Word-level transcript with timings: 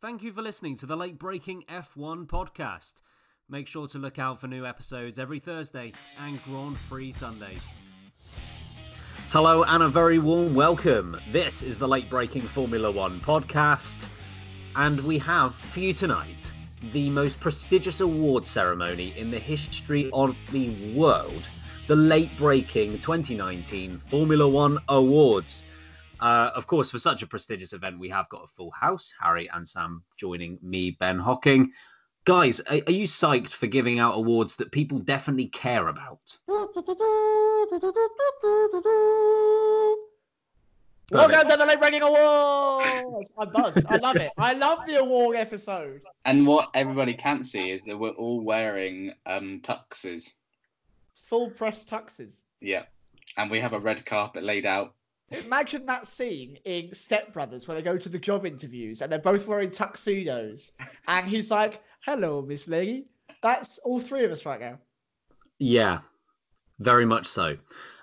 Thank 0.00 0.22
you 0.22 0.32
for 0.32 0.40
listening 0.40 0.76
to 0.76 0.86
the 0.86 0.96
late 0.96 1.18
breaking 1.18 1.64
F1 1.68 2.26
podcast. 2.26 3.02
Make 3.50 3.68
sure 3.68 3.86
to 3.88 3.98
look 3.98 4.18
out 4.18 4.40
for 4.40 4.48
new 4.48 4.64
episodes 4.64 5.18
every 5.18 5.40
Thursday 5.40 5.92
and 6.18 6.42
Grand 6.44 6.76
Prix 6.88 7.12
Sundays. 7.12 7.74
Hello 9.28 9.62
and 9.64 9.82
a 9.82 9.88
very 9.88 10.18
warm 10.18 10.54
welcome. 10.54 11.18
This 11.32 11.62
is 11.62 11.78
the 11.78 11.86
late 11.86 12.08
breaking 12.08 12.40
Formula 12.40 12.90
One 12.90 13.20
podcast, 13.20 14.06
and 14.74 14.98
we 15.00 15.18
have 15.18 15.54
for 15.54 15.80
you 15.80 15.92
tonight 15.92 16.50
the 16.94 17.10
most 17.10 17.38
prestigious 17.38 18.00
award 18.00 18.46
ceremony 18.46 19.12
in 19.18 19.30
the 19.30 19.38
history 19.38 20.08
of 20.14 20.34
the 20.50 20.94
world 20.94 21.46
the 21.88 21.96
late 21.96 22.30
breaking 22.38 22.92
2019 23.00 23.98
Formula 23.98 24.48
One 24.48 24.78
Awards. 24.88 25.64
Uh, 26.20 26.50
of 26.54 26.66
course, 26.66 26.90
for 26.90 26.98
such 26.98 27.22
a 27.22 27.26
prestigious 27.26 27.72
event, 27.72 27.98
we 27.98 28.10
have 28.10 28.28
got 28.28 28.44
a 28.44 28.46
full 28.46 28.70
house. 28.72 29.12
Harry 29.20 29.48
and 29.54 29.66
Sam 29.66 30.02
joining 30.18 30.58
me, 30.62 30.90
Ben 31.00 31.18
Hocking. 31.18 31.72
Guys, 32.26 32.60
are, 32.60 32.80
are 32.86 32.92
you 32.92 33.06
psyched 33.06 33.52
for 33.52 33.66
giving 33.66 33.98
out 33.98 34.16
awards 34.16 34.56
that 34.56 34.70
people 34.70 34.98
definitely 34.98 35.46
care 35.46 35.88
about? 35.88 36.38
Welcome 41.10 41.48
to 41.48 41.56
the 41.56 41.66
Late 41.66 41.80
Breaking 41.80 42.02
Awards! 42.02 43.32
I'm 43.38 43.50
buzzed. 43.50 43.86
I 43.88 43.96
love 43.96 44.16
it. 44.16 44.30
I 44.36 44.52
love 44.52 44.80
the 44.86 44.96
award 44.96 45.36
episode. 45.36 46.02
And 46.26 46.46
what 46.46 46.68
everybody 46.74 47.14
can't 47.14 47.46
see 47.46 47.70
is 47.70 47.82
that 47.84 47.98
we're 47.98 48.10
all 48.10 48.42
wearing 48.42 49.12
um, 49.24 49.60
tuxes. 49.62 50.30
Full 51.28 51.50
press 51.50 51.84
tuxes. 51.84 52.42
Yeah. 52.60 52.82
And 53.38 53.50
we 53.50 53.58
have 53.60 53.72
a 53.72 53.80
red 53.80 54.04
carpet 54.04 54.44
laid 54.44 54.66
out. 54.66 54.94
Imagine 55.30 55.86
that 55.86 56.08
scene 56.08 56.56
in 56.64 56.92
Step 56.94 57.32
Brothers 57.32 57.68
where 57.68 57.76
they 57.76 57.82
go 57.82 57.96
to 57.96 58.08
the 58.08 58.18
job 58.18 58.44
interviews 58.44 59.00
and 59.00 59.10
they're 59.12 59.18
both 59.20 59.46
wearing 59.46 59.70
tuxedos. 59.70 60.72
And 61.06 61.26
he's 61.28 61.50
like, 61.50 61.82
Hello, 62.04 62.42
Miss 62.42 62.66
Lady. 62.66 63.06
That's 63.42 63.78
all 63.78 64.00
three 64.00 64.24
of 64.24 64.32
us 64.32 64.44
right 64.44 64.60
now. 64.60 64.78
Yeah, 65.58 66.00
very 66.78 67.06
much 67.06 67.26
so. 67.26 67.56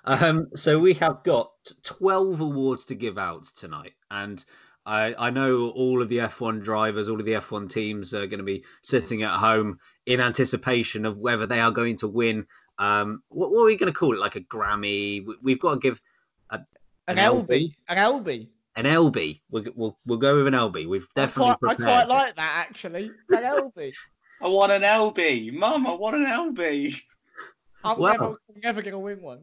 Um, 0.04 0.46
so 0.56 0.78
we 0.78 0.94
have 0.94 1.22
got 1.22 1.50
12 1.82 2.40
awards 2.40 2.86
to 2.86 2.94
give 2.94 3.18
out 3.18 3.44
tonight. 3.56 3.92
And 4.10 4.42
I, 4.86 5.14
I 5.18 5.30
know 5.30 5.68
all 5.70 6.00
of 6.00 6.08
the 6.08 6.18
F1 6.18 6.62
drivers, 6.62 7.08
all 7.10 7.20
of 7.20 7.26
the 7.26 7.32
F1 7.32 7.68
teams 7.68 8.14
are 8.14 8.26
going 8.26 8.38
to 8.38 8.44
be 8.44 8.64
sitting 8.82 9.22
at 9.22 9.36
home 9.36 9.78
in 10.06 10.20
anticipation 10.20 11.04
of 11.04 11.18
whether 11.18 11.46
they 11.46 11.60
are 11.60 11.72
going 11.72 11.98
to 11.98 12.08
win. 12.08 12.46
Um, 12.78 13.22
what, 13.28 13.50
what 13.50 13.62
are 13.62 13.66
we 13.66 13.76
going 13.76 13.92
to 13.92 13.98
call 13.98 14.14
it? 14.14 14.20
Like 14.20 14.36
a 14.36 14.40
Grammy? 14.40 15.26
We- 15.26 15.36
We've 15.42 15.60
got 15.60 15.74
to 15.74 15.80
give 15.80 16.00
An, 17.08 17.16
LB. 17.16 17.74
An 17.88 17.96
LB. 17.96 18.48
an 18.76 18.84
LB. 18.84 19.40
We'll, 19.50 19.64
we'll, 19.74 19.98
we'll 20.06 20.18
go 20.18 20.36
with 20.36 20.46
an 20.46 20.54
LB. 20.54 20.88
We've 20.88 21.08
I 21.16 21.20
definitely 21.22 21.54
quite, 21.56 21.80
I 21.80 21.84
quite 21.84 22.08
like 22.08 22.36
that 22.36 22.66
actually. 22.68 23.10
An 23.30 23.42
LB. 23.42 23.92
I 24.40 24.48
want 24.48 24.70
an 24.70 24.82
LB. 24.82 25.52
Mum, 25.54 25.86
I 25.86 25.94
want 25.94 26.16
an 26.16 26.26
LB. 26.26 27.00
I'm 27.82 27.98
Wow. 27.98 28.12
never, 28.12 28.34
never 28.62 28.82
going 28.82 28.92
to 28.92 28.98
win 28.98 29.22
one. 29.22 29.40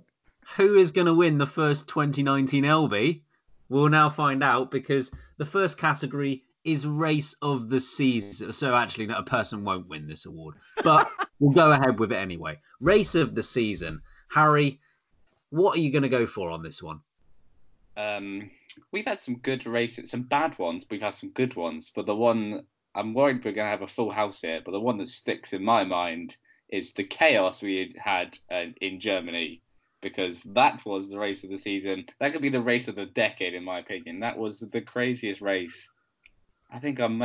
Who 0.55 0.75
is 0.75 0.91
going 0.91 1.07
to 1.07 1.13
win 1.13 1.37
the 1.37 1.47
first 1.47 1.87
2019 1.89 2.63
LB? 2.63 3.21
We'll 3.67 3.89
now 3.89 4.09
find 4.09 4.43
out 4.43 4.69
because 4.71 5.11
the 5.37 5.45
first 5.45 5.77
category 5.77 6.43
is 6.63 6.85
race 6.85 7.35
of 7.41 7.69
the 7.69 7.79
season. 7.79 8.53
So 8.53 8.75
actually, 8.75 9.07
no, 9.07 9.15
a 9.15 9.23
person 9.23 9.63
won't 9.63 9.87
win 9.87 10.07
this 10.07 10.25
award, 10.25 10.55
but 10.83 11.09
we'll 11.39 11.51
go 11.53 11.71
ahead 11.71 11.99
with 11.99 12.11
it 12.11 12.17
anyway. 12.17 12.59
Race 12.79 13.15
of 13.15 13.35
the 13.35 13.43
season. 13.43 14.01
Harry, 14.29 14.79
what 15.49 15.77
are 15.77 15.79
you 15.79 15.91
going 15.91 16.03
to 16.03 16.09
go 16.09 16.25
for 16.27 16.49
on 16.51 16.61
this 16.63 16.81
one? 16.81 16.99
Um, 17.97 18.51
we've 18.91 19.05
had 19.05 19.19
some 19.19 19.37
good 19.37 19.65
races, 19.65 20.11
some 20.11 20.23
bad 20.23 20.57
ones. 20.59 20.85
We've 20.89 21.01
had 21.01 21.13
some 21.13 21.29
good 21.29 21.55
ones, 21.55 21.91
but 21.95 22.05
the 22.05 22.15
one 22.15 22.65
I'm 22.93 23.13
worried 23.13 23.43
we're 23.43 23.51
going 23.51 23.65
to 23.65 23.71
have 23.71 23.81
a 23.81 23.87
full 23.87 24.11
house 24.11 24.41
here. 24.41 24.61
But 24.63 24.71
the 24.71 24.79
one 24.79 24.97
that 24.97 25.09
sticks 25.09 25.53
in 25.53 25.63
my 25.63 25.83
mind 25.83 26.35
is 26.69 26.93
the 26.93 27.03
chaos 27.03 27.61
we 27.61 27.95
had 27.97 28.37
uh, 28.51 28.65
in 28.81 28.99
Germany, 28.99 29.61
because 30.01 30.41
that 30.43 30.85
was 30.85 31.09
the 31.09 31.19
race 31.19 31.43
of 31.43 31.49
the 31.49 31.57
season. 31.57 32.05
That 32.19 32.31
could 32.31 32.41
be 32.41 32.49
the 32.49 32.61
race 32.61 32.87
of 32.87 32.95
the 32.95 33.05
decade, 33.05 33.53
in 33.53 33.63
my 33.63 33.79
opinion. 33.79 34.19
That 34.21 34.37
was 34.37 34.59
the 34.59 34.81
craziest 34.81 35.41
race. 35.41 35.89
I 36.71 36.79
think 36.79 36.99
I'm 36.99 37.21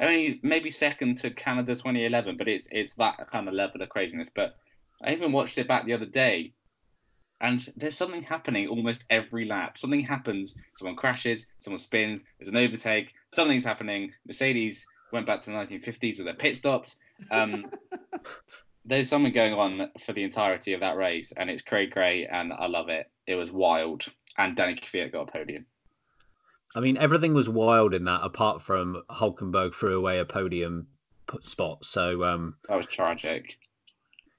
only 0.00 0.40
maybe 0.42 0.70
second 0.70 1.18
to 1.18 1.30
Canada 1.30 1.74
2011, 1.74 2.36
but 2.36 2.48
it's 2.48 2.66
it's 2.70 2.94
that 2.94 3.30
kind 3.30 3.48
of 3.48 3.54
level 3.54 3.82
of 3.82 3.88
craziness. 3.88 4.30
But 4.34 4.56
I 5.02 5.12
even 5.12 5.32
watched 5.32 5.58
it 5.58 5.68
back 5.68 5.84
the 5.84 5.92
other 5.92 6.06
day, 6.06 6.52
and 7.44 7.70
there's 7.76 7.96
something 7.96 8.22
happening 8.22 8.68
almost 8.68 9.04
every 9.10 9.44
lap. 9.44 9.76
Something 9.76 10.00
happens. 10.00 10.54
Someone 10.76 10.96
crashes. 10.96 11.46
Someone 11.60 11.78
spins. 11.78 12.24
There's 12.38 12.48
an 12.48 12.56
overtake. 12.56 13.12
Something's 13.34 13.64
happening. 13.64 14.12
Mercedes 14.26 14.86
went 15.12 15.26
back 15.26 15.42
to 15.42 15.50
the 15.50 15.56
1950s 15.56 16.16
with 16.16 16.24
their 16.26 16.34
pit 16.34 16.56
stops. 16.56 16.96
Um, 17.30 17.66
there's 18.86 19.10
something 19.10 19.34
going 19.34 19.52
on 19.52 19.90
for 20.00 20.14
the 20.14 20.22
entirety 20.22 20.72
of 20.72 20.80
that 20.80 20.96
race, 20.96 21.34
and 21.36 21.50
it's 21.50 21.60
cray 21.60 21.86
cray, 21.86 22.26
and 22.26 22.50
I 22.50 22.66
love 22.66 22.88
it. 22.88 23.10
It 23.26 23.34
was 23.34 23.52
wild, 23.52 24.06
and 24.38 24.56
Danny 24.56 24.76
Kvyat 24.76 25.12
got 25.12 25.28
a 25.28 25.32
podium. 25.32 25.66
I 26.74 26.80
mean, 26.80 26.96
everything 26.96 27.34
was 27.34 27.48
wild 27.48 27.92
in 27.92 28.04
that, 28.04 28.22
apart 28.22 28.62
from 28.62 29.02
Hulkenberg 29.10 29.74
threw 29.74 29.98
away 29.98 30.18
a 30.18 30.24
podium 30.24 30.86
spot. 31.42 31.84
So, 31.84 32.24
um, 32.24 32.56
That 32.68 32.78
was 32.78 32.86
tragic. 32.86 33.58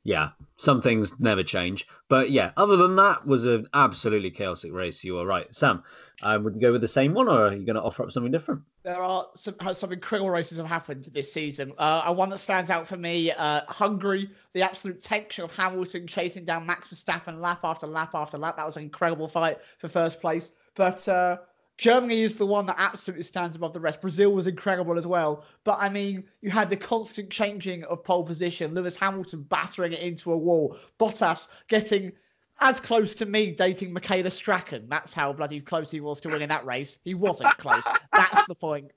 Yeah, 0.06 0.30
some 0.58 0.84
things 0.84 1.20
never 1.20 1.44
change. 1.44 1.88
But 2.10 2.30
yeah, 2.30 2.52
other 2.56 2.78
than 2.78 2.96
that, 2.98 3.26
was 3.26 3.44
an 3.44 3.68
absolutely 3.74 4.30
chaotic 4.30 4.72
race. 4.72 5.04
You 5.04 5.18
are 5.18 5.26
right, 5.26 5.54
Sam. 5.54 5.84
Um, 6.22 6.44
would 6.44 6.62
go 6.62 6.72
with 6.72 6.82
the 6.82 6.88
same 6.88 7.16
one, 7.16 7.28
or 7.28 7.48
are 7.48 7.54
you 7.54 7.66
going 7.66 7.76
to 7.76 7.82
offer 7.82 8.04
up 8.04 8.12
something 8.12 8.32
different? 8.32 8.62
There 8.84 9.02
are 9.02 9.26
some 9.36 9.56
some 9.74 9.92
incredible 9.92 10.30
races 10.30 10.60
have 10.60 10.68
happened 10.68 11.10
this 11.12 11.34
season. 11.34 11.74
Uh, 11.80 12.14
one 12.14 12.30
that 12.30 12.38
stands 12.38 12.70
out 12.70 12.88
for 12.88 12.98
me, 12.98 13.32
uh, 13.32 13.62
Hungary, 13.68 14.30
the 14.54 14.62
absolute 14.62 15.02
tension 15.02 15.44
of 15.44 15.54
Hamilton 15.56 16.06
chasing 16.06 16.46
down 16.46 16.68
Max 16.68 16.88
Verstappen 16.88 17.42
lap 17.42 17.62
after 17.64 17.88
lap 17.88 18.12
after 18.14 18.38
lap. 18.38 18.58
That 18.58 18.68
was 18.68 18.78
an 18.78 18.84
incredible 18.84 19.28
fight 19.28 19.58
for 19.80 19.90
first 19.90 20.22
place. 20.22 20.52
But 20.76 21.08
uh, 21.10 21.38
Germany 21.78 22.22
is 22.22 22.38
the 22.38 22.46
one 22.46 22.66
that 22.68 22.78
absolutely 22.80 23.24
stands 23.24 23.56
above 23.56 23.74
the 23.74 23.80
rest. 23.80 24.00
Brazil 24.00 24.32
was 24.32 24.48
incredible 24.48 24.98
as 24.98 25.06
well. 25.06 25.44
But 25.64 25.78
I 25.80 25.90
mean, 25.90 26.24
you 26.42 26.50
had 26.50 26.70
the 26.70 26.78
constant 26.78 27.30
changing 27.30 27.84
of 27.86 28.04
pole 28.04 28.24
position. 28.24 28.74
Lewis 28.74 28.96
Hamilton 28.96 29.44
battering 29.44 29.94
it 29.94 30.00
into 30.00 30.32
a 30.32 30.38
wall. 30.38 30.78
Bottas 31.00 31.48
getting 31.68 32.14
as 32.62 32.80
close 32.80 33.14
to 33.16 33.26
me 33.26 33.52
dating 33.52 33.92
Michaela 33.92 34.32
Strachan. 34.32 34.88
That's 34.88 35.14
how 35.14 35.34
bloody 35.34 35.60
close 35.60 35.92
he 35.92 36.00
was 36.00 36.22
to 36.22 36.30
winning 36.30 36.48
that 36.48 36.66
race. 36.66 36.98
He 37.04 37.14
wasn't 37.14 37.58
close. 37.58 37.84
That's 38.14 38.48
the 38.48 38.56
point. 38.56 38.92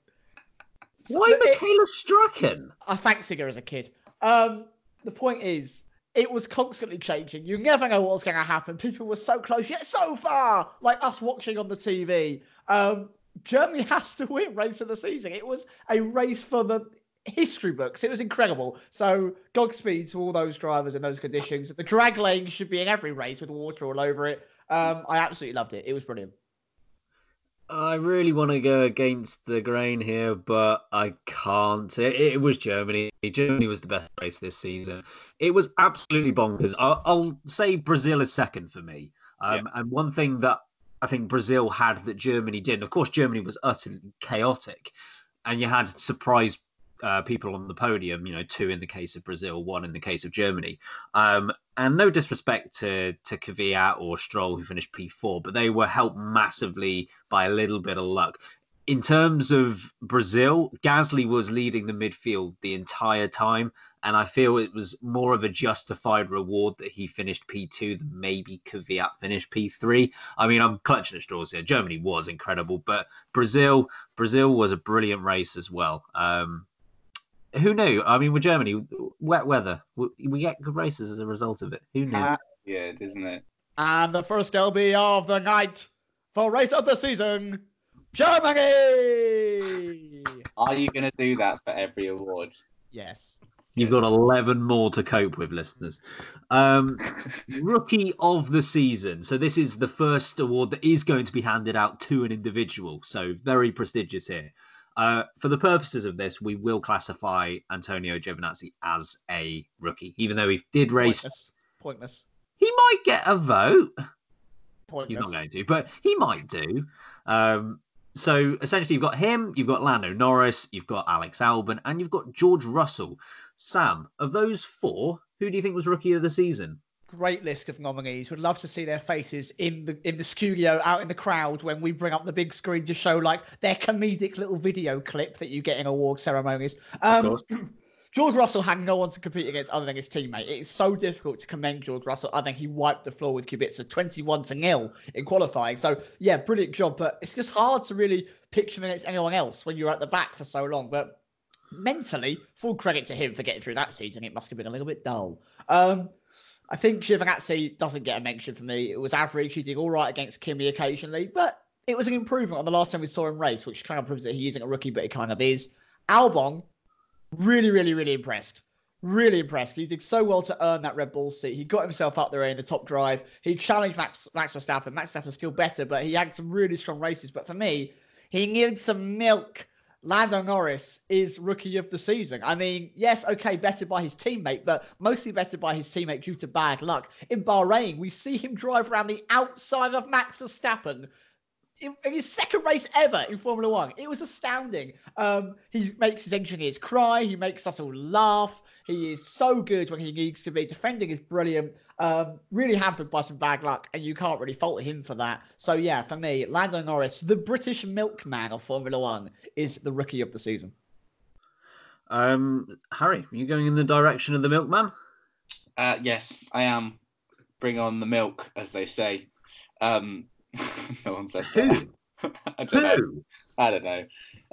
Why 1.09 1.37
Michaela 1.43 1.87
Strachan? 1.87 2.71
I 2.87 2.95
fancied 2.95 3.39
her 3.39 3.47
as 3.47 3.57
a 3.57 3.61
kid. 3.61 3.91
Um, 4.21 4.65
the 5.03 5.11
point 5.11 5.43
is, 5.43 5.83
it 6.19 6.29
was 6.29 6.47
constantly 6.47 6.97
changing. 6.97 7.45
You 7.45 7.57
never 7.57 7.87
know 7.87 8.01
what 8.01 8.11
was 8.11 8.25
going 8.25 8.35
to 8.35 8.43
happen. 8.43 8.75
People 8.75 9.07
were 9.07 9.15
so 9.15 9.39
close 9.39 9.69
yet 9.69 9.87
so 9.87 10.17
far, 10.17 10.69
like 10.81 10.97
us 11.01 11.21
watching 11.21 11.57
on 11.57 11.69
the 11.69 11.77
TV. 11.77 12.41
Um, 12.67 13.07
Germany 13.45 13.83
has 13.89 14.15
to 14.15 14.25
win 14.25 14.53
race 14.53 14.81
of 14.81 14.89
the 14.89 14.97
season. 14.97 15.31
It 15.31 15.47
was 15.47 15.65
a 15.89 16.01
race 16.01 16.43
for 16.43 16.65
the 16.65 16.81
history 17.23 17.71
books. 17.71 18.03
It 18.03 18.09
was 18.09 18.19
incredible. 18.19 18.75
So 18.91 19.31
Godspeed 19.53 20.09
to 20.09 20.19
all 20.19 20.33
those 20.33 20.57
drivers 20.57 20.93
in 20.93 21.01
those 21.01 21.21
conditions. 21.21 21.73
The 21.73 21.83
drag 21.83 22.17
lane 22.17 22.47
should 22.47 22.69
be 22.69 22.81
in 22.81 22.89
every 22.89 23.13
race 23.13 23.39
with 23.39 23.49
water 23.49 23.85
all 23.85 23.97
over 23.97 24.27
it. 24.27 24.45
Um, 24.69 25.05
I 25.07 25.19
absolutely 25.19 25.55
loved 25.55 25.71
it. 25.71 25.85
It 25.87 25.93
was 25.93 26.03
brilliant. 26.03 26.33
I 27.69 27.95
really 27.95 28.33
want 28.33 28.51
to 28.51 28.59
go 28.59 28.81
against 28.81 29.45
the 29.45 29.61
grain 29.61 30.01
here, 30.01 30.33
but 30.33 30.85
I 30.91 31.13
can't. 31.25 31.97
It, 31.99 32.15
it, 32.15 32.41
was 32.41 32.57
Germany. 32.57 33.11
Germany 33.23 33.67
was 33.67 33.79
the 33.81 33.87
best 33.87 34.09
race 34.19 34.39
this 34.39 34.57
season. 34.57 35.03
It 35.39 35.51
was 35.51 35.69
absolutely 35.77 36.31
bonkers. 36.31 36.73
I'll, 36.79 37.01
I'll 37.05 37.39
say 37.45 37.75
Brazil 37.75 38.21
is 38.21 38.33
second 38.33 38.71
for 38.71 38.81
me. 38.81 39.11
Um, 39.41 39.65
yeah. 39.65 39.81
And 39.81 39.91
one 39.91 40.11
thing 40.11 40.39
that 40.39 40.59
I 41.01 41.07
think 41.07 41.27
Brazil 41.27 41.69
had 41.69 42.03
that 42.05 42.17
Germany 42.17 42.59
didn't, 42.59 42.83
of 42.83 42.89
course, 42.89 43.09
Germany 43.09 43.41
was 43.41 43.57
utterly 43.61 43.99
chaotic, 44.19 44.91
and 45.45 45.61
you 45.61 45.67
had 45.67 45.97
surprise 45.99 46.57
uh, 47.01 47.21
people 47.21 47.55
on 47.55 47.67
the 47.67 47.73
podium. 47.73 48.25
You 48.25 48.33
know, 48.33 48.43
two 48.43 48.69
in 48.69 48.79
the 48.79 48.87
case 48.87 49.15
of 49.15 49.23
Brazil, 49.23 49.63
one 49.63 49.85
in 49.85 49.93
the 49.93 49.99
case 49.99 50.25
of 50.25 50.31
Germany. 50.31 50.79
Um, 51.13 51.51
and 51.77 51.95
no 51.95 52.09
disrespect 52.09 52.77
to 52.79 53.13
to 53.25 53.37
Kvyat 53.37 53.99
or 53.99 54.17
Stroll 54.17 54.57
who 54.57 54.63
finished 54.63 54.91
P4, 54.91 55.41
but 55.43 55.53
they 55.53 55.69
were 55.69 55.87
helped 55.87 56.17
massively 56.17 57.09
by 57.29 57.45
a 57.45 57.49
little 57.49 57.79
bit 57.79 57.97
of 57.97 58.05
luck. 58.05 58.37
In 58.87 59.01
terms 59.03 59.51
of 59.51 59.93
Brazil, 60.01 60.71
Gasly 60.81 61.27
was 61.27 61.51
leading 61.51 61.85
the 61.85 61.93
midfield 61.93 62.55
the 62.61 62.73
entire 62.73 63.27
time, 63.27 63.71
and 64.01 64.17
I 64.17 64.25
feel 64.25 64.57
it 64.57 64.73
was 64.73 64.97
more 65.01 65.33
of 65.33 65.43
a 65.43 65.49
justified 65.49 66.31
reward 66.31 66.73
that 66.79 66.91
he 66.91 67.05
finished 67.05 67.47
P2 67.47 67.99
than 67.99 68.09
maybe 68.11 68.61
Kvyat 68.65 69.11
finished 69.21 69.51
P3. 69.51 70.11
I 70.37 70.47
mean, 70.47 70.61
I'm 70.61 70.79
clutching 70.79 71.17
at 71.17 71.21
straws 71.21 71.51
here. 71.51 71.61
Germany 71.61 71.99
was 71.99 72.27
incredible, 72.27 72.79
but 72.79 73.07
Brazil, 73.31 73.89
Brazil 74.15 74.55
was 74.55 74.71
a 74.71 74.77
brilliant 74.77 75.21
race 75.21 75.55
as 75.55 75.69
well. 75.69 76.03
Um, 76.15 76.65
who 77.53 77.73
knew? 77.73 78.03
I 78.05 78.17
mean, 78.17 78.33
with 78.33 78.43
Germany, 78.43 78.85
wet 79.19 79.45
weather, 79.45 79.81
we 79.95 80.39
get 80.39 80.61
good 80.61 80.75
races 80.75 81.11
as 81.11 81.19
a 81.19 81.25
result 81.25 81.61
of 81.61 81.73
it. 81.73 81.81
Who 81.93 82.05
knew? 82.05 82.17
Uh, 82.17 82.37
yeah, 82.65 82.91
isn't 82.99 83.25
it? 83.25 83.43
And 83.77 84.13
the 84.13 84.23
first 84.23 84.53
LB 84.53 84.93
of 84.93 85.27
the 85.27 85.39
night 85.39 85.87
for 86.35 86.51
race 86.51 86.73
of 86.73 86.85
the 86.85 86.95
season, 86.95 87.61
Germany. 88.13 88.59
Are 90.57 90.75
you 90.75 90.89
going 90.89 91.09
to 91.09 91.11
do 91.17 91.37
that 91.37 91.59
for 91.63 91.71
every 91.71 92.07
award? 92.07 92.49
Yes. 92.91 93.37
You've 93.75 93.91
got 93.91 94.03
11 94.03 94.61
more 94.61 94.89
to 94.91 95.03
cope 95.03 95.37
with, 95.37 95.51
listeners. 95.51 96.01
Um, 96.49 96.97
rookie 97.61 98.13
of 98.19 98.51
the 98.51 98.61
season. 98.61 99.23
So, 99.23 99.37
this 99.37 99.57
is 99.57 99.77
the 99.77 99.87
first 99.87 100.39
award 100.39 100.71
that 100.71 100.83
is 100.83 101.05
going 101.05 101.25
to 101.25 101.31
be 101.31 101.41
handed 101.41 101.75
out 101.77 102.01
to 102.01 102.25
an 102.25 102.31
individual. 102.31 102.99
So, 103.03 103.35
very 103.41 103.71
prestigious 103.71 104.27
here. 104.27 104.51
Uh, 104.99 105.23
for 105.37 105.47
the 105.47 105.57
purposes 105.57 106.03
of 106.03 106.17
this, 106.17 106.41
we 106.41 106.55
will 106.55 106.81
classify 106.81 107.55
Antonio 107.71 108.19
Giovinazzi 108.19 108.73
as 108.83 109.17
a 109.31 109.65
rookie, 109.79 110.13
even 110.17 110.35
though 110.35 110.49
he 110.49 110.61
did 110.73 110.91
race. 110.91 111.21
Pointless. 111.21 111.51
Pointless. 111.79 112.25
He 112.57 112.69
might 112.69 112.97
get 113.05 113.23
a 113.25 113.37
vote. 113.37 113.97
Pointless. 114.87 115.07
He's 115.07 115.19
not 115.19 115.31
going 115.31 115.49
to, 115.51 115.63
but 115.63 115.87
he 116.01 116.15
might 116.15 116.49
do. 116.49 116.85
Um, 117.25 117.79
so 118.13 118.57
essentially, 118.61 118.95
you've 118.95 119.01
got 119.01 119.15
him, 119.15 119.53
you've 119.55 119.67
got 119.67 119.81
Lando 119.81 120.11
Norris, 120.11 120.67
you've 120.73 120.85
got 120.85 121.05
Alex 121.07 121.39
Albon, 121.39 121.79
and 121.85 122.01
you've 122.01 122.09
got 122.09 122.33
George 122.33 122.65
Russell. 122.65 123.17
Sam, 123.55 124.09
of 124.19 124.33
those 124.33 124.65
four, 124.65 125.21
who 125.39 125.49
do 125.49 125.55
you 125.55 125.61
think 125.61 125.75
was 125.75 125.87
rookie 125.87 126.11
of 126.11 126.21
the 126.21 126.29
season? 126.29 126.77
Great 127.17 127.43
list 127.43 127.69
of 127.69 127.79
nominees. 127.79 128.29
Would 128.29 128.39
love 128.39 128.59
to 128.59 128.67
see 128.67 128.85
their 128.85 128.99
faces 128.99 129.51
in 129.57 129.85
the 129.85 129.97
in 130.07 130.17
the 130.17 130.23
studio, 130.23 130.79
out 130.83 131.01
in 131.01 131.07
the 131.07 131.13
crowd 131.13 131.63
when 131.63 131.81
we 131.81 131.91
bring 131.91 132.13
up 132.13 132.25
the 132.25 132.33
big 132.33 132.53
screen 132.53 132.83
to 132.85 132.93
show 132.93 133.17
like 133.17 133.41
their 133.61 133.75
comedic 133.75 134.37
little 134.37 134.57
video 134.57 134.99
clip 134.99 135.37
that 135.39 135.49
you 135.49 135.61
get 135.61 135.79
in 135.79 135.87
award 135.87 136.19
ceremonies. 136.19 136.75
Um, 137.01 137.39
George 138.11 138.33
Russell 138.33 138.63
had 138.63 138.79
no 138.79 138.95
one 138.95 139.11
to 139.11 139.19
compete 139.19 139.47
against 139.47 139.71
other 139.71 139.85
than 139.85 139.95
his 139.95 140.09
teammate. 140.09 140.47
It 140.49 140.61
is 140.61 140.69
so 140.69 140.95
difficult 140.95 141.39
to 141.41 141.47
commend 141.47 141.83
George 141.83 142.07
Russell. 142.07 142.31
I 142.33 142.41
think 142.41 142.57
he 142.57 142.65
wiped 142.65 143.05
the 143.05 143.11
floor 143.11 143.35
with 143.35 143.45
Kubica 143.45 143.87
21 143.87 144.43
to 144.43 144.55
nil 144.55 144.91
in 145.13 145.25
qualifying. 145.25 145.77
So 145.77 146.01
yeah, 146.17 146.37
brilliant 146.37 146.73
job. 146.73 146.97
But 146.97 147.19
it's 147.21 147.35
just 147.35 147.51
hard 147.51 147.83
to 147.85 147.95
really 147.95 148.27
picture 148.51 148.81
him 148.81 148.85
against 148.85 149.07
anyone 149.07 149.33
else 149.33 149.65
when 149.65 149.77
you're 149.77 149.91
at 149.91 149.99
the 149.99 150.07
back 150.07 150.35
for 150.35 150.43
so 150.43 150.63
long. 150.63 150.89
But 150.89 151.21
mentally, 151.71 152.39
full 152.55 152.75
credit 152.75 153.05
to 153.07 153.15
him 153.15 153.35
for 153.35 153.43
getting 153.43 153.61
through 153.61 153.75
that 153.75 153.93
season. 153.93 154.23
It 154.23 154.33
must 154.33 154.49
have 154.49 154.57
been 154.57 154.67
a 154.67 154.71
little 154.71 154.87
bit 154.87 155.03
dull. 155.03 155.39
Um, 155.67 156.09
I 156.69 156.75
think 156.75 157.01
Giovinazzi 157.01 157.77
doesn't 157.77 158.03
get 158.03 158.17
a 158.17 158.23
mention 158.23 158.53
for 158.53 158.63
me. 158.63 158.91
It 158.91 158.99
was 158.99 159.13
average. 159.13 159.53
He 159.53 159.63
did 159.63 159.77
all 159.77 159.89
right 159.89 160.09
against 160.09 160.39
Kimi 160.39 160.67
occasionally, 160.67 161.29
but 161.33 161.59
it 161.87 161.97
was 161.97 162.07
an 162.07 162.13
improvement 162.13 162.59
on 162.59 162.65
the 162.65 162.71
last 162.71 162.91
time 162.91 163.01
we 163.01 163.07
saw 163.07 163.27
him 163.27 163.39
race, 163.39 163.65
which 163.65 163.83
kind 163.83 163.99
of 163.99 164.05
proves 164.05 164.23
that 164.23 164.35
he 164.35 164.47
isn't 164.47 164.61
a 164.61 164.67
rookie, 164.67 164.91
but 164.91 165.01
he 165.01 165.09
kind 165.09 165.31
of 165.31 165.41
is. 165.41 165.69
Albon, 166.07 166.63
really, 167.37 167.71
really, 167.71 167.95
really 167.95 168.13
impressed. 168.13 168.61
Really 169.01 169.39
impressed. 169.39 169.75
He 169.75 169.87
did 169.87 170.01
so 170.01 170.23
well 170.23 170.43
to 170.43 170.63
earn 170.63 170.83
that 170.83 170.95
Red 170.95 171.11
Bull 171.11 171.31
seat. 171.31 171.55
He 171.55 171.63
got 171.63 171.83
himself 171.83 172.19
up 172.19 172.31
there 172.31 172.43
in 172.43 172.57
the 172.57 172.63
top 172.63 172.85
drive. 172.85 173.23
He 173.41 173.55
challenged 173.55 173.97
Max, 173.97 174.27
Max 174.35 174.53
Verstappen. 174.53 174.93
Max 174.93 175.11
Verstappen's 175.11 175.35
still 175.35 175.51
better, 175.51 175.85
but 175.85 176.03
he 176.03 176.13
had 176.13 176.35
some 176.35 176.51
really 176.51 176.75
strong 176.75 176.99
races. 176.99 177.31
But 177.31 177.47
for 177.47 177.53
me, 177.53 177.93
he 178.29 178.45
needed 178.45 178.77
some 178.77 179.17
milk 179.17 179.65
Lando 180.01 180.41
Norris 180.41 181.01
is 181.09 181.39
rookie 181.39 181.77
of 181.77 181.89
the 181.89 181.97
season. 181.97 182.41
I 182.43 182.55
mean, 182.55 182.91
yes, 182.95 183.25
okay, 183.25 183.57
better 183.57 183.85
by 183.85 184.01
his 184.01 184.15
teammate, 184.15 184.63
but 184.63 184.85
mostly 184.99 185.31
better 185.31 185.57
by 185.57 185.75
his 185.75 185.87
teammate 185.89 186.23
due 186.23 186.35
to 186.35 186.47
bad 186.47 186.81
luck. 186.81 187.09
In 187.29 187.43
Bahrain, 187.43 187.97
we 187.97 188.09
see 188.09 188.37
him 188.37 188.55
drive 188.55 188.91
around 188.91 189.07
the 189.07 189.25
outside 189.29 189.93
of 189.93 190.09
Max 190.09 190.37
Verstappen 190.37 191.09
in, 191.81 191.95
his 192.03 192.31
second 192.31 192.63
race 192.65 192.87
ever 192.95 193.25
in 193.29 193.37
Formula 193.37 193.71
One. 193.71 193.93
It 193.97 194.09
was 194.09 194.21
astounding. 194.21 194.93
Um, 195.17 195.55
he 195.69 195.93
makes 195.97 196.23
his 196.23 196.33
engineers 196.33 196.77
cry. 196.77 197.23
He 197.23 197.35
makes 197.35 197.67
us 197.67 197.79
all 197.79 197.93
laugh. 197.93 198.61
He 198.85 199.11
is 199.11 199.27
so 199.27 199.61
good 199.61 199.91
when 199.91 199.99
he 199.99 200.11
needs 200.11 200.43
to 200.43 200.51
be. 200.51 200.65
Defending 200.65 201.11
is 201.11 201.19
brilliant. 201.19 201.73
Um, 202.01 202.39
really 202.51 202.75
hampered 202.75 203.11
by 203.11 203.21
some 203.21 203.35
bad 203.35 203.61
luck, 203.61 203.89
and 203.93 204.01
you 204.01 204.15
can't 204.15 204.39
really 204.39 204.53
fault 204.53 204.81
him 204.81 205.03
for 205.03 205.15
that. 205.15 205.41
So 205.57 205.73
yeah, 205.73 206.01
for 206.01 206.15
me, 206.15 206.45
Lando 206.45 206.81
Norris, 206.81 207.19
the 207.19 207.35
British 207.35 207.83
milkman 207.83 208.53
of 208.53 208.63
Formula 208.63 208.97
One, 208.97 209.31
is 209.57 209.75
the 209.83 209.91
rookie 209.91 210.21
of 210.21 210.31
the 210.31 210.39
season. 210.39 210.71
Um, 212.09 212.77
Harry, 212.93 213.25
are 213.29 213.35
you 213.35 213.45
going 213.45 213.67
in 213.67 213.75
the 213.75 213.83
direction 213.83 214.33
of 214.33 214.41
the 214.41 214.49
milkman? 214.49 214.91
Uh, 215.77 215.97
yes, 216.01 216.33
I 216.53 216.63
am. 216.63 216.99
Bring 217.59 217.79
on 217.79 217.99
the 217.99 218.05
milk, 218.05 218.49
as 218.55 218.71
they 218.71 218.85
say. 218.85 219.27
Um, 219.81 220.25
no 221.05 221.13
one 221.13 221.27
said 221.29 221.45
Who? 221.47 221.89
I 222.57 222.63
don't 222.63 222.71
Who? 222.71 222.81
know. 222.81 223.23
I 223.57 223.71
don't 223.71 223.83
know. 223.83 224.03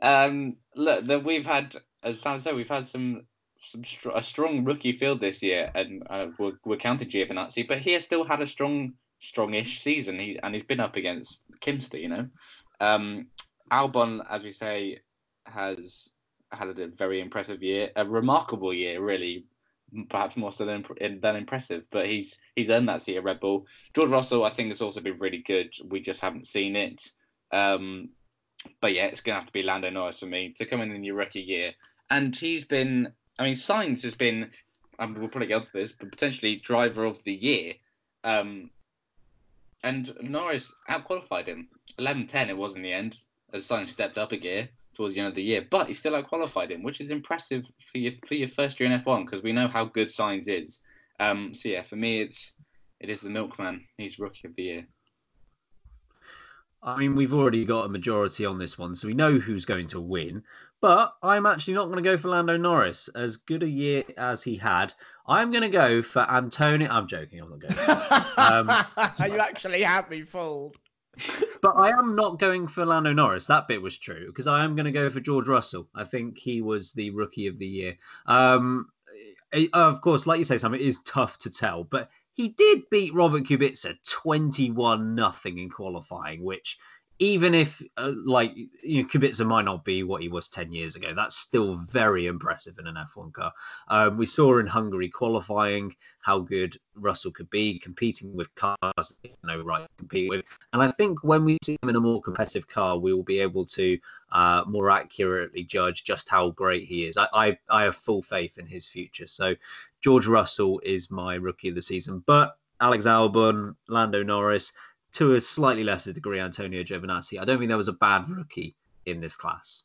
Um, 0.03 0.57
look, 0.75 1.07
the, 1.07 1.21
we've 1.21 1.47
had, 1.47 1.77
as 2.03 2.21
Sam 2.21 2.41
said, 2.41 2.57
we've 2.57 2.69
had 2.69 2.87
some 2.89 3.23
some 3.71 3.85
str- 3.85 4.11
a 4.15 4.23
strong 4.23 4.65
rookie 4.65 4.93
field 4.93 5.21
this 5.21 5.43
year, 5.43 5.71
and 5.75 6.03
uh, 6.09 6.29
we're, 6.39 6.53
we're 6.65 6.77
counting 6.77 7.09
Giovinazzi, 7.09 7.67
but 7.67 7.79
he 7.79 7.93
has 7.93 8.05
still 8.05 8.25
had 8.25 8.41
a 8.41 8.47
strong, 8.47 8.93
strongish 9.23 9.79
season. 9.79 10.19
He 10.19 10.39
and 10.43 10.55
he's 10.55 10.65
been 10.65 10.81
up 10.81 10.97
against 10.97 11.43
Kimster, 11.61 12.01
you 12.01 12.09
know. 12.09 12.29
Um, 12.81 13.27
Albon, 13.73 14.25
as 14.31 14.45
we 14.45 14.53
say, 14.53 15.01
has 15.47 16.11
had 16.53 16.69
a 16.69 16.87
very 16.89 17.21
impressive 17.21 17.63
year, 17.63 17.91
a 17.97 18.05
remarkable 18.05 18.73
year, 18.73 19.03
really, 19.03 19.47
perhaps 20.09 20.37
more 20.37 20.53
so 20.53 20.65
than, 20.65 20.85
than 21.21 21.37
impressive. 21.37 21.87
But 21.91 22.07
he's 22.07 22.39
he's 22.55 22.71
earned 22.71 22.89
that 22.89 23.03
seat 23.03 23.17
at 23.17 23.25
Red 23.25 23.41
Bull. 23.41 23.67
George 23.95 24.11
Russell, 24.11 24.45
I 24.45 24.51
think, 24.51 24.69
has 24.69 24.83
also 24.83 25.01
been 25.01 25.19
really 25.19 25.43
good. 25.45 25.75
We 25.89 26.01
just 26.01 26.21
haven't 26.21 26.47
seen 26.47 26.77
it. 26.77 27.03
Um, 27.53 28.11
but 28.81 28.95
yeah, 28.95 29.07
it's 29.07 29.21
gonna 29.21 29.39
have 29.39 29.47
to 29.47 29.53
be 29.53 29.63
Lando 29.63 29.91
Norris 29.91 30.21
for 30.21 30.27
me 30.27 30.55
to 30.59 30.67
come 30.67 30.81
in 30.81 30.93
in 30.93 31.05
your 31.05 31.17
rookie 31.17 31.41
year, 31.41 31.73
and 32.11 32.35
he's 32.35 32.65
been 32.65 33.13
I 33.39 33.45
mean, 33.45 33.55
Sainz 33.55 34.03
has 34.03 34.15
been, 34.15 34.51
and 34.99 35.17
we'll 35.17 35.29
probably 35.29 35.49
get 35.49 35.57
onto 35.57 35.71
this, 35.73 35.93
but 35.93 36.11
potentially 36.11 36.57
driver 36.57 37.05
of 37.05 37.23
the 37.25 37.35
year. 37.35 37.75
Um, 38.25 38.71
and 39.83 40.13
Norris 40.23 40.75
outqualified 40.89 41.47
him. 41.47 41.69
11 41.99 42.27
10 42.27 42.51
it 42.51 42.57
was 42.57 42.77
in 42.77 42.83
the 42.83 42.93
end, 42.93 43.17
as 43.53 43.67
Sainz 43.67 43.91
stepped 43.91 44.19
up 44.19 44.33
a 44.33 44.37
gear 44.37 44.69
towards 44.95 45.15
the 45.15 45.21
end 45.21 45.29
of 45.29 45.35
the 45.35 45.43
year, 45.43 45.67
but 45.71 45.87
he 45.87 45.95
still 45.95 46.15
outqualified 46.15 46.71
him, 46.71 46.83
which 46.83 47.01
is 47.01 47.11
impressive 47.11 47.71
for 47.93 47.99
your, 47.99 48.13
for 48.27 48.35
your 48.35 48.49
first 48.49 48.81
year 48.81 48.91
in 48.91 48.99
F1 48.99 49.27
because 49.27 49.43
we 49.43 49.53
know 49.53 49.69
how 49.69 49.85
good 49.85 50.09
Sainz 50.09 50.49
is. 50.49 50.81
Um, 51.21 51.55
so 51.55 51.69
yeah, 51.69 51.83
for 51.83 51.97
me, 51.97 52.21
it's 52.21 52.53
it 53.01 53.11
is 53.11 53.21
the 53.21 53.31
milkman. 53.31 53.85
He's 53.99 54.19
rookie 54.19 54.49
of 54.49 54.57
the 54.57 54.63
year. 54.63 54.87
I 56.87 56.97
mean, 56.97 57.17
we've 57.17 57.35
already 57.35 57.65
got 57.65 57.87
a 57.87 57.89
majority 57.89 58.47
on 58.47 58.59
this 58.59 58.79
one, 58.79 58.95
so 58.95 59.09
we 59.09 59.15
know 59.15 59.41
who's 59.41 59.65
going 59.65 59.89
to 59.89 60.01
win. 60.01 60.45
But 60.81 61.15
I'm 61.21 61.45
actually 61.45 61.75
not 61.75 61.87
going 61.87 62.03
to 62.03 62.09
go 62.09 62.17
for 62.17 62.29
Lando 62.29 62.57
Norris. 62.57 63.09
As 63.09 63.37
good 63.37 63.65
a 63.65 63.69
year 63.69 64.05
as 64.17 64.45
he 64.45 64.55
had, 64.55 64.95
I'm 65.27 65.51
going 65.51 65.63
to 65.63 65.69
go 65.69 66.01
for 66.01 66.21
Antonio. 66.21 66.89
I'm 66.89 67.09
joking. 67.09 67.41
I'm 67.43 67.51
not 67.51 67.61
going. 67.61 69.19
um, 69.19 69.31
you 69.33 69.39
actually 69.39 69.83
have 69.83 70.09
me 70.09 70.23
fooled. 70.23 70.77
but 71.63 71.73
I 71.77 71.91
am 71.91 72.15
not 72.15 72.39
going 72.39 72.69
for 72.69 72.87
Lando 72.87 73.13
Norris. 73.13 73.47
That 73.47 73.67
bit 73.67 73.83
was 73.83 73.99
true 73.99 74.27
because 74.29 74.47
I 74.47 74.65
am 74.65 74.77
going 74.77 74.85
to 74.85 74.93
go 74.93 75.11
for 75.11 75.19
George 75.19 75.49
Russell. 75.49 75.89
I 75.95 76.05
think 76.05 76.39
he 76.39 76.61
was 76.61 76.93
the 76.93 77.11
rookie 77.11 77.49
of 77.49 77.59
the 77.59 77.67
year. 77.67 77.97
Um, 78.27 78.91
eh, 79.53 79.67
of 79.73 80.03
course, 80.03 80.27
like 80.27 80.39
you 80.39 80.45
say, 80.45 80.59
something 80.59 80.81
is 80.81 81.01
tough 81.01 81.39
to 81.39 81.51
tell, 81.51 81.85
but 81.85 82.11
he 82.37 82.49
did 82.49 82.83
beat 82.91 83.15
Robert 83.15 83.45
Kubica 83.45 83.97
21 84.07 85.15
nothing 85.15 85.59
in 85.59 85.71
qualifying, 85.71 86.45
which 86.45 86.77
even 87.19 87.55
if 87.55 87.83
uh, 87.97 88.13
like 88.25 88.55
you 88.83 89.03
know 89.03 89.09
Kubica 89.09 89.47
might 89.47 89.65
not 89.65 89.85
be 89.85 90.03
what 90.03 90.23
he 90.23 90.29
was 90.29 90.49
10 90.49 90.73
years 90.73 90.97
ago 90.97 91.15
that's 91.15 91.37
still 91.37 91.75
very 91.75 92.27
impressive 92.27 92.79
in 92.79 92.87
an 92.87 92.97
F1 92.97 93.33
car. 93.33 93.53
Um, 93.89 94.19
we 94.19 94.27
saw 94.27 94.59
in 94.59 94.67
Hungary 94.67 95.09
qualifying 95.09 95.95
how 96.21 96.41
good 96.41 96.77
Russell 96.95 97.31
could 97.31 97.49
be 97.49 97.79
competing 97.79 98.35
with 98.35 98.55
cars 98.55 99.19
no 99.43 99.63
right 99.63 99.87
compete 99.99 100.29
with. 100.29 100.45
And 100.73 100.83
I 100.83 100.91
think 100.91 101.25
when 101.25 101.45
we 101.45 101.59
see 101.65 101.77
him 101.83 101.89
in 101.89 101.97
a 101.97 102.01
more 102.01 102.21
competitive 102.21 102.69
car 102.69 102.99
we 102.99 103.13
will 103.15 103.23
be 103.23 103.41
able 103.41 103.65
to 103.67 103.99
uh, 104.33 104.65
more 104.67 104.91
accurately 104.91 105.65
judge 105.65 106.05
just 106.05 106.29
how 106.29 106.51
great 106.51 106.85
he 106.85 107.07
is. 107.07 107.17
I, 107.17 107.29
I, 107.33 107.59
I 107.71 107.83
have 107.85 107.95
full 107.95 108.23
faith 108.23 108.59
in 108.59 108.67
his 108.67 108.89
future. 108.89 109.27
So 109.27 109.55
George 110.03 110.27
Russell 110.27 110.81
is 110.85 111.11
my 111.11 111.37
rookie 111.37 111.69
of 111.69 111.75
the 111.75 111.83
season. 111.83 112.23
But 112.27 112.57
Alex 112.79 113.07
Albon 113.07 113.75
Lando 113.89 114.23
Norris 114.23 114.73
to 115.17 115.35
a 115.35 115.41
slightly 115.41 115.83
lesser 115.83 116.13
degree, 116.13 116.39
Antonio 116.41 116.83
Giovinazzi. 116.83 117.41
I 117.41 117.47
don't 117.47 117.59
think 117.59 117.69
there 117.69 117.79
was 117.79 117.89
a 117.89 117.95
bad 117.95 118.29
rookie 118.29 118.77
in 119.07 119.19
this 119.19 119.35
class. 119.35 119.85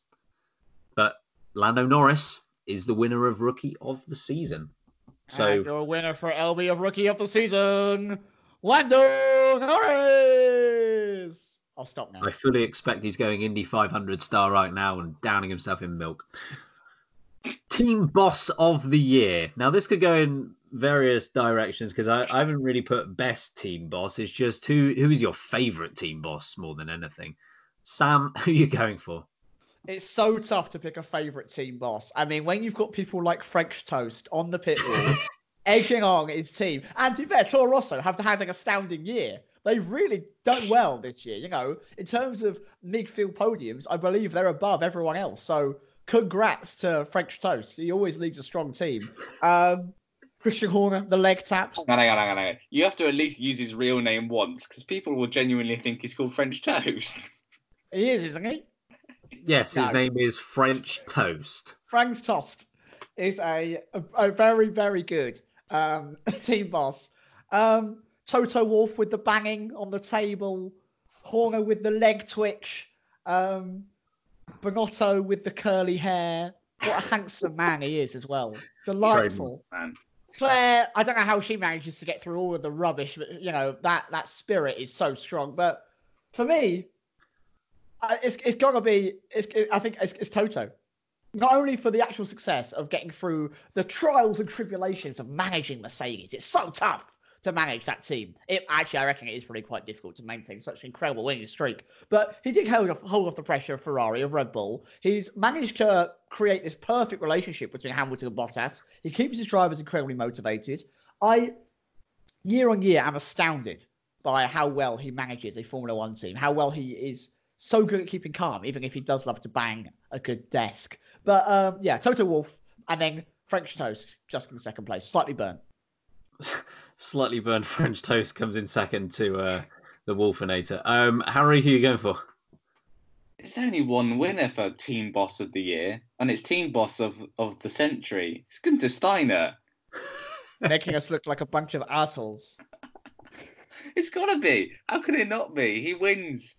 But 0.94 1.14
Lando 1.54 1.86
Norris 1.86 2.40
is 2.66 2.84
the 2.84 2.92
winner 2.92 3.26
of 3.26 3.40
Rookie 3.40 3.74
of 3.80 4.04
the 4.06 4.16
Season. 4.16 4.68
So 5.28 5.46
and 5.46 5.64
your 5.64 5.84
winner 5.84 6.12
for 6.12 6.30
LB 6.30 6.70
of 6.70 6.80
Rookie 6.80 7.06
of 7.06 7.16
the 7.16 7.26
Season, 7.26 8.18
Lando 8.62 8.98
Norris. 9.58 11.38
I'll 11.78 11.86
stop 11.86 12.12
now. 12.12 12.20
I 12.22 12.30
fully 12.30 12.62
expect 12.62 13.02
he's 13.02 13.16
going 13.16 13.40
Indy 13.40 13.64
500 13.64 14.22
star 14.22 14.52
right 14.52 14.74
now 14.74 15.00
and 15.00 15.18
downing 15.22 15.48
himself 15.48 15.80
in 15.80 15.96
milk. 15.96 16.22
Team 17.70 18.06
Boss 18.06 18.50
of 18.50 18.90
the 18.90 18.98
Year. 18.98 19.50
Now, 19.56 19.70
this 19.70 19.86
could 19.86 20.00
go 20.00 20.14
in 20.14 20.54
various 20.72 21.28
directions 21.28 21.92
because 21.92 22.08
I, 22.08 22.26
I, 22.30 22.38
haven't 22.38 22.62
really 22.62 22.82
put 22.82 23.16
best 23.16 23.56
team 23.56 23.88
boss. 23.88 24.18
It's 24.18 24.32
just 24.32 24.64
who 24.64 24.94
who 24.96 25.10
is 25.10 25.20
your 25.20 25.34
favorite 25.34 25.96
team 25.96 26.22
boss 26.22 26.56
more 26.56 26.74
than 26.74 26.88
anything. 26.88 27.36
Sam, 27.84 28.32
who 28.38 28.50
are 28.50 28.54
you 28.54 28.66
going 28.66 28.98
for? 28.98 29.26
It's 29.86 30.08
so 30.08 30.38
tough 30.38 30.70
to 30.70 30.78
pick 30.78 30.96
a 30.96 31.02
favorite 31.02 31.50
team 31.50 31.78
boss. 31.78 32.12
I 32.14 32.24
mean, 32.24 32.44
when 32.44 32.62
you've 32.62 32.74
got 32.74 32.92
people 32.92 33.22
like 33.22 33.42
French 33.42 33.84
Toast 33.84 34.28
on 34.30 34.50
the 34.50 34.58
pit 34.58 34.78
wall, 34.86 35.14
egging 35.66 36.04
on 36.04 36.28
his 36.28 36.50
team, 36.50 36.82
and 36.96 37.16
to 37.16 37.22
be 37.22 37.28
fair, 37.28 37.44
Toro 37.44 37.66
Rosso 37.66 38.00
have 38.00 38.18
had 38.18 38.40
an 38.42 38.50
astounding 38.50 39.04
year. 39.04 39.40
They've 39.64 39.86
really 39.86 40.24
done 40.44 40.68
well 40.68 40.98
this 40.98 41.26
year. 41.26 41.36
You 41.36 41.48
know, 41.48 41.76
in 41.98 42.06
terms 42.06 42.42
of 42.42 42.60
midfield 42.84 43.34
podiums, 43.34 43.84
I 43.90 43.96
believe 43.96 44.32
they're 44.32 44.46
above 44.46 44.82
everyone 44.82 45.16
else. 45.16 45.42
So 45.42 45.76
congrats 46.06 46.76
to 46.76 47.04
French 47.06 47.40
Toast. 47.40 47.76
He 47.76 47.92
always 47.92 48.18
leads 48.18 48.38
a 48.38 48.42
strong 48.42 48.72
team. 48.72 49.08
Um, 49.42 49.92
Christian 50.40 50.70
Horner, 50.70 51.06
the 51.08 51.16
leg 51.16 51.44
taps. 51.44 51.78
Hang 51.78 51.88
on, 51.88 51.98
hang 51.98 52.10
on, 52.10 52.36
hang 52.36 52.48
on. 52.48 52.56
You 52.70 52.84
have 52.84 52.96
to 52.96 53.06
at 53.06 53.14
least 53.14 53.38
use 53.38 53.58
his 53.58 53.74
real 53.74 54.00
name 54.00 54.28
once 54.28 54.66
because 54.66 54.82
people 54.82 55.14
will 55.14 55.28
genuinely 55.28 55.76
think 55.76 56.02
he's 56.02 56.14
called 56.14 56.34
French 56.34 56.62
Toast. 56.62 57.16
He 57.94 58.08
is, 58.08 58.24
isn't 58.24 58.46
he? 58.46 58.64
Yes, 59.44 59.74
his 59.74 59.90
name 59.90 60.16
is 60.16 60.38
French 60.38 61.02
Toast. 61.06 61.74
French 61.84 62.22
Toast 62.22 62.64
is 63.18 63.38
a, 63.38 63.82
a, 63.92 64.02
a 64.14 64.32
very, 64.32 64.68
very 64.68 65.02
good 65.02 65.38
um, 65.70 66.16
team 66.42 66.70
boss. 66.70 67.10
Um, 67.50 68.02
Toto 68.26 68.64
Wolff 68.64 68.96
with 68.96 69.10
the 69.10 69.18
banging 69.18 69.72
on 69.76 69.90
the 69.90 70.00
table, 70.00 70.72
Horner 71.22 71.60
with 71.60 71.82
the 71.82 71.90
leg 71.90 72.28
twitch, 72.28 72.88
um, 73.26 73.84
Binotto 74.60 75.22
with 75.22 75.44
the 75.44 75.50
curly 75.50 75.96
hair. 75.96 76.54
What 76.84 77.04
a 77.04 77.08
handsome 77.08 77.56
man 77.56 77.82
he 77.82 78.00
is 78.00 78.14
as 78.14 78.26
well. 78.26 78.56
Delightful. 78.86 79.64
Man. 79.72 79.94
Claire, 80.36 80.88
I 80.94 81.02
don't 81.02 81.16
know 81.16 81.22
how 81.22 81.40
she 81.40 81.56
manages 81.56 81.98
to 81.98 82.04
get 82.04 82.22
through 82.22 82.38
all 82.38 82.54
of 82.54 82.62
the 82.62 82.70
rubbish, 82.70 83.16
but 83.16 83.40
you 83.40 83.52
know 83.52 83.76
that 83.82 84.06
that 84.10 84.28
spirit 84.28 84.78
is 84.78 84.92
so 84.92 85.14
strong. 85.14 85.54
But 85.54 85.84
for 86.32 86.44
me, 86.44 86.86
it's 88.22 88.36
it's 88.44 88.56
gotta 88.56 88.80
be. 88.80 89.14
It's, 89.30 89.46
it, 89.54 89.68
I 89.70 89.78
think 89.78 89.96
it's, 90.00 90.12
it's 90.14 90.30
Toto. 90.30 90.70
Not 91.34 91.54
only 91.54 91.76
for 91.76 91.90
the 91.90 92.00
actual 92.00 92.24
success 92.24 92.72
of 92.72 92.90
getting 92.90 93.10
through 93.10 93.52
the 93.74 93.84
trials 93.84 94.40
and 94.40 94.48
tribulations 94.48 95.20
of 95.20 95.28
managing 95.28 95.80
Mercedes, 95.80 96.34
it's 96.34 96.44
so 96.44 96.70
tough 96.70 97.11
to 97.42 97.52
manage 97.52 97.84
that 97.86 98.02
team. 98.02 98.34
It 98.48 98.64
actually, 98.68 99.00
I 99.00 99.06
reckon, 99.06 99.28
it 99.28 99.32
is 99.32 99.44
probably 99.44 99.62
quite 99.62 99.86
difficult 99.86 100.16
to 100.16 100.22
maintain 100.22 100.60
such 100.60 100.80
an 100.80 100.86
incredible 100.86 101.24
winning 101.24 101.46
streak. 101.46 101.84
But 102.08 102.38
he 102.44 102.52
did 102.52 102.68
hold 102.68 102.90
off, 102.90 103.00
hold 103.02 103.28
off 103.28 103.36
the 103.36 103.42
pressure 103.42 103.74
of 103.74 103.82
Ferrari, 103.82 104.22
of 104.22 104.32
Red 104.32 104.52
Bull. 104.52 104.84
He's 105.00 105.30
managed 105.36 105.78
to 105.78 106.12
create 106.30 106.62
this 106.62 106.74
perfect 106.74 107.20
relationship 107.20 107.72
between 107.72 107.92
Hamilton 107.92 108.28
and 108.28 108.36
Bottas. 108.36 108.82
He 109.02 109.10
keeps 109.10 109.38
his 109.38 109.46
drivers 109.46 109.80
incredibly 109.80 110.14
motivated. 110.14 110.84
I, 111.20 111.54
year 112.44 112.70
on 112.70 112.82
year, 112.82 113.02
am 113.02 113.16
astounded 113.16 113.84
by 114.22 114.46
how 114.46 114.68
well 114.68 114.96
he 114.96 115.10
manages 115.10 115.56
a 115.58 115.62
Formula 115.64 115.98
One 115.98 116.14
team, 116.14 116.36
how 116.36 116.52
well 116.52 116.70
he 116.70 116.92
is 116.92 117.30
so 117.56 117.84
good 117.84 118.00
at 118.00 118.06
keeping 118.06 118.32
calm, 118.32 118.64
even 118.64 118.84
if 118.84 118.94
he 118.94 119.00
does 119.00 119.26
love 119.26 119.40
to 119.40 119.48
bang 119.48 119.90
a 120.10 120.18
good 120.18 120.48
desk. 120.50 120.98
But 121.24 121.48
um, 121.48 121.78
yeah, 121.80 121.98
Toto 121.98 122.24
Wolff 122.24 122.56
and 122.88 123.00
then 123.00 123.24
French 123.48 123.76
Toast 123.76 124.16
just 124.28 124.52
in 124.52 124.58
second 124.58 124.84
place, 124.84 125.04
slightly 125.04 125.32
burnt. 125.32 125.60
slightly 126.96 127.40
burned 127.40 127.66
French 127.66 128.02
toast 128.02 128.34
comes 128.34 128.56
in 128.56 128.66
second 128.66 129.12
to 129.12 129.38
uh, 129.38 129.62
the 130.06 130.14
Wolfinator. 130.14 130.80
Um, 130.84 131.22
Harry, 131.26 131.60
who 131.60 131.70
are 131.70 131.72
you 131.72 131.82
going 131.82 131.98
for? 131.98 132.16
It's 133.38 133.58
only 133.58 133.82
one 133.82 134.18
winner 134.18 134.48
for 134.48 134.70
Team 134.70 135.10
Boss 135.10 135.40
of 135.40 135.52
the 135.52 135.62
Year, 135.62 136.00
and 136.20 136.30
it's 136.30 136.42
Team 136.42 136.70
Boss 136.70 137.00
of, 137.00 137.14
of 137.38 137.58
the 137.60 137.70
Century. 137.70 138.44
It's 138.48 138.60
Gunther 138.60 138.88
Steiner. 138.88 139.54
Making 140.60 140.94
us 140.94 141.10
look 141.10 141.26
like 141.26 141.40
a 141.40 141.46
bunch 141.46 141.74
of 141.74 141.82
assholes. 141.90 142.56
it's 143.96 144.10
got 144.10 144.26
to 144.26 144.38
be. 144.38 144.72
How 144.88 145.02
can 145.02 145.16
it 145.16 145.28
not 145.28 145.56
be? 145.56 145.82
He 145.82 145.94
wins. 145.94 146.54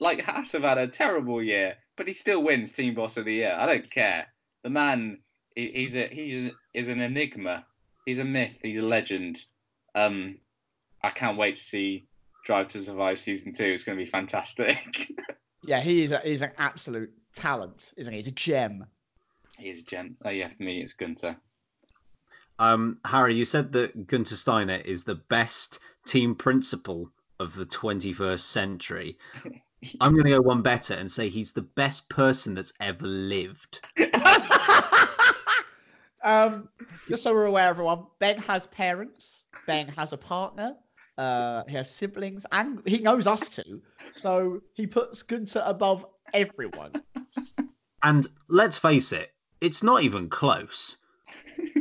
Like 0.00 0.22
Haas 0.22 0.50
have 0.52 0.62
had 0.62 0.78
a 0.78 0.88
terrible 0.88 1.40
year, 1.40 1.76
but 1.96 2.08
he 2.08 2.14
still 2.14 2.42
wins 2.42 2.72
Team 2.72 2.94
Boss 2.94 3.16
of 3.16 3.26
the 3.26 3.34
Year. 3.34 3.56
I 3.56 3.66
don't 3.66 3.88
care. 3.88 4.26
The 4.64 4.70
man, 4.70 5.18
he, 5.54 5.70
he's 5.72 5.94
a 5.94 6.08
he's 6.08 6.50
is 6.72 6.88
an 6.88 7.00
enigma. 7.00 7.64
He's 8.06 8.18
a 8.18 8.24
myth. 8.24 8.56
He's 8.62 8.78
a 8.78 8.82
legend. 8.82 9.42
Um, 9.94 10.38
I 11.02 11.10
can't 11.10 11.38
wait 11.38 11.56
to 11.56 11.62
see 11.62 12.06
Drive 12.44 12.68
to 12.68 12.82
Survive 12.82 13.18
season 13.18 13.52
two. 13.52 13.64
It's 13.64 13.84
going 13.84 13.98
to 13.98 14.04
be 14.04 14.10
fantastic. 14.10 15.10
yeah, 15.62 15.80
he 15.80 16.02
is. 16.04 16.12
A, 16.12 16.20
he's 16.20 16.42
an 16.42 16.52
absolute 16.58 17.12
talent, 17.34 17.92
isn't 17.96 18.12
he? 18.12 18.18
He's 18.18 18.28
a 18.28 18.32
gem. 18.32 18.86
He 19.58 19.70
is 19.70 19.80
a 19.80 19.82
gem. 19.82 20.16
Oh 20.24 20.30
yeah, 20.30 20.48
for 20.48 20.62
me, 20.62 20.82
it's 20.82 20.92
Gunter. 20.92 21.36
Um, 22.58 22.98
Harry, 23.04 23.34
you 23.34 23.44
said 23.44 23.72
that 23.72 24.06
Gunter 24.06 24.36
Steiner 24.36 24.76
is 24.76 25.04
the 25.04 25.16
best 25.16 25.80
team 26.06 26.34
principal 26.34 27.10
of 27.40 27.54
the 27.54 27.66
21st 27.66 28.40
century. 28.40 29.18
I'm 30.00 30.12
going 30.12 30.24
to 30.24 30.30
go 30.30 30.40
one 30.40 30.62
better 30.62 30.94
and 30.94 31.10
say 31.10 31.28
he's 31.28 31.52
the 31.52 31.62
best 31.62 32.08
person 32.08 32.54
that's 32.54 32.72
ever 32.80 33.06
lived. 33.06 33.86
um, 36.24 36.68
just 37.08 37.22
so 37.22 37.32
we're 37.32 37.44
aware, 37.44 37.68
everyone, 37.68 38.06
Ben 38.18 38.38
has 38.38 38.66
parents. 38.66 39.44
Ben 39.66 39.88
has 39.88 40.12
a 40.12 40.16
partner. 40.16 40.76
Uh, 41.16 41.62
he 41.68 41.76
has 41.76 41.90
siblings, 41.90 42.44
and 42.50 42.82
he 42.86 42.98
knows 42.98 43.26
us 43.26 43.48
too. 43.48 43.82
So 44.12 44.62
he 44.72 44.86
puts 44.86 45.22
Gunter 45.22 45.62
above 45.64 46.04
everyone. 46.32 46.92
And 48.02 48.26
let's 48.48 48.76
face 48.76 49.12
it, 49.12 49.32
it's 49.60 49.82
not 49.82 50.02
even 50.02 50.28
close. 50.28 50.96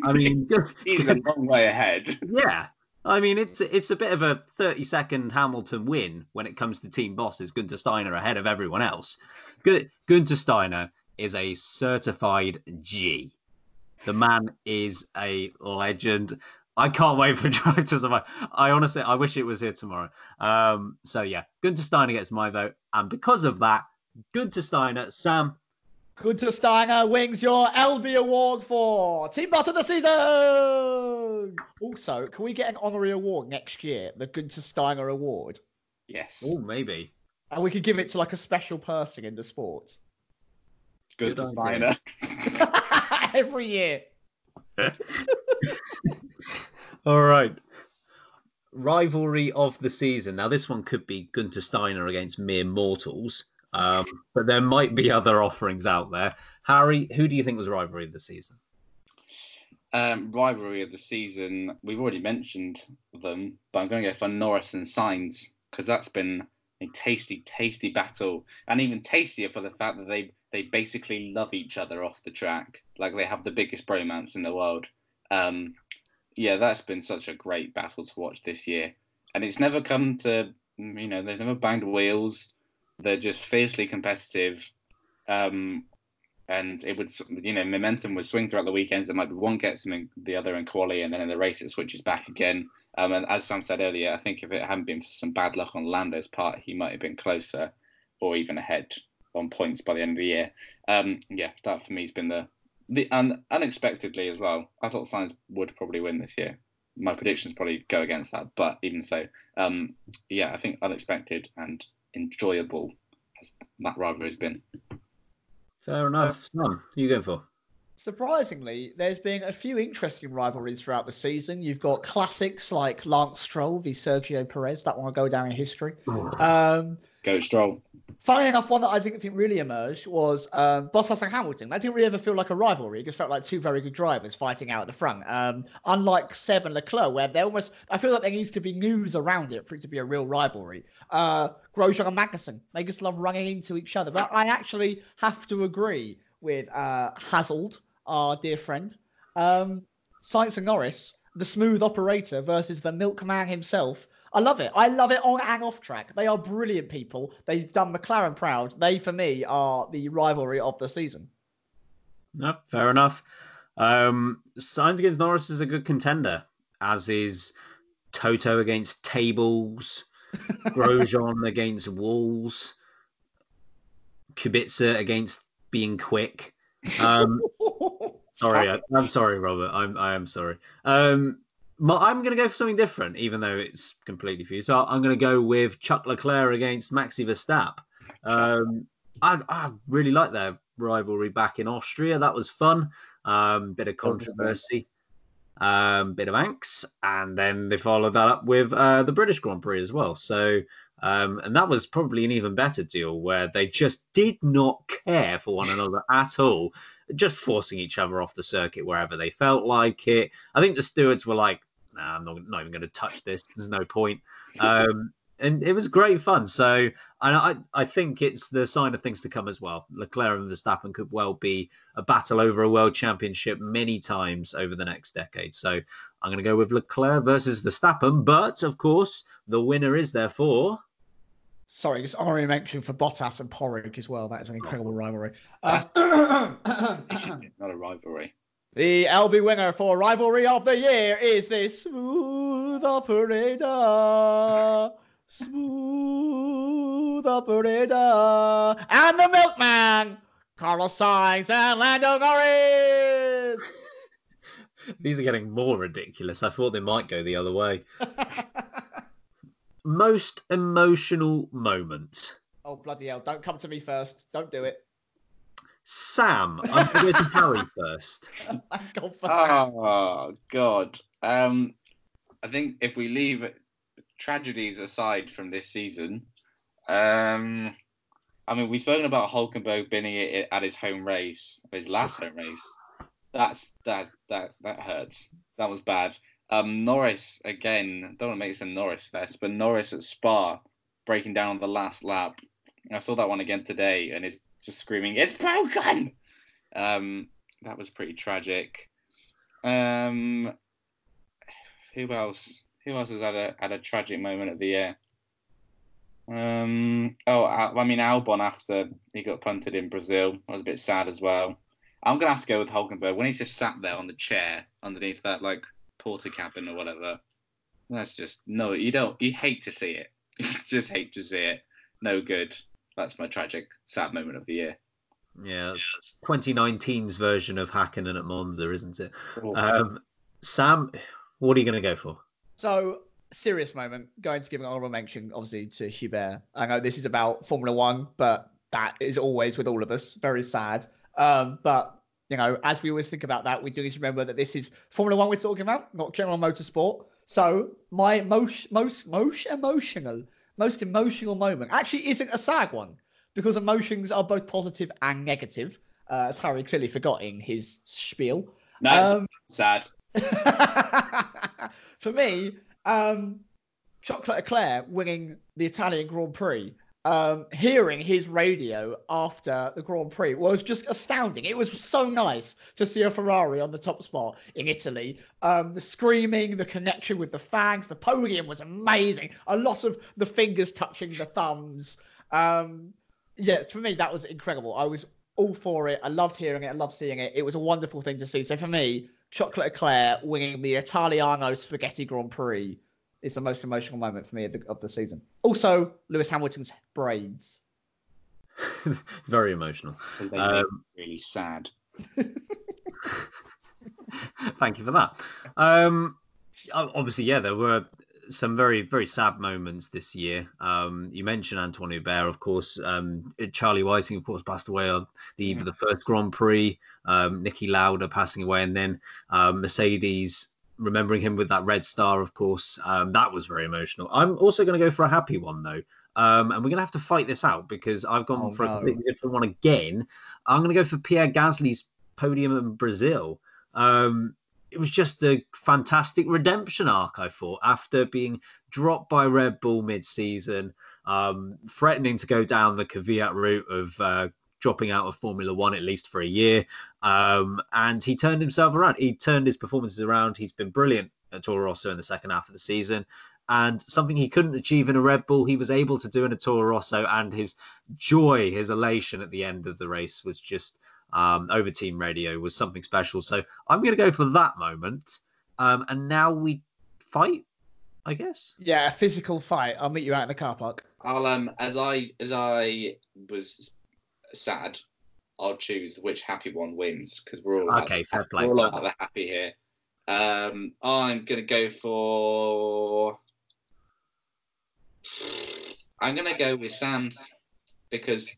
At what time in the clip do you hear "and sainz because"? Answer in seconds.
64.74-65.86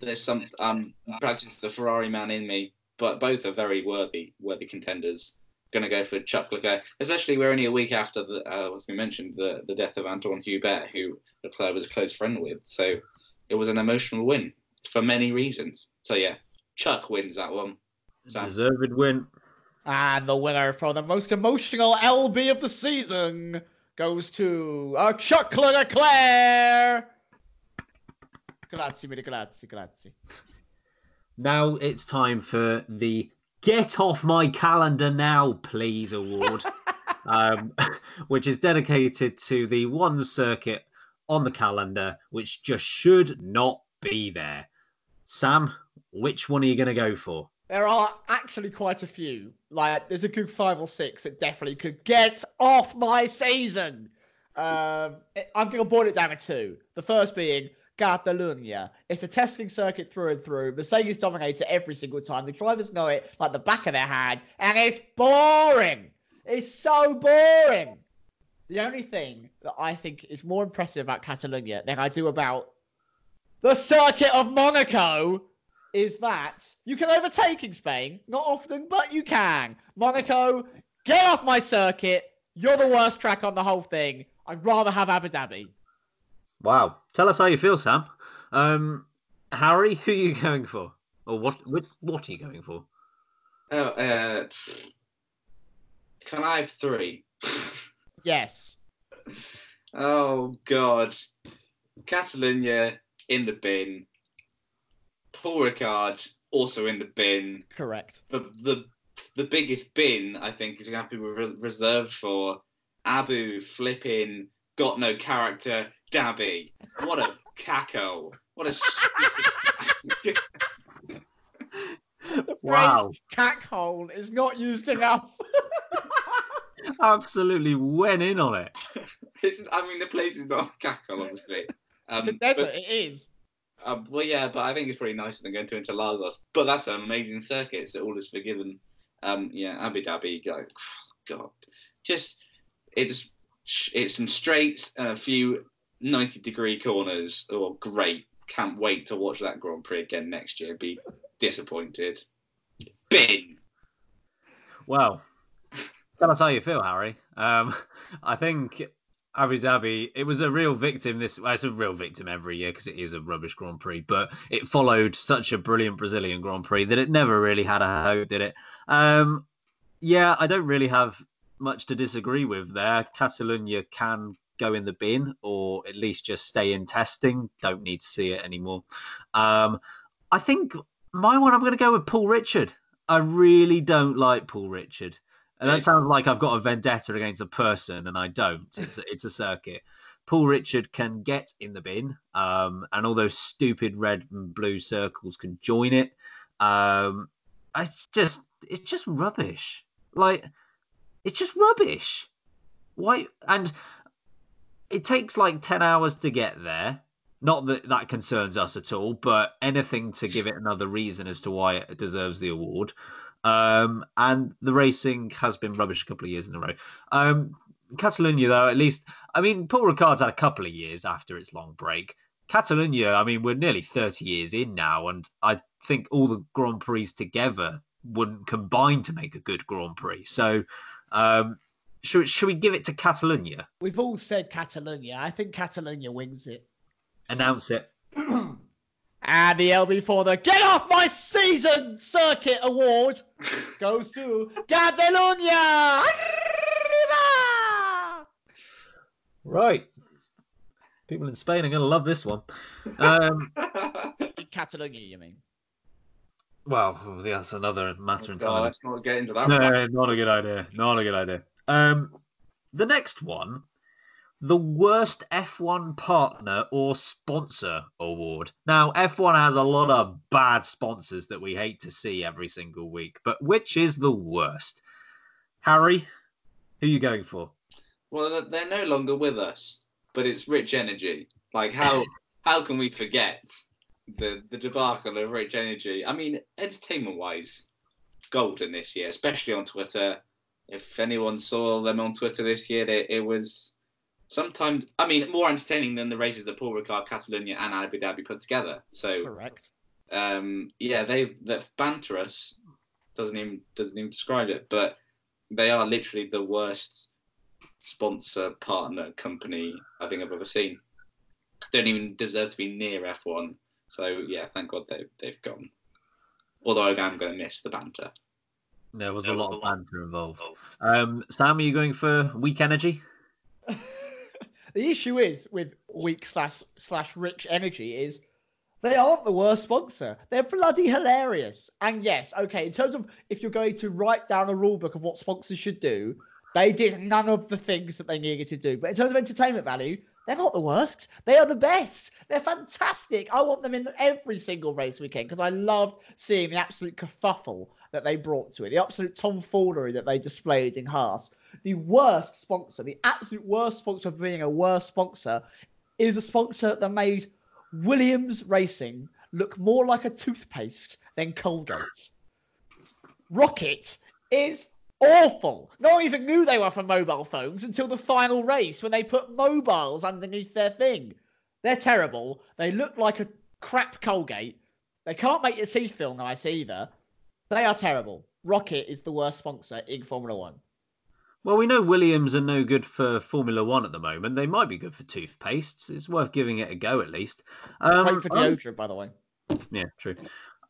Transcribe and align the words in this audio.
there's 0.00 0.22
some 0.22 0.46
um 0.58 0.94
perhaps 1.20 1.42
it's 1.42 1.56
the 1.56 1.70
Ferrari 1.70 2.08
man 2.08 2.30
in 2.30 2.46
me, 2.46 2.72
but 2.98 3.20
both 3.20 3.44
are 3.46 3.52
very 3.52 3.84
worthy 3.84 4.32
worthy 4.40 4.66
contenders. 4.66 5.32
Gonna 5.72 5.88
go 5.88 6.04
for 6.04 6.20
Chuck 6.20 6.52
Leclerc, 6.52 6.84
especially 7.00 7.36
we're 7.36 7.50
only 7.50 7.64
a 7.64 7.72
week 7.72 7.90
after 7.90 8.22
the 8.22 8.42
uh, 8.46 8.72
as 8.74 8.86
we 8.88 8.94
mentioned 8.94 9.34
the 9.36 9.62
the 9.66 9.74
death 9.74 9.96
of 9.96 10.06
Antoine 10.06 10.40
Hubert, 10.42 10.88
who 10.92 11.18
Leclerc 11.42 11.74
was 11.74 11.86
a 11.86 11.88
close 11.88 12.12
friend 12.12 12.38
with. 12.40 12.58
So 12.64 12.96
it 13.48 13.56
was 13.56 13.68
an 13.68 13.78
emotional 13.78 14.24
win 14.24 14.52
for 14.88 15.02
many 15.02 15.32
reasons. 15.32 15.88
So 16.02 16.14
yeah, 16.14 16.34
Chuck 16.76 17.10
wins 17.10 17.36
that 17.36 17.52
one. 17.52 17.76
Sam. 18.28 18.46
Deserved 18.46 18.92
win. 18.92 19.26
And 19.86 20.26
the 20.26 20.36
winner 20.36 20.72
for 20.72 20.94
the 20.94 21.02
most 21.02 21.30
emotional 21.30 21.94
LB 21.96 22.50
of 22.50 22.60
the 22.60 22.68
season 22.68 23.60
goes 23.96 24.30
to 24.30 24.94
uh, 24.98 25.12
Chocolate 25.12 25.76
Eclair. 25.76 27.06
Grazie, 28.70 29.06
mille 29.06 29.22
grazie, 29.22 29.66
grazie. 29.66 30.12
Now 31.36 31.76
it's 31.76 32.06
time 32.06 32.40
for 32.40 32.84
the 32.88 33.30
Get 33.60 34.00
Off 34.00 34.24
My 34.24 34.48
Calendar 34.48 35.10
Now, 35.10 35.52
Please 35.52 36.12
award, 36.12 36.64
um, 37.26 37.72
which 38.28 38.46
is 38.46 38.58
dedicated 38.58 39.38
to 39.38 39.66
the 39.66 39.86
one 39.86 40.24
circuit 40.24 40.84
on 41.28 41.44
the 41.44 41.50
calendar 41.50 42.16
which 42.30 42.62
just 42.62 42.84
should 42.84 43.40
not 43.42 43.80
be 44.00 44.30
there. 44.30 44.66
Sam, 45.26 45.72
which 46.12 46.48
one 46.48 46.62
are 46.62 46.66
you 46.66 46.76
going 46.76 46.88
to 46.88 46.94
go 46.94 47.16
for? 47.16 47.48
There 47.68 47.88
are 47.88 48.14
actually 48.28 48.70
quite 48.70 49.02
a 49.02 49.06
few. 49.06 49.52
Like, 49.70 50.08
there's 50.08 50.24
a 50.24 50.28
good 50.28 50.50
five 50.50 50.80
or 50.80 50.88
six 50.88 51.22
that 51.22 51.40
definitely 51.40 51.76
could 51.76 52.04
get 52.04 52.44
off 52.60 52.94
my 52.94 53.26
season. 53.26 54.10
Um, 54.56 55.16
I'm 55.54 55.68
going 55.68 55.78
to 55.78 55.84
boil 55.84 56.06
it 56.06 56.14
down 56.14 56.30
to 56.30 56.36
two. 56.36 56.76
The 56.94 57.02
first 57.02 57.34
being 57.34 57.70
Catalunya. 57.98 58.90
It's 59.08 59.22
a 59.22 59.28
testing 59.28 59.68
circuit 59.68 60.12
through 60.12 60.32
and 60.32 60.44
through. 60.44 60.74
Mercedes 60.76 61.16
dominates 61.16 61.60
it 61.60 61.68
every 61.68 61.94
single 61.94 62.20
time. 62.20 62.46
The 62.46 62.52
drivers 62.52 62.92
know 62.92 63.06
it 63.06 63.30
like 63.38 63.52
the 63.52 63.58
back 63.58 63.86
of 63.86 63.92
their 63.92 64.06
hand, 64.06 64.40
and 64.58 64.76
it's 64.76 65.00
boring. 65.16 66.10
It's 66.44 66.74
so 66.74 67.14
boring. 67.14 67.98
The 68.68 68.80
only 68.80 69.02
thing 69.02 69.50
that 69.62 69.74
I 69.78 69.94
think 69.94 70.24
is 70.28 70.42
more 70.42 70.64
impressive 70.64 71.02
about 71.02 71.22
Catalonia 71.22 71.82
than 71.86 71.98
I 71.98 72.08
do 72.08 72.26
about 72.26 72.70
the 73.64 73.74
circuit 73.74 74.32
of 74.34 74.52
Monaco 74.52 75.42
is 75.94 76.18
that 76.18 76.62
you 76.84 76.98
can 76.98 77.08
overtake 77.08 77.64
in 77.64 77.72
Spain. 77.72 78.20
Not 78.28 78.44
often, 78.46 78.86
but 78.90 79.10
you 79.10 79.22
can. 79.22 79.74
Monaco, 79.96 80.66
get 81.06 81.24
off 81.24 81.44
my 81.44 81.60
circuit. 81.60 82.24
You're 82.54 82.76
the 82.76 82.88
worst 82.88 83.20
track 83.20 83.42
on 83.42 83.54
the 83.54 83.64
whole 83.64 83.80
thing. 83.80 84.26
I'd 84.46 84.62
rather 84.62 84.90
have 84.90 85.08
Abu 85.08 85.30
Dhabi. 85.30 85.68
Wow. 86.60 86.96
Tell 87.14 87.26
us 87.26 87.38
how 87.38 87.46
you 87.46 87.56
feel, 87.56 87.78
Sam. 87.78 88.04
Um, 88.52 89.06
Harry, 89.50 89.94
who 89.94 90.12
are 90.12 90.14
you 90.14 90.34
going 90.34 90.66
for? 90.66 90.92
Or 91.26 91.38
what, 91.38 91.56
what, 91.64 91.86
what 92.00 92.28
are 92.28 92.32
you 92.32 92.38
going 92.38 92.60
for? 92.60 92.84
Oh, 93.70 93.82
uh, 93.82 94.46
can 96.26 96.44
I 96.44 96.60
have 96.60 96.70
three? 96.70 97.24
Yes. 98.24 98.76
oh 99.94 100.54
God, 100.66 101.16
Catalonia 102.04 102.98
in 103.28 103.44
the 103.46 103.52
bin. 103.52 104.06
Paul 105.32 105.60
Ricard 105.62 106.26
also 106.50 106.86
in 106.86 106.98
the 106.98 107.06
bin. 107.16 107.64
Correct. 107.76 108.22
The 108.30 108.40
the 108.62 108.84
the 109.36 109.44
biggest 109.44 109.92
bin 109.94 110.36
I 110.36 110.50
think 110.52 110.80
is 110.80 110.86
going 110.88 110.94
to 110.96 111.02
have 111.02 111.10
to 111.10 111.16
be 111.16 111.40
res- 111.40 111.60
reserved 111.60 112.12
for 112.12 112.60
Abu 113.04 113.60
flipping 113.60 114.48
got 114.76 114.98
no 114.98 115.14
character 115.16 115.86
Dabby. 116.10 116.72
What 117.04 117.18
a 117.18 117.34
caco. 117.58 118.32
What 118.54 118.66
a 118.66 118.72
stupid- 118.74 120.38
The 122.34 122.56
Wow. 122.62 123.08
phrase 123.08 123.20
cackhole 123.32 124.16
is 124.16 124.30
not 124.32 124.58
used 124.58 124.88
enough. 124.88 125.30
Absolutely 127.02 127.74
went 127.74 128.22
in 128.22 128.40
on 128.40 128.54
it. 128.54 128.72
It's, 129.42 129.60
I 129.70 129.86
mean, 129.86 129.98
the 129.98 130.06
place 130.06 130.36
is 130.36 130.46
not 130.46 130.68
a 130.68 130.72
cackle, 130.80 131.20
obviously. 131.22 131.66
Um, 132.14 132.20
it's 132.20 132.28
a 132.28 132.32
but- 132.32 132.56
desert. 132.56 132.74
It 132.74 132.88
is. 132.88 133.20
Um, 133.86 134.06
well, 134.08 134.24
yeah, 134.24 134.48
but 134.48 134.64
I 134.64 134.72
think 134.72 134.88
it's 134.88 134.98
pretty 134.98 135.14
nicer 135.14 135.42
than 135.42 135.52
going 135.52 135.66
to 135.66 135.80
Interlagos. 135.80 136.38
But 136.54 136.64
that's 136.64 136.86
an 136.88 137.02
amazing 137.02 137.42
circuit, 137.42 137.88
so 137.88 138.00
all 138.02 138.16
is 138.16 138.28
forgiven. 138.30 138.80
Um, 139.22 139.50
yeah, 139.52 139.76
Abu 139.78 140.02
Dhabi, 140.02 140.44
like, 140.46 140.70
God, 141.28 141.50
just 142.02 142.36
it's 142.96 143.28
it's 143.92 144.14
some 144.14 144.28
straights 144.28 144.92
and 144.96 145.08
a 145.08 145.16
few 145.16 145.66
ninety 146.00 146.40
degree 146.40 146.80
corners. 146.80 147.46
Oh, 147.50 147.74
great! 147.80 148.26
Can't 148.48 148.78
wait 148.78 149.06
to 149.08 149.16
watch 149.16 149.40
that 149.40 149.60
Grand 149.60 149.84
Prix 149.84 150.00
again 150.02 150.30
next 150.30 150.60
year. 150.60 150.76
Be 150.78 150.98
disappointed. 151.38 152.22
Bin. 153.10 153.58
Well, 154.86 155.22
That's 156.18 156.40
how 156.40 156.46
you 156.48 156.60
feel, 156.60 156.82
Harry. 156.82 157.16
Um, 157.36 157.74
I 158.22 158.36
think 158.36 158.82
Abu 159.36 159.58
Dhabi, 159.58 160.10
it 160.14 160.24
was 160.24 160.40
a 160.40 160.50
real 160.50 160.74
victim. 160.74 161.18
This 161.18 161.38
well, 161.38 161.54
it's 161.54 161.64
a 161.64 161.70
real 161.70 161.92
victim 161.92 162.28
every 162.28 162.56
year 162.56 162.70
because 162.70 162.86
it 162.86 162.98
is 162.98 163.12
a 163.12 163.20
rubbish 163.20 163.54
Grand 163.54 163.80
Prix. 163.80 164.00
But 164.00 164.32
it 164.50 164.68
followed 164.68 165.14
such 165.14 165.52
a 165.52 165.58
brilliant 165.58 165.96
Brazilian 165.96 166.40
Grand 166.40 166.64
Prix 166.64 166.84
that 166.84 166.98
it 166.98 167.10
never 167.10 167.40
really 167.40 167.64
had 167.64 167.82
a 167.82 168.02
hope, 168.02 168.28
did 168.28 168.40
it? 168.40 168.54
Um, 168.86 169.46
yeah, 170.00 170.36
I 170.38 170.46
don't 170.46 170.66
really 170.66 170.88
have 170.88 171.20
much 171.58 171.86
to 171.86 171.94
disagree 171.94 172.44
with 172.44 172.72
there. 172.72 173.06
Catalonia 173.16 173.82
can 173.84 174.36
go 174.58 174.74
in 174.74 174.84
the 174.84 174.92
bin 174.92 175.34
or 175.42 175.82
at 175.88 175.96
least 175.96 176.24
just 176.24 176.46
stay 176.46 176.72
in 176.72 176.86
testing. 176.86 177.50
Don't 177.60 177.82
need 177.82 178.00
to 178.02 178.06
see 178.06 178.32
it 178.32 178.44
anymore. 178.44 178.84
Um, 179.32 179.80
I 180.30 180.38
think 180.38 180.74
my 181.12 181.38
one, 181.38 181.54
I'm 181.54 181.60
going 181.60 181.72
to 181.72 181.78
go 181.78 181.92
with 181.92 182.06
Paul 182.06 182.28
Richard. 182.28 182.72
I 183.08 183.18
really 183.18 183.80
don't 183.80 184.16
like 184.16 184.46
Paul 184.46 184.68
Richard. 184.68 185.18
And 185.64 185.72
that 185.72 185.82
sounds 185.82 186.06
like 186.06 186.26
I've 186.26 186.38
got 186.38 186.58
a 186.58 186.60
vendetta 186.60 187.14
against 187.14 187.40
a 187.40 187.46
person, 187.46 188.06
and 188.06 188.18
I 188.18 188.28
don't. 188.28 188.66
It's 188.76 188.98
a, 188.98 189.02
it's 189.10 189.24
a 189.24 189.30
circuit. 189.30 189.80
Paul 190.26 190.46
Richard 190.46 190.92
can 190.92 191.22
get 191.22 191.54
in 191.58 191.72
the 191.72 191.80
bin, 191.80 192.18
um, 192.34 192.86
and 192.92 193.06
all 193.06 193.14
those 193.14 193.38
stupid 193.38 193.96
red 193.96 194.26
and 194.30 194.54
blue 194.54 194.78
circles 194.78 195.38
can 195.38 195.58
join 195.62 195.94
it. 195.94 196.12
Um, 196.60 197.30
it's 197.74 198.08
just 198.08 198.42
it's 198.68 198.90
just 198.90 199.06
rubbish. 199.06 199.86
Like 200.14 200.44
it's 201.24 201.38
just 201.38 201.56
rubbish. 201.56 202.28
Why? 202.96 203.26
And 203.48 203.72
it 204.90 205.06
takes 205.06 205.38
like 205.38 205.62
ten 205.62 205.80
hours 205.80 206.16
to 206.16 206.30
get 206.30 206.62
there. 206.62 207.00
Not 207.40 207.64
that 207.66 207.88
that 207.88 208.10
concerns 208.10 208.58
us 208.58 208.76
at 208.76 208.92
all, 208.92 209.14
but 209.14 209.54
anything 209.62 210.12
to 210.12 210.28
give 210.28 210.46
it 210.46 210.56
another 210.56 210.88
reason 210.88 211.26
as 211.26 211.40
to 211.42 211.50
why 211.50 211.76
it 211.76 211.96
deserves 211.96 212.38
the 212.38 212.50
award. 212.50 212.92
Um, 213.44 214.04
and 214.16 214.54
the 214.62 214.72
racing 214.72 215.30
has 215.30 215.56
been 215.56 215.74
rubbish 215.74 216.02
a 216.02 216.06
couple 216.06 216.24
of 216.24 216.30
years 216.30 216.48
in 216.48 216.54
a 216.54 216.60
row. 216.60 216.72
Um, 217.12 217.54
Catalonia, 217.98 218.48
though, 218.48 218.68
at 218.68 218.76
least, 218.76 219.06
I 219.34 219.40
mean, 219.40 219.68
Paul 219.68 219.86
Ricard's 219.86 220.20
had 220.20 220.30
a 220.30 220.32
couple 220.32 220.66
of 220.66 220.72
years 220.72 221.04
after 221.04 221.36
its 221.36 221.52
long 221.52 221.74
break. 221.76 222.16
Catalonia, 222.48 223.14
I 223.14 223.24
mean, 223.24 223.42
we're 223.42 223.54
nearly 223.54 223.82
30 223.82 224.24
years 224.24 224.54
in 224.54 224.74
now, 224.74 225.08
and 225.08 225.28
I 225.42 225.60
think 225.84 226.08
all 226.10 226.26
the 226.26 226.44
Grand 226.54 226.80
Prix 226.80 227.06
together 227.06 227.80
wouldn't 228.04 228.46
combine 228.46 229.02
to 229.02 229.12
make 229.12 229.34
a 229.34 229.40
good 229.40 229.66
Grand 229.66 229.96
Prix. 229.96 230.24
So, 230.24 230.64
um, 231.12 231.58
should, 232.02 232.28
should 232.28 232.46
we 232.46 232.54
give 232.54 232.74
it 232.74 232.84
to 232.84 232.94
Catalonia? 232.94 233.66
We've 233.80 233.98
all 233.98 234.16
said 234.16 234.50
Catalonia. 234.50 235.16
I 235.18 235.30
think 235.30 235.52
Catalonia 235.52 236.12
wins 236.12 236.46
it. 236.46 236.66
Announce 237.30 237.70
it. 237.70 237.90
And 239.26 239.58
the 239.58 239.70
LB4, 239.70 240.24
the 240.24 240.36
Get 240.36 240.60
Off 240.62 240.88
My 240.90 241.08
Season 241.08 241.98
Circuit 241.98 242.58
Award 242.62 243.22
goes 243.80 244.10
to 244.12 244.50
Catalonia! 244.68 246.02
Right. 249.44 249.86
People 251.06 251.28
in 251.28 251.34
Spain 251.34 251.64
are 251.64 251.68
going 251.68 251.80
to 251.80 251.86
love 251.86 252.04
this 252.04 252.24
one. 252.24 252.42
Um, 252.98 253.52
Catalonia, 254.50 255.00
you 255.00 255.18
mean? 255.18 255.36
well, 256.66 256.98
that's 257.22 257.52
another 257.52 257.94
matter 257.98 258.30
Oh, 258.30 258.32
entirely. 258.32 258.60
let's 258.62 258.82
not 258.82 259.04
get 259.04 259.18
into 259.18 259.34
that. 259.34 259.48
No, 259.50 259.58
one. 259.58 259.92
not 259.92 260.10
a 260.10 260.16
good 260.16 260.28
idea. 260.28 260.66
Not 260.72 260.98
a 260.98 261.04
good 261.04 261.14
idea. 261.14 261.42
Um, 261.68 262.14
the 262.72 262.86
next 262.86 263.22
one, 263.22 263.62
the 264.40 264.56
worst 264.56 265.24
F1 265.30 265.96
partner 265.96 266.66
or 266.70 266.94
sponsor 266.94 267.82
award. 268.00 268.52
Now, 268.66 268.92
F1 268.92 269.34
has 269.34 269.56
a 269.56 269.62
lot 269.62 269.90
of 269.90 270.18
bad 270.30 270.66
sponsors 270.66 271.26
that 271.28 271.40
we 271.40 271.54
hate 271.54 271.80
to 271.80 271.90
see 271.90 272.24
every 272.24 272.48
single 272.48 272.90
week, 272.90 273.18
but 273.24 273.42
which 273.42 273.76
is 273.76 273.96
the 273.96 274.10
worst? 274.10 274.82
Harry, 275.60 276.06
who 276.80 276.86
are 276.86 276.90
you 276.90 276.98
going 276.98 277.24
for? 277.24 277.50
Well, 278.10 278.42
they're- 278.42 278.68
no 278.68 278.84
longer 278.84 279.16
with 279.16 279.38
us, 279.38 279.86
but 280.12 280.26
it's 280.26 280.46
Rich 280.46 280.74
Energy. 280.74 281.28
Like 281.52 281.72
how 281.72 282.04
how 282.42 282.62
can 282.62 282.78
we 282.78 282.88
forget 282.88 283.50
the 284.18 284.42
the 284.50 284.58
debacle 284.58 285.16
of 285.18 285.30
Rich 285.30 285.54
Energy? 285.54 286.04
I 286.04 286.12
mean, 286.12 286.40
entertainment 286.58 287.16
wise, 287.16 287.66
golden 288.30 288.72
this 288.72 288.94
year, 288.94 289.08
especially 289.08 289.54
on 289.54 289.64
Twitter. 289.64 290.20
If 290.68 290.98
anyone 290.98 291.38
saw 291.38 291.82
them 291.82 292.00
on 292.00 292.14
Twitter 292.14 292.42
this 292.42 292.70
year, 292.70 292.88
it, 292.88 293.06
it 293.10 293.20
was 293.20 293.73
sometimes 294.28 294.86
I 294.98 295.06
mean 295.06 295.30
more 295.30 295.48
entertaining 295.48 295.94
than 295.94 296.08
the 296.08 296.16
races 296.16 296.44
that 296.46 296.58
Paul 296.58 296.74
Ricard, 296.74 297.06
Catalonia, 297.06 297.56
and 297.58 297.74
Abu 297.74 297.98
Dhabi 297.98 298.24
put 298.24 298.40
together. 298.40 298.82
So 298.90 299.24
Correct. 299.24 299.70
um, 300.10 300.70
yeah, 300.78 301.04
they 301.04 301.36
that 301.44 301.68
banter 301.76 302.18
us 302.18 302.54
doesn't 303.16 303.36
even 303.36 303.60
doesn't 303.74 303.96
even 303.96 304.10
describe 304.10 304.48
it, 304.48 304.66
but 304.68 304.98
they 305.50 305.70
are 305.70 305.86
literally 305.86 306.28
the 306.28 306.42
worst 306.42 307.08
sponsor 307.80 308.50
partner 308.60 309.12
company 309.12 309.74
I 310.00 310.08
think 310.08 310.22
I've 310.22 310.32
ever 310.32 310.44
seen. 310.44 310.78
Don't 311.72 311.86
even 311.86 312.16
deserve 312.16 312.50
to 312.50 312.56
be 312.56 312.76
near 312.76 313.02
F1. 313.02 313.54
So 313.88 314.22
yeah, 314.26 314.46
thank 314.46 314.70
God 314.70 314.88
they 314.88 315.04
they've 315.18 315.40
gone. 315.42 315.68
Although 316.64 316.82
I'm 316.84 317.18
going 317.18 317.32
to 317.32 317.44
miss 317.44 317.60
the 317.60 317.70
banter. 317.70 318.10
There 318.94 319.12
was 319.12 319.24
There 319.24 319.34
a 319.34 319.36
was 319.36 319.44
lot 319.46 319.52
a 319.52 319.56
of 319.56 319.62
lot 319.62 319.76
banter 319.76 320.02
involved. 320.04 320.42
Um, 320.80 321.24
Sam, 321.30 321.58
are 321.58 321.62
you 321.62 321.72
going 321.72 321.92
for 321.92 322.30
weak 322.34 322.60
energy? 322.60 323.02
the 324.74 324.90
issue 324.90 325.18
is 325.18 325.48
with 325.50 325.74
weak 325.92 326.26
slash 326.26 326.62
slash 326.78 327.16
rich 327.16 327.46
energy 327.48 327.96
is 327.96 328.20
they 328.82 328.96
aren't 328.96 329.24
the 329.24 329.32
worst 329.32 329.62
sponsor. 329.62 330.18
They're 330.28 330.42
bloody 330.42 330.88
hilarious. 330.88 331.70
And 331.80 332.04
yes, 332.04 332.34
okay, 332.38 332.66
in 332.66 332.72
terms 332.72 332.94
of 332.94 333.06
if 333.30 333.40
you're 333.40 333.50
going 333.50 333.76
to 333.76 333.88
write 333.88 334.28
down 334.28 334.50
a 334.50 334.54
rule 334.54 334.76
book 334.76 334.94
of 334.94 335.00
what 335.00 335.16
sponsors 335.16 335.58
should 335.58 335.80
do, 335.80 336.16
they 336.54 336.70
did 336.70 337.00
none 337.00 337.28
of 337.28 337.48
the 337.48 337.56
things 337.56 337.96
that 337.96 338.06
they 338.06 338.18
needed 338.18 338.48
to 338.48 338.56
do. 338.56 338.76
But 338.76 338.90
in 338.90 338.96
terms 338.96 339.10
of 339.10 339.16
entertainment 339.16 339.64
value, 339.64 339.96
they're 340.26 340.36
not 340.36 340.52
the 340.52 340.60
worst. 340.60 341.08
They 341.24 341.36
are 341.36 341.46
the 341.46 341.54
best. 341.54 342.10
They're 342.28 342.40
fantastic. 342.40 343.28
I 343.32 343.42
want 343.42 343.62
them 343.62 343.74
in 343.74 343.88
every 343.98 344.38
single 344.38 344.74
race 344.74 345.00
weekend 345.00 345.28
because 345.28 345.42
I 345.42 345.50
loved 345.50 346.02
seeing 346.16 346.50
the 346.50 346.56
absolute 346.56 346.96
kerfuffle 346.96 347.68
that 347.92 348.04
they 348.04 348.16
brought 348.16 348.52
to 348.54 348.64
it, 348.64 348.70
the 348.70 348.82
absolute 348.82 349.14
tomfoolery 349.14 349.92
that 349.92 350.04
they 350.04 350.18
displayed 350.18 350.76
in 350.76 350.86
Haas. 350.86 351.30
The 351.62 351.74
worst 351.74 352.40
sponsor, 352.40 352.82
the 352.82 352.98
absolute 353.04 353.44
worst 353.44 353.78
sponsor 353.78 354.08
of 354.08 354.20
being 354.20 354.42
a 354.42 354.48
worst 354.48 354.88
sponsor, 354.88 355.42
is 355.98 356.16
a 356.16 356.22
sponsor 356.22 356.76
that 356.76 356.90
made 356.90 357.30
Williams 357.72 358.44
Racing 358.44 359.08
look 359.32 359.58
more 359.58 359.86
like 359.86 360.04
a 360.04 360.10
toothpaste 360.10 360.98
than 361.16 361.32
Colgate. 361.32 362.08
ROKiT 363.30 363.98
is 364.30 364.66
awful. 365.00 365.70
No 365.80 365.94
one 365.94 366.02
even 366.02 366.26
knew 366.26 366.44
they 366.44 366.58
were 366.58 366.70
for 366.70 366.82
mobile 366.82 367.24
phones 367.24 367.64
until 367.64 367.88
the 367.88 367.98
final 367.98 368.44
race 368.44 368.82
when 368.82 368.92
they 368.92 369.02
put 369.02 369.34
mobiles 369.34 370.04
underneath 370.04 370.54
their 370.54 370.70
thing. 370.70 371.14
They're 371.62 371.76
terrible. 371.76 372.42
They 372.56 372.70
look 372.70 372.98
like 372.98 373.20
a 373.20 373.28
crap 373.60 374.00
Colgate. 374.00 374.60
They 375.04 375.14
can't 375.14 375.42
make 375.42 375.56
your 375.56 375.66
teeth 375.66 375.92
feel 375.92 376.14
nice 376.14 376.46
either. 376.46 376.88
They 377.50 377.64
are 377.64 377.74
terrible. 377.74 378.26
ROKiT 378.44 378.86
is 378.88 379.02
the 379.02 379.12
worst 379.12 379.38
sponsor 379.38 379.78
in 379.86 380.04
Formula 380.04 380.38
One. 380.38 380.54
Well, 381.44 381.58
we 381.58 381.66
know 381.66 381.82
Williams 381.82 382.34
are 382.34 382.40
no 382.40 382.64
good 382.64 382.86
for 382.86 383.20
Formula 383.20 383.62
One 383.62 383.84
at 383.84 383.92
the 383.92 383.98
moment. 383.98 384.34
They 384.34 384.46
might 384.46 384.70
be 384.70 384.78
good 384.78 384.94
for 384.94 385.02
toothpastes. 385.04 385.90
It's 385.90 386.08
worth 386.08 386.32
giving 386.32 386.58
it 386.58 386.70
a 386.70 386.74
go 386.74 387.02
at 387.02 387.10
least. 387.10 387.42
Um, 387.82 388.04
Great 388.06 388.22
for 388.22 388.38
I'm- 388.38 388.56
deodorant, 388.56 388.76
by 388.76 388.86
the 388.86 388.94
way. 388.94 389.10
Yeah, 389.70 389.84
true. 389.98 390.16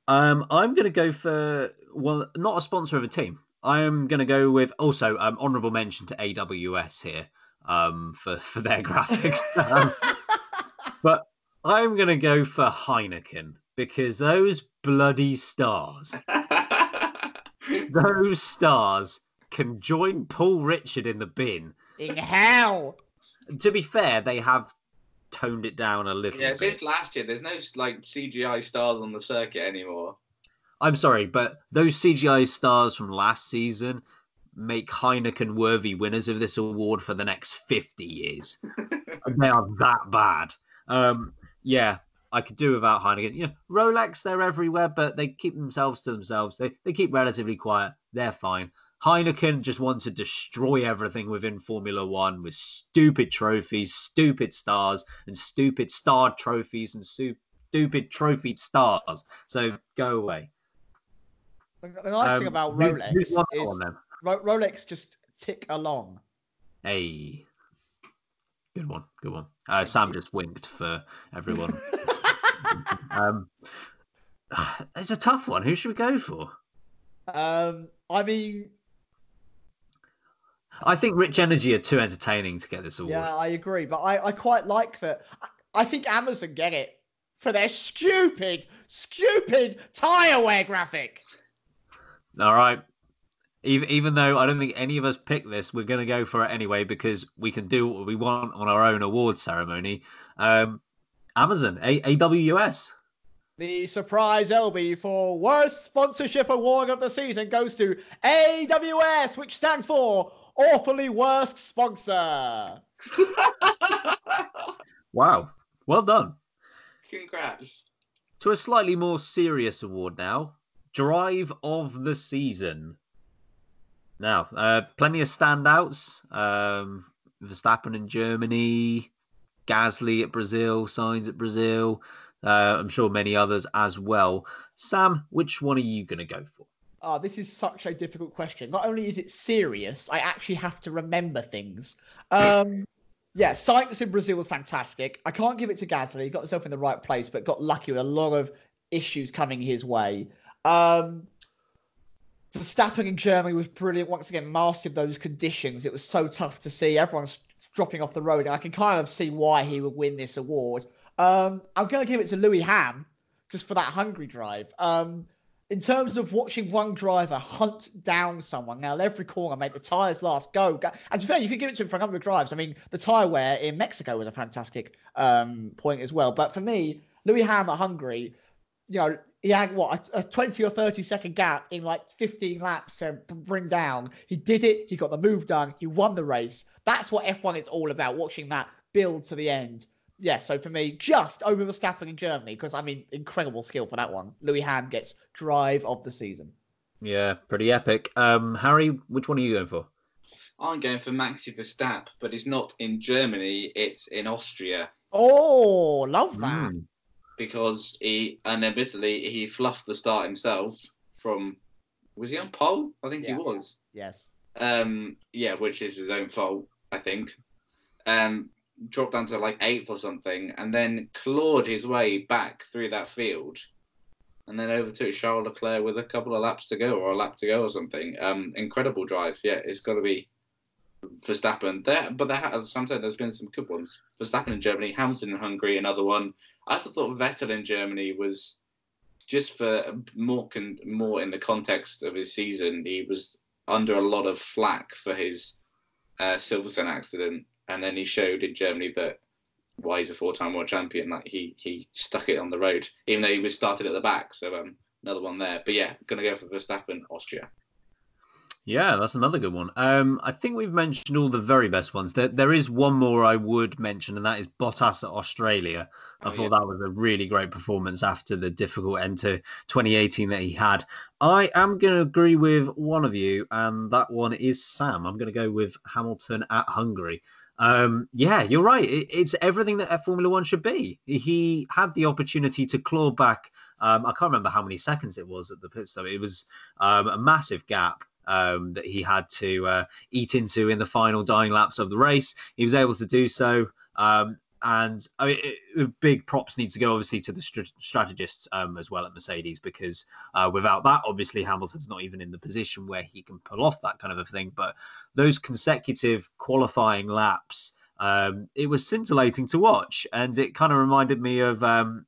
Um, 0.09 0.47
I'm 0.51 0.75
going 0.75 0.85
to 0.85 0.91
go 0.91 1.13
for 1.13 1.71
well, 1.95 2.29
not 2.37 2.59
a 2.59 2.61
sponsor 2.61 2.97
of 2.97 3.05
a 3.05 3.09
team. 3.09 3.39
I 3.63 3.83
am 3.83 4.09
going 4.09 4.19
to 4.19 4.27
go 4.27 4.51
with 4.51 4.73
also 4.79 5.17
um, 5.17 5.39
honourable 5.39 5.71
mention 5.71 6.07
to 6.09 6.17
AWS 6.17 7.03
here 7.03 7.29
um, 7.67 8.13
for 8.15 8.37
for 8.37 8.61
their 8.61 8.83
graphics. 8.83 9.41
Um, 9.57 9.95
but 11.03 11.29
I'm 11.65 11.95
going 11.95 12.09
to 12.09 12.17
go 12.17 12.45
for 12.45 12.67
Heineken 12.67 13.55
because 13.77 14.19
those 14.19 14.63
bloody 14.83 15.37
stars, 15.37 16.15
those 17.91 18.43
stars 18.43 19.21
can 19.55 19.81
join 19.81 20.27
Paul 20.27 20.61
Richard 20.61 21.07
in 21.07 21.19
the 21.19 21.27
bin. 21.27 21.75
In 21.99 22.17
hell. 22.17 22.97
To 23.61 23.71
be 23.71 23.83
fair, 23.83 24.21
they 24.21 24.41
have 24.41 24.73
toned 25.31 25.65
it 25.65 25.77
down 25.77 26.09
a 26.09 26.15
little 26.15 26.41
yeah, 26.41 26.51
bit. 26.51 26.59
since 26.59 26.83
last 26.83 27.17
year, 27.17 27.25
there's 27.25 27.41
no 27.41 27.57
like 27.77 28.03
CGI 28.03 28.63
stars 28.63 29.01
on 29.01 29.13
the 29.13 29.21
circuit 29.21 29.63
anymore. 29.63 30.17
I'm 30.81 30.97
sorry, 30.97 31.27
but 31.27 31.59
those 31.73 31.97
CGI 31.97 32.49
stars 32.49 32.97
from 32.97 33.11
last 33.11 33.49
season 33.49 34.03
make 34.57 34.91
Heineken 34.91 35.55
worthy 35.55 35.95
winners 35.95 36.29
of 36.29 36.41
this 36.41 36.57
award 36.57 37.01
for 37.01 37.15
the 37.15 37.25
next 37.25 37.55
50 37.69 38.05
years. 38.05 38.59
They 39.39 39.49
are 39.49 39.67
that 39.79 40.11
bad. 40.11 40.55
Um, 40.87 41.33
yeah, 41.63 42.01
I 42.31 42.43
could 42.43 42.57
do 42.57 42.73
without 42.73 43.01
Heineken. 43.01 43.35
You 43.35 43.47
know, 43.47 43.53
Rolex, 43.71 44.23
they're 44.23 44.43
everywhere, 44.43 44.89
but 44.89 45.17
they 45.17 45.29
keep 45.29 45.55
themselves 45.55 46.03
to 46.03 46.13
themselves. 46.13 46.59
They, 46.59 46.73
they 46.85 46.93
keep 46.93 47.15
relatively 47.15 47.57
quiet. 47.57 47.95
They're 48.13 48.33
fine. 48.33 48.71
Heineken 49.05 49.61
just 49.61 49.81
wants 49.81 50.05
to 50.05 50.11
destroy 50.11 50.89
everything 50.89 51.29
within 51.29 51.59
Formula 51.59 52.07
One 52.07 52.43
with 52.43 52.55
stupid 52.55 53.31
trophies, 53.31 53.93
stupid 53.95 54.55
stars, 54.55 55.05
and 55.27 55.37
stupid 55.37 55.91
star 55.91 56.35
trophies 56.35 56.95
and 56.95 57.05
stupid 57.05 58.11
trophied 58.11 58.59
stars. 58.59 59.25
So 59.47 59.77
go 59.95 60.17
away. 60.21 60.51
The 61.83 62.11
nice 62.11 62.39
thing 62.39 62.47
Um, 62.47 62.55
about 62.55 62.79
Rolex 62.79 63.31
one? 63.31 63.97
Ro- 64.23 64.41
Rolex 64.43 64.87
just 64.87 65.19
tick 65.39 65.67
along. 65.69 66.19
Hey. 66.83 67.45
Good 68.75 68.89
one. 68.89 69.05
Good 69.21 69.33
one. 69.33 69.47
Uh, 69.69 69.85
Sam 69.85 70.15
just 70.15 70.33
winked 70.33 70.67
for 70.67 71.05
everyone. 71.37 71.79
um, 73.11 73.51
it's 74.97 75.11
a 75.11 75.17
tough 75.19 75.47
one. 75.47 75.63
Who 75.63 75.75
should 75.75 75.89
we 75.89 75.95
go 75.95 76.17
for? 76.17 76.51
Um, 77.29 77.89
I 78.09 78.23
mean, 78.23 78.71
I 80.83 80.97
think 80.97 81.17
Rich 81.17 81.39
Energy 81.39 81.75
are 81.75 81.79
too 81.79 82.01
entertaining 82.01 82.59
to 82.59 82.69
get 82.69 82.83
this 82.83 82.99
award. 82.99 83.13
yeah, 83.13 83.35
I 83.35 83.49
agree, 83.49 83.87
but 83.87 83.99
I, 83.99 84.27
I 84.27 84.33
quite 84.33 84.67
like 84.67 85.01
that. 85.01 85.23
I, 85.41 85.49
I 85.75 85.85
think 85.85 86.09
Amazon 86.09 86.55
get 86.55 86.73
it 86.73 86.99
for 87.41 87.53
their 87.53 87.69
stupid, 87.69 88.67
stupid 88.87 89.79
tire 89.93 90.43
wear 90.43 90.65
graphic. 90.65 91.21
All 92.41 92.55
right. 92.55 92.81
Even 93.63 93.89
even 93.89 94.15
though 94.15 94.37
I 94.37 94.45
don't 94.45 94.59
think 94.59 94.75
any 94.77 94.99
of 94.99 95.05
us 95.07 95.17
picked 95.17 95.49
this, 95.49 95.73
we're 95.73 95.85
going 95.85 96.01
to 96.01 96.07
go 96.07 96.25
for 96.27 96.45
it 96.45 96.51
anyway 96.51 96.85
because 96.85 97.27
we 97.39 97.51
can 97.51 97.67
do 97.67 97.87
what 97.89 98.07
we 98.07 98.15
want 98.15 98.53
on 98.55 98.69
our 98.69 98.85
own 98.85 99.01
award 99.03 99.39
ceremony. 99.39 100.03
Um, 100.37 100.81
Amazon, 101.35 101.79
A- 101.83 102.17
AWS. 102.17 102.91
The 103.57 103.87
surprise 103.87 104.51
LB 104.51 104.99
for 104.99 105.39
worst 105.39 105.85
sponsorship 105.85 106.51
award 106.51 106.91
of 106.91 107.01
the 107.01 107.09
season 107.09 107.49
goes 107.49 107.75
to 107.77 107.97
AWS, 108.25 109.37
which 109.37 109.55
stands 109.57 109.87
for 109.87 110.33
Awfully 110.57 111.09
Worst 111.09 111.59
Sponsor. 111.59 112.81
Wow. 115.15 115.51
Well 115.87 116.03
done. 116.03 116.35
Congrats. 117.09 117.85
To 118.41 118.51
a 118.51 118.57
slightly 118.57 118.97
more 118.97 119.21
serious 119.21 119.85
award 119.85 120.19
now 120.19 120.55
Drive 120.93 121.53
of 121.63 122.03
the 122.03 122.17
Season. 122.17 122.97
Now, 124.19 124.49
uh, 124.55 124.83
plenty 124.97 125.21
of 125.21 125.29
standouts. 125.29 126.21
Um, 126.35 127.07
Verstappen 127.41 127.95
in 127.95 128.09
Germany, 128.09 129.13
Gasly 129.69 130.25
at 130.25 130.33
Brazil, 130.33 130.87
Sainz 130.87 131.29
at 131.29 131.39
Brazil. 131.39 132.03
Uh, 132.43 132.77
I'm 132.81 132.89
sure 132.89 133.09
many 133.09 133.37
others 133.37 133.67
as 133.73 133.99
well. 133.99 134.47
Sam, 134.75 135.27
which 135.31 135.63
one 135.63 135.77
are 135.77 135.81
you 135.81 136.05
going 136.05 136.19
to 136.19 136.25
go 136.25 136.45
for? 136.57 136.67
Oh, 137.05 137.19
this 137.19 137.39
is 137.39 137.53
such 137.53 137.87
a 137.87 137.95
difficult 137.95 138.35
question. 138.35 138.71
Not 138.71 138.87
only 138.87 139.09
is 139.09 139.19
it 139.19 139.31
serious, 139.31 140.09
I 140.11 140.19
actually 140.19 140.57
have 140.57 140.81
to 140.81 140.91
remember 140.91 141.43
things. 141.43 141.97
Um, 142.31 142.87
yeah, 143.35 143.53
Sainz 143.53 144.01
in 144.01 144.11
Brazil 144.11 144.39
was 144.39 144.49
fantastic. 144.49 145.21
I 145.27 145.31
can't 145.31 145.59
give 145.59 145.71
it 145.71 145.79
to 145.79 145.87
Gasly. 145.87 146.23
He 146.23 146.31
got 146.31 146.41
himself 146.41 146.65
in 146.65 146.71
the 146.71 146.79
right 146.79 147.03
place, 147.03 147.29
but 147.29 147.45
got 147.45 147.63
lucky 147.63 147.93
with 147.93 148.01
a 148.01 148.05
lot 148.05 148.33
of 148.33 148.51
issues 148.91 149.31
coming 149.31 149.61
his 149.61 149.85
way. 149.85 150.29
Um, 150.65 151.27
Verstappen 152.55 153.07
in 153.07 153.17
Germany 153.17 153.55
was 153.55 153.67
brilliant. 153.67 154.09
Once 154.09 154.31
again, 154.31 154.51
mastered 154.51 154.95
those 154.95 155.19
conditions. 155.19 155.85
It 155.85 155.93
was 155.93 156.05
so 156.05 156.29
tough 156.29 156.61
to 156.61 156.71
see. 156.71 156.97
Everyone's 156.97 157.41
dropping 157.75 158.01
off 158.01 158.15
the 158.15 158.23
road. 158.23 158.47
And 158.47 158.55
I 158.55 158.59
can 158.59 158.71
kind 158.71 159.01
of 159.01 159.09
see 159.09 159.31
why 159.31 159.65
he 159.65 159.81
would 159.81 159.97
win 159.97 160.17
this 160.17 160.37
award. 160.37 160.87
Um, 161.19 161.63
I'm 161.75 161.89
going 161.89 162.07
to 162.07 162.11
give 162.11 162.21
it 162.21 162.29
to 162.29 162.37
Lewis 162.37 162.63
Ham 162.63 163.07
just 163.51 163.67
for 163.67 163.75
that 163.75 163.87
hungry 163.87 164.27
drive. 164.27 164.69
Um, 164.79 165.27
in 165.71 165.81
terms 165.81 166.17
of 166.17 166.33
watching 166.33 166.71
one 166.71 166.95
driver 166.95 167.39
hunt 167.39 167.89
down 168.05 168.43
someone, 168.43 168.81
now 168.81 168.97
every 168.97 169.25
corner, 169.25 169.57
make 169.57 169.73
the 169.73 169.81
tyres 169.81 170.23
last, 170.23 170.53
go, 170.53 170.75
go. 170.77 170.91
And 171.11 171.21
to 171.21 171.27
fair, 171.27 171.39
you 171.39 171.49
could 171.49 171.59
give 171.59 171.71
it 171.71 171.77
to 171.77 171.83
him 171.83 171.89
for 171.89 171.97
a 171.97 171.99
number 171.99 172.17
of 172.17 172.23
drives. 172.23 172.53
I 172.53 172.57
mean, 172.57 172.75
the 172.91 172.99
tyre 172.99 173.27
wear 173.27 173.57
in 173.57 173.79
Mexico 173.79 174.19
was 174.19 174.27
a 174.27 174.33
fantastic 174.33 174.97
um, 175.17 175.73
point 175.77 176.01
as 176.01 176.13
well. 176.13 176.33
But 176.33 176.53
for 176.53 176.61
me, 176.61 177.03
Lewis 177.25 177.47
Ham 177.47 177.71
at 177.71 177.77
Hungary, 177.77 178.35
you 178.89 178.99
know, 179.01 179.19
he 179.41 179.51
had 179.51 179.75
what 179.75 180.09
a, 180.13 180.19
a 180.19 180.23
20 180.23 180.63
or 180.65 180.71
30 180.71 181.03
second 181.03 181.35
gap 181.35 181.67
in 181.71 181.83
like 181.83 182.03
15 182.19 182.61
laps 182.61 182.99
to 182.99 183.19
bring 183.31 183.69
down. 183.69 184.11
He 184.27 184.37
did 184.37 184.65
it. 184.65 184.87
He 184.89 184.97
got 184.97 185.11
the 185.11 185.19
move 185.19 185.47
done. 185.47 185.75
He 185.79 185.87
won 185.87 186.15
the 186.15 186.25
race. 186.25 186.65
That's 186.85 187.11
what 187.11 187.25
F1 187.25 187.61
is 187.61 187.69
all 187.69 187.91
about. 187.91 188.17
Watching 188.17 188.49
that 188.51 188.69
build 188.93 189.25
to 189.27 189.35
the 189.35 189.49
end. 189.49 189.87
Yeah, 190.19 190.39
so 190.39 190.59
for 190.59 190.71
me, 190.71 190.93
just 190.93 191.43
over 191.43 191.65
Verstappen 191.65 192.09
in 192.09 192.17
Germany, 192.17 192.55
because 192.55 192.73
I 192.75 192.83
mean, 192.83 193.05
incredible 193.13 193.63
skill 193.63 193.87
for 193.87 193.97
that 193.97 194.13
one. 194.13 194.33
Lewis 194.43 194.63
Ham 194.65 194.89
gets 194.91 195.15
drive 195.33 195.85
of 195.85 196.05
the 196.05 196.11
season. 196.11 196.53
Yeah, 197.01 197.35
pretty 197.49 197.73
epic. 197.73 198.11
Um, 198.17 198.55
Harry, 198.55 198.89
which 199.09 199.29
one 199.29 199.39
are 199.39 199.43
you 199.43 199.55
going 199.55 199.67
for? 199.67 199.87
I'm 200.59 200.79
going 200.81 201.01
for 201.01 201.11
Maxi 201.11 201.55
Verstappen, 201.57 202.09
but 202.21 202.33
it's 202.33 202.47
not 202.47 202.73
in 202.79 203.01
Germany, 203.01 203.73
it's 203.75 204.07
in 204.07 204.27
Austria. 204.29 204.89
Oh, 205.13 206.01
love 206.09 206.39
that. 206.39 206.71
Mm. 206.73 206.85
because 207.37 207.97
he 208.01 208.39
and 208.45 208.65
admittedly 208.65 209.29
he 209.29 209.47
fluffed 209.49 209.87
the 209.87 209.95
start 209.95 210.25
himself 210.27 210.81
from 211.19 211.57
was 212.17 212.31
he 212.31 212.39
on 212.39 212.51
pole? 212.51 212.93
I 213.03 213.11
think 213.11 213.25
Yeah. 213.25 213.31
he 213.31 213.43
was. 213.43 213.79
Yes. 213.93 214.31
Um 214.57 215.17
yeah, 215.33 215.55
which 215.55 215.83
is 215.83 215.97
his 215.97 216.11
own 216.11 216.29
fault, 216.29 216.67
I 216.93 216.99
think. 216.99 217.33
Um 218.07 218.51
dropped 218.89 219.13
down 219.13 219.27
to 219.27 219.39
like 219.39 219.57
eighth 219.61 219.89
or 219.89 219.99
something 219.99 220.53
and 220.57 220.75
then 220.75 221.09
clawed 221.15 221.67
his 221.67 221.87
way 221.87 222.19
back 222.19 222.65
through 222.65 222.91
that 222.91 223.09
field 223.09 223.59
and 224.47 224.59
then 224.59 224.71
overtook 224.71 225.13
Charles 225.13 225.47
Leclerc 225.47 225.85
with 225.85 225.99
a 225.99 226.03
couple 226.03 226.35
of 226.35 226.43
laps 226.43 226.67
to 226.69 226.77
go 226.77 226.99
or 226.99 227.13
a 227.13 227.17
lap 227.17 227.37
to 227.39 227.47
go 227.47 227.63
or 227.63 227.71
something. 227.71 228.17
Um 228.21 228.53
incredible 228.57 229.05
drive. 229.05 229.39
Yeah, 229.43 229.61
it's 229.65 229.81
gotta 229.81 230.03
be 230.03 230.29
Verstappen. 231.21 231.85
There 231.85 232.11
but 232.11 232.29
there 232.29 232.37
has 232.37 232.71
sometimes 232.71 233.01
there's 233.01 233.17
been 233.17 233.33
some 233.33 233.49
good 233.51 233.69
ones. 233.69 234.01
Verstappen 234.21 234.53
in 234.53 234.61
Germany, 234.61 234.93
Hamilton 234.93 235.31
in 235.31 235.39
Hungary, 235.39 235.79
another 235.79 236.05
one. 236.05 236.35
I 236.67 236.75
also 236.75 236.91
thought 236.91 237.19
Vettel 237.19 237.51
in 237.51 237.65
Germany 237.65 238.13
was 238.13 238.59
just 239.27 239.57
for 239.57 239.95
more 240.15 240.49
con- 240.49 240.79
more 240.85 241.23
in 241.23 241.31
the 241.31 241.39
context 241.39 242.03
of 242.03 242.15
his 242.15 242.35
season. 242.35 242.85
He 242.85 243.07
was 243.09 243.39
under 243.69 243.95
a 243.95 244.03
lot 244.03 244.27
of 244.27 244.39
flack 244.39 244.95
for 244.95 245.15
his 245.15 245.55
uh, 246.19 246.37
Silverstone 246.37 246.87
accident, 246.87 247.47
and 247.69 247.83
then 247.83 247.97
he 247.97 248.05
showed 248.05 248.43
in 248.43 248.55
Germany 248.55 248.93
that 248.97 249.21
why 249.77 249.99
he's 249.99 250.11
a 250.11 250.15
four-time 250.15 250.55
world 250.55 250.69
champion. 250.69 251.11
Like 251.11 251.27
he 251.27 251.55
he 251.59 251.89
stuck 251.93 252.29
it 252.29 252.39
on 252.39 252.51
the 252.51 252.59
road, 252.59 252.89
even 253.07 253.23
though 253.23 253.29
he 253.29 253.41
was 253.41 253.55
started 253.55 253.87
at 253.87 253.93
the 253.93 254.01
back. 254.01 254.35
So 254.35 254.55
um, 254.55 254.77
another 255.03 255.21
one 255.21 255.39
there. 255.39 255.63
But 255.65 255.75
yeah, 255.75 255.95
gonna 256.07 256.23
go 256.23 256.37
for 256.37 256.47
Verstappen, 256.47 257.03
Austria. 257.11 257.49
Yeah, 258.67 258.97
that's 258.97 259.15
another 259.15 259.39
good 259.39 259.53
one. 259.53 259.71
Um, 259.77 260.19
I 260.23 260.33
think 260.33 260.57
we've 260.57 260.73
mentioned 260.73 261.19
all 261.19 261.29
the 261.29 261.39
very 261.39 261.69
best 261.69 261.93
ones. 261.93 262.15
There, 262.15 262.29
there 262.29 262.51
is 262.55 262.71
one 262.71 262.95
more 262.95 263.23
I 263.23 263.37
would 263.37 263.79
mention, 263.79 264.17
and 264.17 264.25
that 264.25 264.39
is 264.39 264.47
Bottas 264.47 265.05
at 265.05 265.11
Australia. 265.11 265.91
I 266.23 266.29
Oh, 266.29 266.31
thought 266.31 266.43
yeah. 266.45 266.49
that 266.49 266.67
was 266.67 266.81
a 266.81 266.89
really 266.89 267.27
great 267.27 267.51
performance 267.51 268.03
after 268.03 268.37
the 268.37 268.49
difficult 268.49 269.01
end 269.01 269.19
to 269.19 269.43
2018 269.67 270.31
that 270.31 270.41
he 270.41 270.53
had. 270.53 270.83
I 271.21 271.51
am 271.55 271.77
going 271.77 271.93
to 271.93 272.01
agree 272.01 272.37
with 272.37 272.69
one 272.69 273.05
of 273.05 273.15
you, 273.15 273.47
and 273.51 273.91
that 273.91 274.11
one 274.11 274.33
is 274.33 274.65
Sam. 274.65 275.05
I'm 275.05 275.19
going 275.19 275.31
to 275.31 275.39
go 275.39 275.51
with 275.51 275.77
Hamilton 275.87 276.47
at 276.49 276.65
Hungary. 276.67 277.23
Um, 277.59 278.09
yeah, 278.13 278.43
you're 278.43 278.63
right. 278.63 278.85
It, 278.85 279.09
it's 279.11 279.35
everything 279.41 279.79
that 279.79 279.93
a 279.93 279.99
Formula 279.99 280.29
One 280.29 280.45
should 280.45 280.63
be. 280.63 280.99
He 281.07 281.67
had 281.71 281.95
the 281.95 282.07
opportunity 282.07 282.67
to 282.67 282.79
claw 282.79 283.11
back. 283.11 283.51
Um, 283.81 284.07
I 284.07 284.11
can't 284.11 284.31
remember 284.31 284.51
how 284.51 284.63
many 284.63 284.77
seconds 284.77 285.19
it 285.19 285.29
was 285.29 285.51
at 285.51 285.61
the 285.61 285.69
pit 285.69 285.89
stop. 285.89 286.07
It 286.07 286.19
was 286.19 286.45
um, 286.81 287.09
a 287.09 287.19
massive 287.19 287.67
gap 287.67 288.05
um, 288.27 288.73
that 288.75 288.85
he 288.87 289.03
had 289.03 289.29
to 289.31 289.67
uh, 289.67 289.85
eat 290.11 290.35
into 290.35 290.69
in 290.69 290.79
the 290.79 290.87
final 290.87 291.23
dying 291.23 291.53
laps 291.53 291.79
of 291.79 291.91
the 291.91 291.99
race. 291.99 292.35
He 292.57 292.65
was 292.65 292.75
able 292.75 292.95
to 292.97 293.07
do 293.07 293.29
so. 293.29 293.67
Um, 293.97 294.39
and 294.65 295.07
I 295.19 295.27
mean, 295.27 295.39
it, 295.43 296.01
big 296.01 296.27
props 296.27 296.57
need 296.57 296.71
to 296.71 296.79
go 296.79 296.93
obviously 296.93 297.21
to 297.21 297.33
the 297.33 297.43
str- 297.43 297.61
strategists 297.79 298.49
um, 298.51 298.79
as 298.79 298.91
well 298.91 299.05
at 299.05 299.13
Mercedes 299.13 299.61
because 299.61 300.07
uh, 300.33 300.51
without 300.53 300.85
that, 300.85 301.03
obviously 301.07 301.43
Hamilton's 301.43 301.87
not 301.87 302.03
even 302.03 302.23
in 302.23 302.31
the 302.31 302.39
position 302.39 302.87
where 302.87 303.03
he 303.03 303.23
can 303.23 303.39
pull 303.41 303.63
off 303.63 303.83
that 303.83 303.99
kind 303.99 304.11
of 304.11 304.19
a 304.19 304.25
thing. 304.25 304.53
But 304.57 304.75
those 305.15 305.39
consecutive 305.39 306.31
qualifying 306.39 307.09
laps, 307.09 307.73
um, 308.01 308.49
it 308.55 308.67
was 308.67 308.87
scintillating 308.87 309.47
to 309.49 309.59
watch, 309.59 310.07
and 310.15 310.39
it 310.39 310.55
kind 310.55 310.73
of 310.73 310.79
reminded 310.79 311.21
me 311.21 311.41
of. 311.41 311.63
Um, 311.63 312.07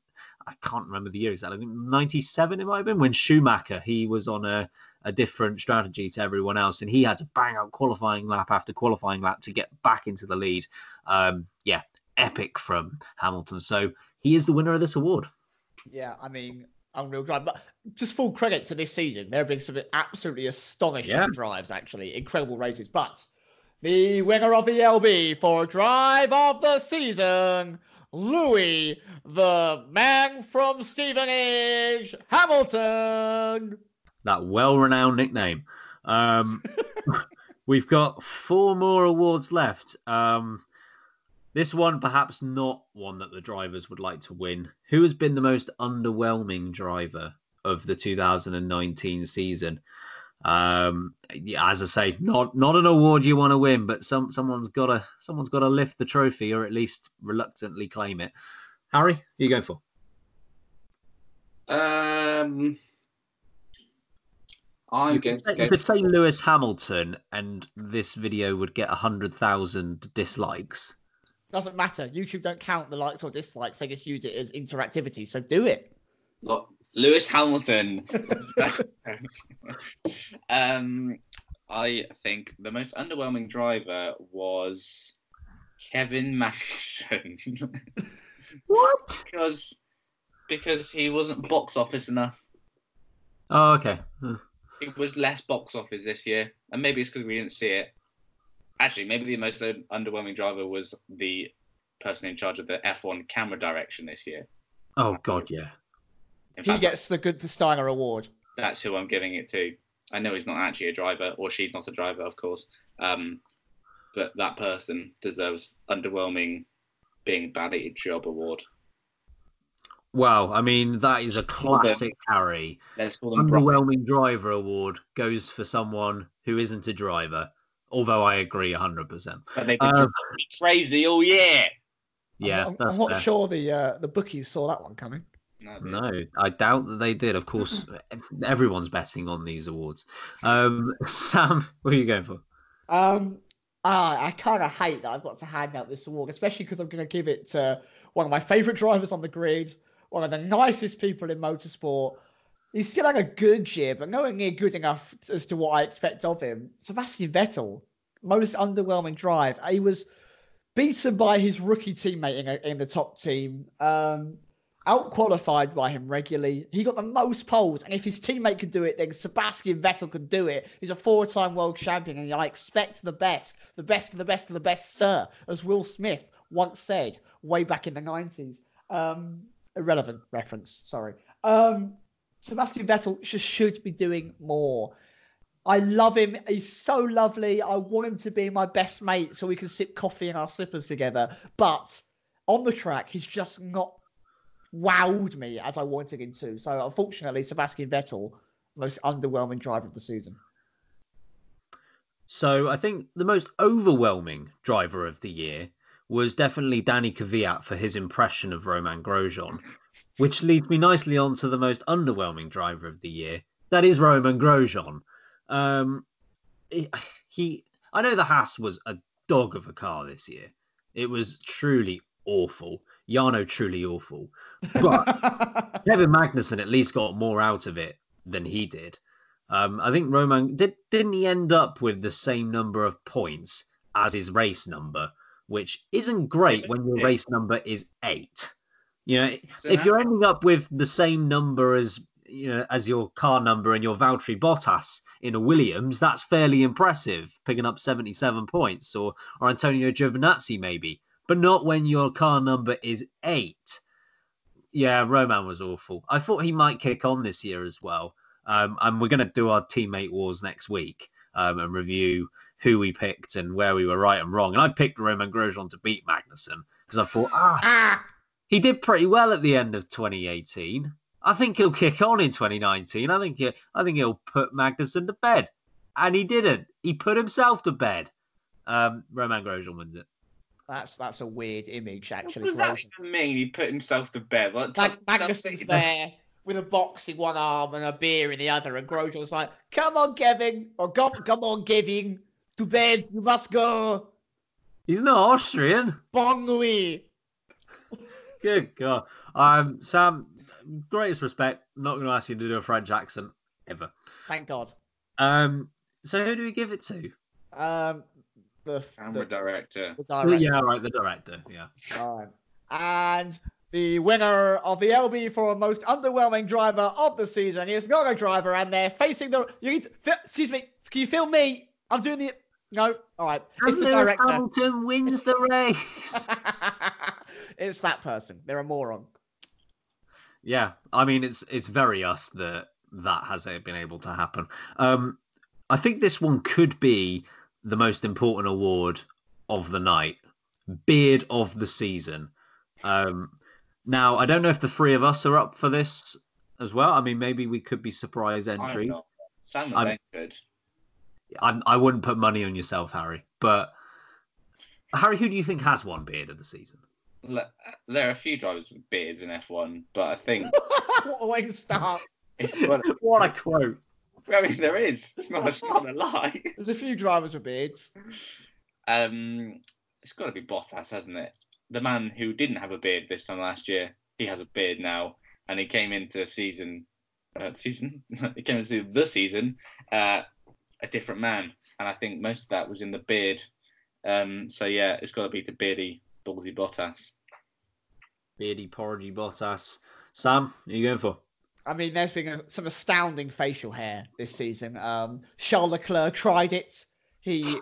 I 0.48 0.54
can't 0.62 0.86
remember 0.86 1.10
the 1.10 1.18
year 1.18 1.32
exactly. 1.32 1.56
I 1.56 1.58
think 1.58 1.72
97 1.72 2.60
it 2.60 2.66
might 2.66 2.76
have 2.76 2.86
been 2.86 3.00
when 3.00 3.12
Schumacher 3.12 3.80
he 3.80 4.06
was 4.06 4.28
on 4.28 4.44
a, 4.44 4.70
a 5.02 5.10
different 5.10 5.60
strategy 5.60 6.08
to 6.10 6.22
everyone 6.22 6.56
else 6.56 6.82
and 6.82 6.90
he 6.90 7.02
had 7.02 7.18
to 7.18 7.24
bang 7.34 7.56
out 7.56 7.72
qualifying 7.72 8.28
lap 8.28 8.52
after 8.52 8.72
qualifying 8.72 9.20
lap 9.20 9.40
to 9.40 9.52
get 9.52 9.68
back 9.82 10.06
into 10.06 10.24
the 10.24 10.36
lead. 10.36 10.64
Um, 11.04 11.48
yeah, 11.64 11.82
epic 12.16 12.58
from 12.58 12.98
Hamilton. 13.16 13.60
So 13.60 13.92
he 14.20 14.34
is 14.36 14.46
the 14.46 14.52
winner 14.52 14.74
of 14.74 14.80
this 14.80 14.96
award. 14.96 15.26
Yeah, 15.90 16.14
I 16.20 16.28
mean, 16.28 16.66
unreal 16.94 17.22
drive. 17.22 17.44
But 17.44 17.58
just 17.94 18.14
full 18.14 18.32
credit 18.32 18.66
to 18.66 18.74
this 18.74 18.92
season. 18.92 19.30
There 19.30 19.40
have 19.40 19.48
been 19.48 19.60
some 19.60 19.78
absolutely 19.92 20.46
astonishing 20.46 21.12
Yeah. 21.12 21.26
drives, 21.32 21.70
actually. 21.70 22.14
Incredible 22.16 22.56
races. 22.58 22.88
But 22.88 23.24
the 23.82 24.22
winner 24.22 24.54
of 24.54 24.66
the 24.66 24.80
LB 24.80 25.34
for 25.40 25.66
drive 25.66 26.32
of 26.32 26.60
the 26.60 26.78
season, 26.80 27.78
Lewis, 28.12 28.96
the 29.24 29.84
man 29.90 30.42
from 30.42 30.82
Stevenage, 30.82 32.14
Hamilton. 32.28 33.78
That 34.24 34.44
well-renowned 34.44 35.16
nickname. 35.16 35.64
Um, 36.04 36.62
we've 37.66 37.86
got 37.86 38.22
four 38.22 38.74
more 38.74 39.04
awards 39.04 39.52
left. 39.52 39.96
Um, 40.06 40.62
this 41.56 41.72
one, 41.72 42.00
perhaps 42.00 42.42
not 42.42 42.82
one 42.92 43.20
that 43.20 43.30
the 43.30 43.40
drivers 43.40 43.88
would 43.88 43.98
like 43.98 44.20
to 44.20 44.34
win. 44.34 44.68
Who 44.90 45.00
has 45.00 45.14
been 45.14 45.34
the 45.34 45.40
most 45.40 45.70
underwhelming 45.80 46.70
driver 46.70 47.32
of 47.64 47.86
the 47.86 47.96
2019 47.96 49.24
season? 49.24 49.80
Um, 50.44 51.14
yeah, 51.32 51.70
as 51.70 51.80
I 51.80 51.86
say, 51.86 52.16
not 52.20 52.54
not 52.54 52.76
an 52.76 52.84
award 52.84 53.24
you 53.24 53.36
want 53.36 53.52
to 53.52 53.58
win, 53.58 53.86
but 53.86 54.04
some 54.04 54.32
someone's 54.32 54.68
got 54.68 54.88
to 54.88 55.04
someone's 55.18 55.48
got 55.48 55.60
to 55.60 55.68
lift 55.68 55.96
the 55.96 56.04
trophy 56.04 56.52
or 56.52 56.66
at 56.66 56.72
least 56.72 57.08
reluctantly 57.22 57.88
claim 57.88 58.20
it. 58.20 58.32
Harry, 58.92 59.14
who 59.14 59.22
you 59.38 59.48
going 59.48 59.62
for? 59.62 59.80
Um, 61.68 62.76
I'm 64.92 65.14
You 65.14 65.20
could, 65.22 65.42
say, 65.42 65.56
you 65.56 65.68
could 65.70 65.80
say 65.80 65.94
Lewis 65.94 66.38
Hamilton, 66.38 67.16
and 67.32 67.66
this 67.78 68.12
video 68.12 68.54
would 68.54 68.74
get 68.74 68.90
hundred 68.90 69.32
thousand 69.32 70.12
dislikes. 70.12 70.94
Doesn't 71.52 71.76
matter. 71.76 72.08
YouTube 72.08 72.42
don't 72.42 72.58
count 72.58 72.90
the 72.90 72.96
likes 72.96 73.22
or 73.22 73.30
dislikes. 73.30 73.78
They 73.78 73.86
just 73.86 74.06
use 74.06 74.24
it 74.24 74.34
as 74.34 74.52
interactivity. 74.52 75.26
So 75.26 75.40
do 75.40 75.66
it. 75.66 75.92
Look, 76.42 76.68
Lewis 76.94 77.28
Hamilton. 77.28 78.04
um, 80.50 81.18
I 81.68 82.06
think 82.22 82.54
the 82.58 82.72
most 82.72 82.94
underwhelming 82.94 83.48
driver 83.48 84.14
was 84.32 85.14
Kevin 85.92 86.34
Magnussen 86.34 87.38
What? 88.66 89.24
because 89.24 89.76
because 90.48 90.90
he 90.90 91.10
wasn't 91.10 91.48
box 91.48 91.76
office 91.76 92.08
enough. 92.08 92.42
Oh, 93.50 93.72
okay. 93.74 93.98
It 94.80 94.96
was 94.96 95.16
less 95.16 95.40
box 95.40 95.74
office 95.74 96.04
this 96.04 96.26
year, 96.26 96.52
and 96.72 96.82
maybe 96.82 97.00
it's 97.00 97.10
because 97.10 97.26
we 97.26 97.38
didn't 97.38 97.52
see 97.52 97.68
it. 97.68 97.88
Actually, 98.78 99.06
maybe 99.06 99.24
the 99.24 99.36
most 99.36 99.60
underwhelming 99.60 100.36
driver 100.36 100.66
was 100.66 100.94
the 101.08 101.48
person 102.00 102.28
in 102.28 102.36
charge 102.36 102.58
of 102.58 102.66
the 102.66 102.78
F1 102.84 103.26
camera 103.28 103.58
direction 103.58 104.04
this 104.06 104.26
year. 104.26 104.46
Oh 104.96 105.16
God, 105.22 105.50
yeah. 105.50 105.68
In 106.56 106.64
He 106.64 106.70
fact, 106.70 106.80
gets 106.82 107.08
the 107.08 107.18
good 107.18 107.38
the 107.38 107.48
Steiner 107.48 107.86
Award. 107.86 108.28
that's 108.56 108.82
who 108.82 108.96
I'm 108.96 109.08
giving 109.08 109.34
it 109.34 109.48
to. 109.50 109.74
I 110.12 110.18
know 110.18 110.34
he's 110.34 110.46
not 110.46 110.58
actually 110.58 110.88
a 110.88 110.92
driver, 110.94 111.34
or 111.38 111.50
she's 111.50 111.72
not 111.74 111.88
a 111.88 111.92
driver, 111.92 112.22
of 112.22 112.36
course. 112.36 112.66
Um, 112.98 113.40
but 114.14 114.32
that 114.36 114.56
person 114.56 115.12
deserves 115.20 115.76
underwhelming 115.90 116.64
being 117.24 117.52
bad 117.52 117.74
at 117.74 117.82
your 117.82 117.92
job 117.94 118.26
award. 118.28 118.62
Wow, 120.12 120.50
I 120.52 120.62
mean 120.62 120.98
that 121.00 121.22
is 121.22 121.36
a 121.36 121.42
call 121.42 121.72
them- 121.72 121.82
classic 121.82 122.12
Harry. 122.28 122.78
Let's 122.96 123.16
call 123.16 123.36
them 123.36 123.46
Brian. 123.46 123.64
Underwhelming 123.64 124.06
driver 124.06 124.52
award 124.52 124.98
goes 125.14 125.50
for 125.50 125.64
someone 125.64 126.26
who 126.44 126.58
isn't 126.58 126.86
a 126.88 126.92
driver. 126.92 127.50
Although 127.90 128.22
I 128.22 128.36
agree 128.36 128.72
hundred 128.72 129.08
percent. 129.08 129.40
But 129.54 129.66
they've 129.66 129.78
been 129.78 129.88
Um, 129.88 129.94
driving 129.94 130.36
me 130.36 130.46
crazy 130.58 131.06
all 131.06 131.22
year. 131.22 131.64
Yeah, 132.38 132.66
I'm, 132.66 132.76
that's 132.78 132.94
I'm 132.94 133.00
not 133.00 133.10
fair. 133.12 133.20
sure 133.20 133.48
the 133.48 133.72
uh, 133.72 133.98
the 133.98 134.08
bookies 134.08 134.48
saw 134.48 134.68
that 134.68 134.82
one 134.82 134.94
coming. 134.94 135.22
No, 135.60 135.78
No, 135.78 136.22
I 136.36 136.50
doubt 136.50 136.86
that 136.86 136.98
they 136.98 137.14
did. 137.14 137.34
Of 137.34 137.46
course, 137.46 137.86
everyone's 138.44 138.88
betting 138.88 139.28
on 139.28 139.44
these 139.44 139.68
awards. 139.68 140.04
Um, 140.42 140.94
Sam, 141.06 141.66
what 141.82 141.94
are 141.94 141.96
you 141.96 142.04
going 142.04 142.24
for? 142.24 142.40
Um, 142.88 143.38
ah, 143.84 144.22
I 144.22 144.30
kind 144.32 144.62
of 144.62 144.70
hate 144.72 145.02
that 145.02 145.10
I've 145.10 145.22
got 145.22 145.38
to 145.38 145.46
hand 145.46 145.74
out 145.76 145.88
this 145.88 146.06
award, 146.06 146.30
especially 146.30 146.64
because 146.64 146.80
I'm 146.80 146.88
going 146.88 147.02
to 147.04 147.08
give 147.08 147.28
it 147.28 147.48
to 147.48 147.80
one 148.12 148.26
of 148.26 148.30
my 148.30 148.40
favorite 148.40 148.76
drivers 148.76 149.12
on 149.12 149.20
the 149.22 149.28
grid, 149.28 149.74
one 150.10 150.22
of 150.24 150.30
the 150.30 150.38
nicest 150.38 150.98
people 151.00 151.30
in 151.30 151.38
motorsport. 151.38 152.16
He's 152.72 152.90
still 152.90 153.06
had 153.06 153.16
a 153.16 153.22
good 153.22 153.74
year, 153.74 153.94
but 153.94 154.08
nowhere 154.08 154.32
near 154.32 154.50
good 154.50 154.74
enough 154.74 155.14
as 155.32 155.46
to 155.46 155.56
what 155.56 155.70
I 155.70 155.82
expect 155.82 156.24
of 156.24 156.40
him. 156.40 156.70
Sebastian 156.82 157.32
Vettel, 157.32 157.82
most 158.22 158.54
underwhelming 158.54 159.14
drive. 159.14 159.58
He 159.68 159.80
was 159.80 160.06
beaten 160.74 161.16
by 161.16 161.38
his 161.38 161.60
rookie 161.60 161.94
teammate 161.94 162.38
in, 162.38 162.48
a, 162.48 162.54
in 162.64 162.78
the 162.78 162.86
top 162.86 163.18
team. 163.18 163.66
Um, 163.80 164.36
out 164.86 165.10
qualified 165.10 165.74
by 165.74 165.90
him 165.90 166.06
regularly. 166.06 166.66
He 166.70 166.84
got 166.84 166.96
the 166.96 167.02
most 167.02 167.46
poles, 167.46 167.82
and 167.82 167.92
if 167.92 168.04
his 168.04 168.20
teammate 168.20 168.58
could 168.58 168.70
do 168.70 168.84
it, 168.84 168.98
then 168.98 169.12
Sebastian 169.12 169.80
Vettel 169.80 170.10
could 170.10 170.28
do 170.28 170.46
it. 170.46 170.68
He's 170.80 170.90
a 170.90 170.94
four-time 170.94 171.54
world 171.54 171.76
champion, 171.76 172.18
and 172.18 172.32
I 172.32 172.46
expect 172.46 173.02
the 173.02 173.12
best, 173.12 173.56
the 173.74 173.82
best 173.82 174.12
of 174.12 174.18
the 174.18 174.24
best 174.24 174.48
of 174.48 174.54
the 174.54 174.60
best, 174.60 174.96
sir, 174.96 175.26
as 175.48 175.64
Will 175.64 175.82
Smith 175.82 176.28
once 176.50 176.78
said 176.78 177.18
way 177.42 177.64
back 177.64 177.86
in 177.86 177.94
the 177.94 178.00
90s. 178.00 178.58
Um, 178.90 179.42
irrelevant 179.74 180.20
reference, 180.30 180.80
sorry. 180.84 181.14
Um, 181.42 181.94
Sebastian 182.40 182.86
Vettel 182.86 183.20
just 183.22 183.44
should 183.44 183.82
be 183.82 183.90
doing 183.90 184.34
more. 184.38 184.94
I 185.64 185.78
love 185.80 186.16
him. 186.16 186.36
He's 186.46 186.72
so 186.72 186.98
lovely. 186.98 187.60
I 187.60 187.74
want 187.76 188.06
him 188.06 188.18
to 188.18 188.30
be 188.30 188.50
my 188.50 188.66
best 188.66 189.02
mate 189.02 189.36
so 189.36 189.46
we 189.48 189.56
can 189.56 189.68
sip 189.68 189.96
coffee 189.96 190.28
in 190.28 190.36
our 190.36 190.48
slippers 190.48 190.86
together. 190.86 191.36
But 191.56 192.00
on 192.46 192.62
the 192.62 192.72
track, 192.72 193.10
he's 193.10 193.26
just 193.26 193.60
not 193.60 193.92
wowed 194.72 195.34
me 195.34 195.58
as 195.58 195.76
I 195.76 195.82
wanted 195.82 196.20
him 196.20 196.32
to. 196.34 196.58
So 196.58 196.84
unfortunately, 196.84 197.42
Sebastian 197.42 197.90
Vettel, 197.90 198.32
most 198.76 199.00
underwhelming 199.02 199.58
driver 199.58 199.86
of 199.86 199.94
the 199.94 200.00
season. 200.00 200.36
So 202.28 202.68
I 202.68 202.76
think 202.76 203.06
the 203.14 203.24
most 203.24 203.48
overwhelming 203.58 204.50
driver 204.62 205.06
of 205.06 205.20
the 205.20 205.30
year 205.30 205.70
was 206.08 206.34
definitely 206.34 206.80
Danny 206.80 207.12
Kvyat 207.12 207.64
for 207.64 207.76
his 207.76 207.96
impression 207.96 208.52
of 208.52 208.66
Romain 208.66 209.02
Grosjean, 209.02 209.60
which 210.18 210.42
leads 210.42 210.68
me 210.68 210.78
nicely 210.78 211.18
on 211.18 211.34
to 211.36 211.48
the 211.48 211.58
most 211.58 211.82
underwhelming 211.86 212.48
driver 212.48 212.86
of 212.86 213.00
the 213.00 213.08
year. 213.08 213.42
That 213.70 213.84
is 213.84 213.98
Romain 213.98 214.38
Grosjean. 214.38 215.00
Um, 215.48 216.06
he, 217.28 217.64
I 217.92 218.02
know 218.02 218.14
the 218.14 218.24
Haas 218.24 218.58
was 218.58 218.80
a 218.86 218.96
dog 219.28 219.56
of 219.56 219.66
a 219.66 219.72
car 219.72 220.06
this 220.06 220.28
year. 220.28 220.50
It 220.94 221.10
was 221.10 221.38
truly 221.38 222.00
awful. 222.24 222.82
Yano 223.08 223.46
truly 223.46 223.84
awful. 223.84 224.30
But 224.74 225.04
Kevin 225.86 226.10
Magnussen 226.10 226.60
at 226.60 226.68
least 226.68 226.94
got 226.94 227.16
more 227.16 227.40
out 227.40 227.66
of 227.66 227.78
it 227.78 227.98
than 228.24 228.44
he 228.44 228.66
did. 228.66 228.98
Um, 229.48 229.80
I 229.80 229.92
think 229.92 230.12
Romain 230.12 230.56
did 230.56 230.74
didn't 230.90 231.12
he 231.12 231.26
end 231.26 231.52
up 231.52 231.80
with 231.80 232.02
the 232.02 232.10
same 232.10 232.50
number 232.50 232.84
of 232.84 233.04
points 233.04 233.64
as 233.94 234.12
his 234.12 234.30
race 234.30 234.66
number, 234.66 235.12
which 235.46 235.84
isn't 235.92 236.26
great 236.26 236.68
when 236.68 236.84
your 236.84 237.00
race 237.02 237.28
number 237.28 237.58
is 237.58 237.86
eight. 238.02 238.52
You 239.06 239.20
know, 239.20 239.36
So 239.58 239.68
if 239.68 239.78
that- 239.78 239.86
you're 239.86 239.98
ending 240.00 240.24
up 240.24 240.44
with 240.44 240.68
the 240.70 240.84
same 240.86 241.28
number 241.28 241.74
as 241.74 242.00
you 242.28 242.48
know 242.48 242.66
as 242.70 242.88
your 242.88 243.08
car 243.12 243.40
number 243.40 243.72
and 243.72 243.84
your 243.84 243.94
Valtteri 243.94 244.38
Bottas 244.38 245.00
in 245.22 245.36
a 245.36 245.40
Williams, 245.40 246.00
that's 246.00 246.24
fairly 246.24 246.64
impressive, 246.64 247.32
picking 247.46 247.64
up 247.64 247.78
77 247.78 248.46
points, 248.46 248.94
or 248.96 249.14
or 249.40 249.48
Antonio 249.48 249.92
Giovinazzi 249.92 250.58
maybe, 250.58 251.00
but 251.28 251.38
not 251.38 251.64
when 251.64 251.86
your 251.86 252.10
car 252.10 252.40
number 252.40 252.76
is 252.82 253.06
eight. 253.22 253.80
Yeah, 254.72 255.04
Romain 255.08 255.46
was 255.46 255.60
awful. 255.60 256.04
I 256.08 256.18
thought 256.18 256.42
he 256.42 256.52
might 256.52 256.80
kick 256.80 257.04
on 257.04 257.22
this 257.22 257.44
year 257.44 257.64
as 257.64 257.80
well. 257.80 258.14
Um, 258.44 258.76
and 258.80 259.00
we're 259.00 259.08
going 259.08 259.18
to 259.20 259.24
do 259.24 259.48
our 259.48 259.64
teammate 259.64 260.10
wars 260.10 260.42
next 260.42 260.68
week 260.68 261.08
um, 261.34 261.58
and 261.58 261.72
review 261.72 262.28
who 262.58 262.78
we 262.78 262.92
picked 262.92 263.36
and 263.36 263.54
where 263.54 263.74
we 263.74 263.86
were 263.86 263.98
right 263.98 264.20
and 264.20 264.32
wrong. 264.32 264.52
And 264.52 264.60
I 264.62 264.68
picked 264.68 264.98
Romain 264.98 265.32
Grosjean 265.32 265.70
to 265.70 265.78
beat 265.78 266.04
Magnussen 266.06 266.62
because 266.86 266.98
I 266.98 267.04
thought, 267.04 267.30
ah, 267.32 267.58
ah, 267.62 268.04
he 268.48 268.60
did 268.60 268.82
pretty 268.82 269.06
well 269.06 269.32
at 269.32 269.42
the 269.42 269.56
end 269.56 269.74
of 269.74 269.88
2018. 269.88 270.92
I 271.22 271.34
think 271.34 271.56
he'll 271.56 271.72
kick 271.72 272.00
on 272.02 272.20
in 272.20 272.30
2019. 272.30 273.10
I 273.10 273.18
think 273.18 273.38
he, 273.38 273.52
I 273.74 273.82
think 273.82 273.96
he'll 273.96 274.20
put 274.26 274.54
Magnussen 274.54 275.06
to 275.08 275.12
bed, 275.14 275.50
and 275.96 276.14
he 276.14 276.22
didn't. 276.24 276.66
He 276.82 276.94
put 276.94 277.16
himself 277.16 277.64
to 277.64 277.72
bed. 277.72 278.10
Um, 278.66 279.04
Romain 279.12 279.44
Grosjean 279.44 279.76
wins 279.76 279.96
it. 279.96 280.06
that's 280.68 280.96
that's 280.96 281.20
a 281.20 281.26
weird 281.26 281.68
image 281.68 282.12
actually. 282.12 282.42
What 282.42 282.50
actually. 282.50 282.50
does 282.50 282.56
that 282.56 282.78
even 283.02 283.12
mean? 283.12 283.36
He 283.36 283.46
put 283.46 283.66
himself 283.66 284.12
to 284.12 284.20
bed. 284.20 284.54
What 284.54 284.76
Mag- 284.76 285.06
type- 285.06 285.06
Magnussen's 285.06 285.66
there 285.66 286.12
with 286.44 286.56
a 286.56 286.62
box 286.62 287.08
in 287.08 287.16
one 287.16 287.36
arm 287.36 287.74
and 287.74 287.84
a 287.84 287.92
beer 287.92 288.30
in 288.30 288.38
the 288.38 288.48
other, 288.48 288.76
and 288.76 288.86
Grosjean's 288.86 289.32
like, 289.32 289.50
"Come 289.72 289.96
on, 289.96 290.14
Kevin, 290.14 290.70
or 290.78 290.90
come, 290.92 291.12
come 291.24 291.42
on, 291.42 291.64
Kevin, 291.64 292.20
to 292.56 292.64
bed. 292.64 293.06
You 293.12 293.20
must 293.20 293.50
go. 293.50 294.08
He's 294.86 295.02
not 295.02 295.16
Austrian. 295.16 295.96
Bon 296.12 296.46
nuit." 296.46 297.05
Good 298.42 298.74
God. 298.76 299.04
Um, 299.34 299.78
Sam, 299.82 300.26
greatest 300.88 301.22
respect. 301.22 301.64
Not 301.76 301.94
going 301.94 302.06
to 302.06 302.12
ask 302.12 302.28
you 302.28 302.36
to 302.36 302.48
do 302.48 302.56
a 302.56 302.62
French 302.62 302.90
accent 302.90 303.30
ever. 303.66 303.90
Thank 304.28 304.48
God. 304.48 304.72
Um, 305.18 305.68
so 306.04 306.24
who 306.24 306.36
do 306.36 306.44
we 306.44 306.52
give 306.52 306.72
it 306.72 306.82
to? 306.82 307.10
Um, 307.52 308.04
the, 308.64 308.84
Camera 308.96 309.20
the, 309.20 309.24
director. 309.24 309.94
the 309.96 310.04
director. 310.04 310.36
Yeah, 310.36 310.60
right, 310.60 310.82
the 310.82 310.90
director. 310.90 311.42
Yeah. 311.48 311.66
Right. 311.98 312.28
And 312.70 313.38
the 313.70 313.98
winner 313.98 314.56
of 314.56 314.80
the 314.80 314.90
LB 314.90 315.32
for 315.32 315.54
most 315.54 315.82
underwhelming 315.82 316.48
driver 316.48 316.92
of 316.96 317.16
the 317.16 317.26
season 317.26 317.68
is 317.68 317.88
not 317.88 318.10
a 318.10 318.14
driver, 318.14 318.54
and 318.54 318.72
they're 318.72 318.90
facing 318.90 319.30
the. 319.30 319.46
You 319.60 319.72
need 319.72 319.88
to, 320.04 320.18
excuse 320.24 320.50
me. 320.50 320.64
Can 320.90 321.00
you 321.00 321.06
film 321.06 321.30
me? 321.30 321.68
I'm 321.90 322.02
doing 322.02 322.18
the. 322.18 322.32
No. 322.72 322.94
All 323.18 323.26
right. 323.26 323.42
It's 323.66 323.76
the 323.76 323.84
Lewis 323.84 323.94
director. 323.94 324.30
Hamilton 324.30 324.86
wins 324.86 325.22
the 325.22 325.36
race. 325.50 326.28
it's 327.58 327.80
that 327.80 328.02
person. 328.02 328.40
They're 328.46 328.58
a 328.58 328.64
moron. 328.64 329.04
yeah, 330.42 330.72
I 330.92 331.04
mean 331.04 331.24
it's 331.24 331.42
it's 331.50 331.66
very 331.68 332.04
us 332.04 332.30
that 332.30 332.68
that 332.92 333.24
has 333.24 333.46
been 333.64 333.76
able 333.76 333.98
to 334.00 334.14
happen. 334.14 334.46
Um, 334.76 335.18
I 335.68 335.76
think 335.76 336.00
this 336.00 336.20
one 336.20 336.40
could 336.40 336.78
be 336.80 337.24
the 337.64 337.76
most 337.76 338.04
important 338.04 338.48
award 338.48 339.00
of 339.48 339.70
the 339.70 339.80
night, 339.80 340.16
beard 340.86 341.24
of 341.30 341.58
the 341.58 341.66
season. 341.66 342.30
Um, 342.84 343.30
now 343.84 344.16
I 344.16 344.26
don't 344.26 344.42
know 344.42 344.48
if 344.48 344.60
the 344.60 344.68
three 344.68 344.94
of 344.94 345.02
us 345.02 345.26
are 345.26 345.36
up 345.36 345.54
for 345.54 345.68
this 345.68 346.16
as 346.60 346.72
well. 346.72 346.92
I 346.92 347.00
mean, 347.00 347.18
maybe 347.18 347.46
we 347.46 347.60
could 347.60 347.82
be 347.82 347.90
surprise 347.90 348.48
entry. 348.48 348.92
Sam 349.46 349.74
I'm- 349.74 349.88
and 349.88 349.98
could. 350.12 350.36
I'm, 351.40 351.62
I 351.66 351.76
wouldn't 351.76 352.04
put 352.04 352.16
money 352.18 352.44
on 352.44 352.54
yourself, 352.54 352.92
Harry. 352.92 353.24
But 353.40 353.72
Harry, 354.94 355.16
who 355.16 355.28
do 355.28 355.36
you 355.36 355.42
think 355.42 355.60
has 355.62 355.84
one 355.84 356.04
beard 356.04 356.30
of 356.30 356.38
the 356.38 356.44
season? 356.44 356.78
Le- 357.28 357.50
There 357.88 358.08
are 358.08 358.10
a 358.12 358.14
few 358.14 358.36
drivers 358.38 358.70
with 358.70 358.88
beards 358.90 359.22
in 359.22 359.28
F1, 359.30 359.82
but 359.94 360.08
I 360.08 360.16
think 360.16 360.46
what 361.04 361.18
a 361.20 361.26
way 361.26 361.42
to 361.42 361.52
start. 361.52 362.02
it's 362.38 362.52
well, 362.66 362.80
What 363.00 363.22
a 363.24 363.28
quote! 363.40 363.78
I 364.34 364.40
mean, 364.40 364.56
there 364.56 364.76
is. 364.76 365.12
It's 365.16 365.30
not, 365.30 365.46
it's 365.46 365.62
not 365.64 365.88
a 365.88 365.92
lie. 365.92 366.42
There's 366.56 366.68
a 366.68 366.74
few 366.74 366.96
drivers 366.96 367.34
with 367.34 367.44
beards. 367.44 367.90
Um, 368.88 369.60
it's 370.02 370.12
got 370.12 370.26
to 370.26 370.32
be 370.32 370.42
Bottas, 370.42 370.90
hasn't 370.90 371.16
it? 371.16 371.32
The 371.70 371.80
man 371.80 372.10
who 372.16 372.32
didn't 372.32 372.56
have 372.56 372.70
a 372.72 372.78
beard 372.78 373.04
this 373.08 373.24
time 373.24 373.40
last 373.40 373.68
year, 373.68 373.94
he 374.18 374.26
has 374.26 374.40
a 374.40 374.44
beard 374.46 374.78
now, 374.78 375.16
and 375.48 375.58
he 375.58 375.66
came 375.66 375.92
into 375.92 376.18
the 376.18 376.26
season, 376.26 376.86
uh, 377.38 377.52
season, 377.54 378.02
he 378.36 378.42
came 378.42 378.58
into 378.58 378.84
the 378.84 379.06
season, 379.06 379.56
uh, 379.92 380.22
a 380.82 380.86
different 380.86 381.20
man, 381.20 381.52
and 381.78 381.88
I 381.88 381.92
think 381.94 382.20
most 382.20 382.42
of 382.44 382.48
that 382.50 382.68
was 382.68 382.82
in 382.82 382.90
the 382.92 383.00
beard. 383.00 383.42
Um, 384.04 384.48
so 384.48 384.66
yeah, 384.66 384.98
it's 385.02 385.10
got 385.12 385.24
to 385.24 385.28
be 385.28 385.40
the 385.42 385.52
beardy, 385.52 386.02
ballsy 386.24 386.54
Bottas. 386.56 387.10
Beardy, 388.38 388.68
porridgey 388.68 389.14
Bottas. 389.14 389.78
Sam, 390.12 390.52
who 390.64 390.72
are 390.72 390.74
you 390.74 390.86
going 390.86 390.98
for? 390.98 391.18
I 391.66 391.74
mean, 391.74 391.94
there's 391.94 392.12
been 392.12 392.28
a, 392.28 392.50
some 392.50 392.66
astounding 392.66 393.28
facial 393.28 393.72
hair 393.72 394.06
this 394.18 394.34
season. 394.34 394.76
Um, 394.76 395.22
Charles 395.36 395.72
Leclerc 395.72 396.14
tried 396.14 396.52
it. 396.52 396.86
He 397.20 397.56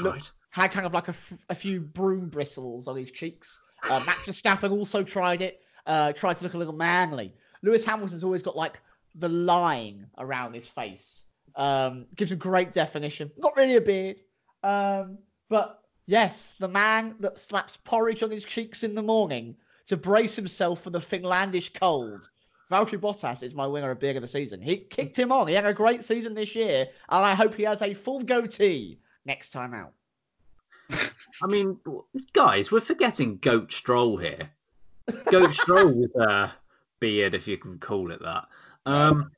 right. 0.00 0.30
had 0.50 0.70
kind 0.70 0.86
of 0.86 0.94
like 0.94 1.08
a, 1.08 1.10
f- 1.10 1.34
a 1.50 1.54
few 1.54 1.80
broom 1.80 2.28
bristles 2.28 2.88
on 2.88 2.96
his 2.96 3.10
cheeks. 3.10 3.60
Uh, 3.84 4.02
Max 4.06 4.26
Verstappen 4.26 4.70
also 4.70 5.02
tried 5.02 5.42
it. 5.42 5.60
Uh, 5.86 6.12
tried 6.12 6.36
to 6.36 6.44
look 6.44 6.54
a 6.54 6.58
little 6.58 6.74
manly. 6.74 7.34
Lewis 7.62 7.84
Hamilton's 7.84 8.24
always 8.24 8.42
got 8.42 8.56
like 8.56 8.80
the 9.16 9.28
line 9.28 10.06
around 10.18 10.54
his 10.54 10.68
face. 10.68 11.24
Um, 11.54 12.06
gives 12.16 12.32
a 12.32 12.36
great 12.36 12.72
definition. 12.72 13.30
Not 13.36 13.56
really 13.56 13.76
a 13.76 13.80
beard, 13.80 14.22
um, 14.62 15.18
but 15.50 15.82
yes, 16.06 16.54
the 16.58 16.68
man 16.68 17.16
that 17.20 17.38
slaps 17.38 17.76
porridge 17.84 18.22
on 18.22 18.30
his 18.30 18.44
cheeks 18.44 18.82
in 18.82 18.94
the 18.94 19.02
morning 19.02 19.56
to 19.86 19.96
brace 19.96 20.36
himself 20.36 20.82
for 20.82 20.90
the 20.90 21.00
Finlandish 21.00 21.72
cold. 21.74 22.28
Valtteri 22.70 22.98
Bottas 22.98 23.42
is 23.42 23.54
my 23.54 23.66
winner 23.66 23.90
of 23.90 24.00
beard 24.00 24.16
of 24.16 24.22
the 24.22 24.28
season. 24.28 24.62
He 24.62 24.78
kicked 24.78 25.18
him 25.18 25.30
on. 25.30 25.46
He 25.46 25.54
had 25.54 25.66
a 25.66 25.74
great 25.74 26.04
season 26.04 26.32
this 26.32 26.54
year, 26.54 26.86
and 27.08 27.26
I 27.26 27.34
hope 27.34 27.54
he 27.54 27.64
has 27.64 27.82
a 27.82 27.92
full 27.92 28.22
goatee 28.22 28.98
next 29.26 29.50
time 29.50 29.74
out. 29.74 29.92
I 31.42 31.46
mean, 31.46 31.78
guys, 32.32 32.70
we're 32.70 32.80
forgetting 32.80 33.38
Goat 33.38 33.72
Stroll 33.72 34.16
here. 34.16 34.50
Goat 35.26 35.54
Stroll 35.54 35.92
with 35.92 36.14
a 36.16 36.52
beard, 37.00 37.34
if 37.34 37.46
you 37.46 37.58
can 37.58 37.78
call 37.78 38.10
it 38.10 38.22
that. 38.22 38.46
Um, 38.86 39.30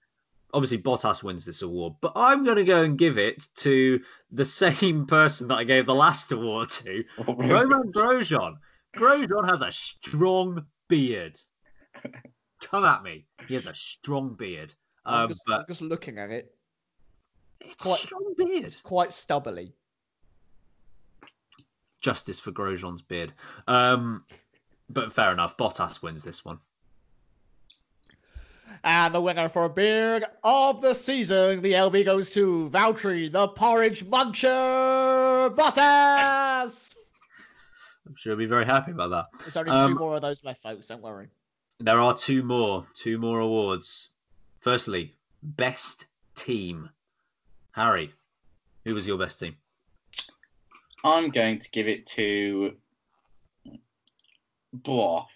obviously, 0.53 0.79
Bottas 0.79 1.23
wins 1.23 1.45
this 1.45 1.63
award, 1.63 1.95
but 2.01 2.13
I'm 2.17 2.45
going 2.45 2.57
to 2.57 2.65
go 2.65 2.83
and 2.83 2.97
give 2.99 3.19
it 3.19 3.47
to 3.57 4.01
the 4.31 4.45
same 4.45 5.07
person 5.07 5.49
that 5.49 5.59
I 5.59 5.65
gave 5.65 5.87
the 5.87 5.95
last 5.95 6.31
award 6.33 6.71
to, 6.71 7.05
Romain 7.27 7.93
Grosjean. 7.93 8.57
Grosjean 8.97 9.49
has 9.49 9.63
a 9.63 9.73
strong 9.73 10.65
beard. 10.89 11.39
Come 12.63 12.85
at 12.85 13.03
me. 13.03 13.27
He 13.49 13.55
has 13.55 13.67
a 13.67 13.75
strong 13.75 14.35
beard. 14.35 14.75
I'm, 15.05 15.25
Um, 15.25 15.29
just, 15.29 15.43
I'm 15.51 15.65
just 15.69 15.83
looking 15.83 16.19
at 16.19 16.31
it. 16.31 16.55
it's 17.61 17.83
quite- 17.85 17.99
a 17.99 18.07
strong 18.07 18.35
beard. 18.37 18.77
Quite 18.83 19.13
stubbly. 19.13 19.73
Justice 22.01 22.39
for 22.39 22.53
Grosjean's 22.53 23.03
beard. 23.03 23.33
Um, 23.67 24.25
but 24.91 25.13
fair 25.13 25.33
enough. 25.33 25.57
Bottas 25.57 26.03
wins 26.03 26.23
this 26.23 26.45
one. 26.45 26.59
And 28.83 29.15
the 29.15 29.21
winner 29.21 29.49
for 29.49 29.69
beard 29.71 30.25
of 30.43 30.83
the 30.83 30.93
season, 30.95 31.63
the 31.63 31.73
LB 31.73 32.05
goes 32.05 32.29
to 32.31 32.69
Valtteri, 32.71 33.33
the 33.33 33.49
porridge 33.49 34.05
muncher, 34.05 35.55
Bottas. 35.57 36.95
I'm 38.07 38.15
sure 38.17 38.33
he'll 38.33 38.39
be 38.39 38.47
very 38.47 38.67
happy 38.67 38.91
about 38.91 39.11
that. 39.11 39.27
There's 39.41 39.57
only 39.57 39.71
Um, 39.71 39.93
two 39.93 39.99
more 39.99 40.17
of 40.17 40.23
those 40.23 40.45
left, 40.45 40.63
folks. 40.63 40.87
Don't 40.87 41.03
worry. 41.03 41.29
There 41.81 42.01
are 42.01 42.17
two 42.17 42.43
more, 42.43 42.87
two 42.95 43.19
more 43.19 43.41
awards. 43.41 44.09
Firstly, 44.61 45.15
best 45.43 46.07
team. 46.35 46.91
Harry, 47.73 48.11
who 48.85 48.95
was 48.95 49.07
your 49.07 49.19
best 49.19 49.41
team? 49.41 49.57
I'm 51.03 51.31
going 51.31 51.59
to 51.61 51.71
give 51.71 51.89
it 51.89 52.07
to. 52.09 52.77
Blah. 54.73 55.27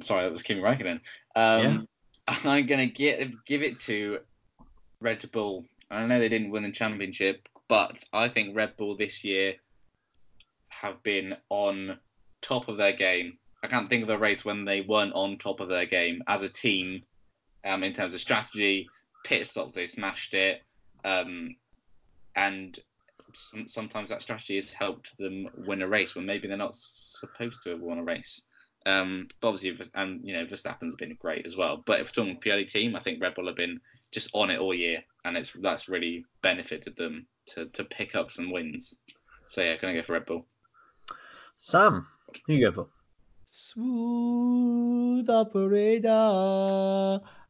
Sorry, 0.00 0.24
that 0.24 0.32
was 0.32 0.42
Kimi 0.42 0.60
Räikkönen. 0.60 1.00
Um, 1.36 1.88
I'm 2.28 2.66
going 2.66 2.88
to 2.88 2.92
get 2.92 3.44
give 3.44 3.62
it 3.62 3.78
to 3.80 4.20
Red 5.00 5.30
Bull. 5.32 5.64
I 5.90 6.06
know 6.06 6.18
they 6.18 6.28
didn't 6.28 6.50
win 6.50 6.62
the 6.64 6.72
championship, 6.72 7.48
but 7.68 8.02
I 8.12 8.28
think 8.28 8.56
Red 8.56 8.76
Bull 8.76 8.96
this 8.96 9.22
year 9.24 9.54
have 10.80 11.02
been 11.02 11.36
on 11.50 11.98
top 12.42 12.68
of 12.68 12.76
their 12.76 12.92
game. 12.92 13.38
I 13.62 13.66
can't 13.66 13.88
think 13.88 14.02
of 14.02 14.10
a 14.10 14.18
race 14.18 14.44
when 14.44 14.64
they 14.64 14.82
weren't 14.82 15.14
on 15.14 15.38
top 15.38 15.60
of 15.60 15.68
their 15.68 15.86
game 15.86 16.22
as 16.26 16.42
a 16.42 16.48
team 16.48 17.02
um, 17.64 17.82
in 17.82 17.92
terms 17.92 18.14
of 18.14 18.20
strategy. 18.20 18.88
Pit 19.24 19.46
stops, 19.46 19.74
they 19.74 19.86
smashed 19.86 20.34
it. 20.34 20.62
Um, 21.04 21.56
and 22.36 22.78
some, 23.34 23.68
sometimes 23.68 24.10
that 24.10 24.22
strategy 24.22 24.56
has 24.56 24.72
helped 24.72 25.16
them 25.18 25.48
win 25.66 25.82
a 25.82 25.88
race 25.88 26.14
when 26.14 26.26
maybe 26.26 26.48
they're 26.48 26.56
not 26.56 26.74
supposed 26.74 27.62
to 27.64 27.70
have 27.70 27.80
won 27.80 27.98
a 27.98 28.04
race. 28.04 28.42
Um, 28.86 29.28
but 29.40 29.48
obviously, 29.48 29.88
and 29.94 30.20
you 30.22 30.34
know, 30.34 30.44
Verstappen's 30.44 30.94
been 30.96 31.16
great 31.18 31.46
as 31.46 31.56
well. 31.56 31.82
But 31.86 32.00
if 32.00 32.08
we're 32.08 32.24
talking 32.24 32.40
purely 32.40 32.66
team, 32.66 32.94
I 32.94 33.00
think 33.00 33.22
Red 33.22 33.34
Bull 33.34 33.46
have 33.46 33.56
been 33.56 33.80
just 34.12 34.30
on 34.34 34.50
it 34.50 34.60
all 34.60 34.74
year, 34.74 35.02
and 35.24 35.36
it's 35.36 35.52
that's 35.60 35.88
really 35.88 36.24
benefited 36.42 36.94
them 36.96 37.26
to 37.46 37.66
to 37.66 37.84
pick 37.84 38.14
up 38.14 38.30
some 38.30 38.52
wins. 38.52 38.94
So 39.52 39.62
yeah, 39.62 39.76
gonna 39.76 39.94
go 39.94 40.02
for 40.02 40.12
Red 40.12 40.26
Bull. 40.26 40.46
Sam, 41.66 42.06
who 42.46 42.52
you 42.52 42.66
go 42.66 42.72
for? 42.72 42.88
Smooth 43.50 45.30
operator. 45.30 46.10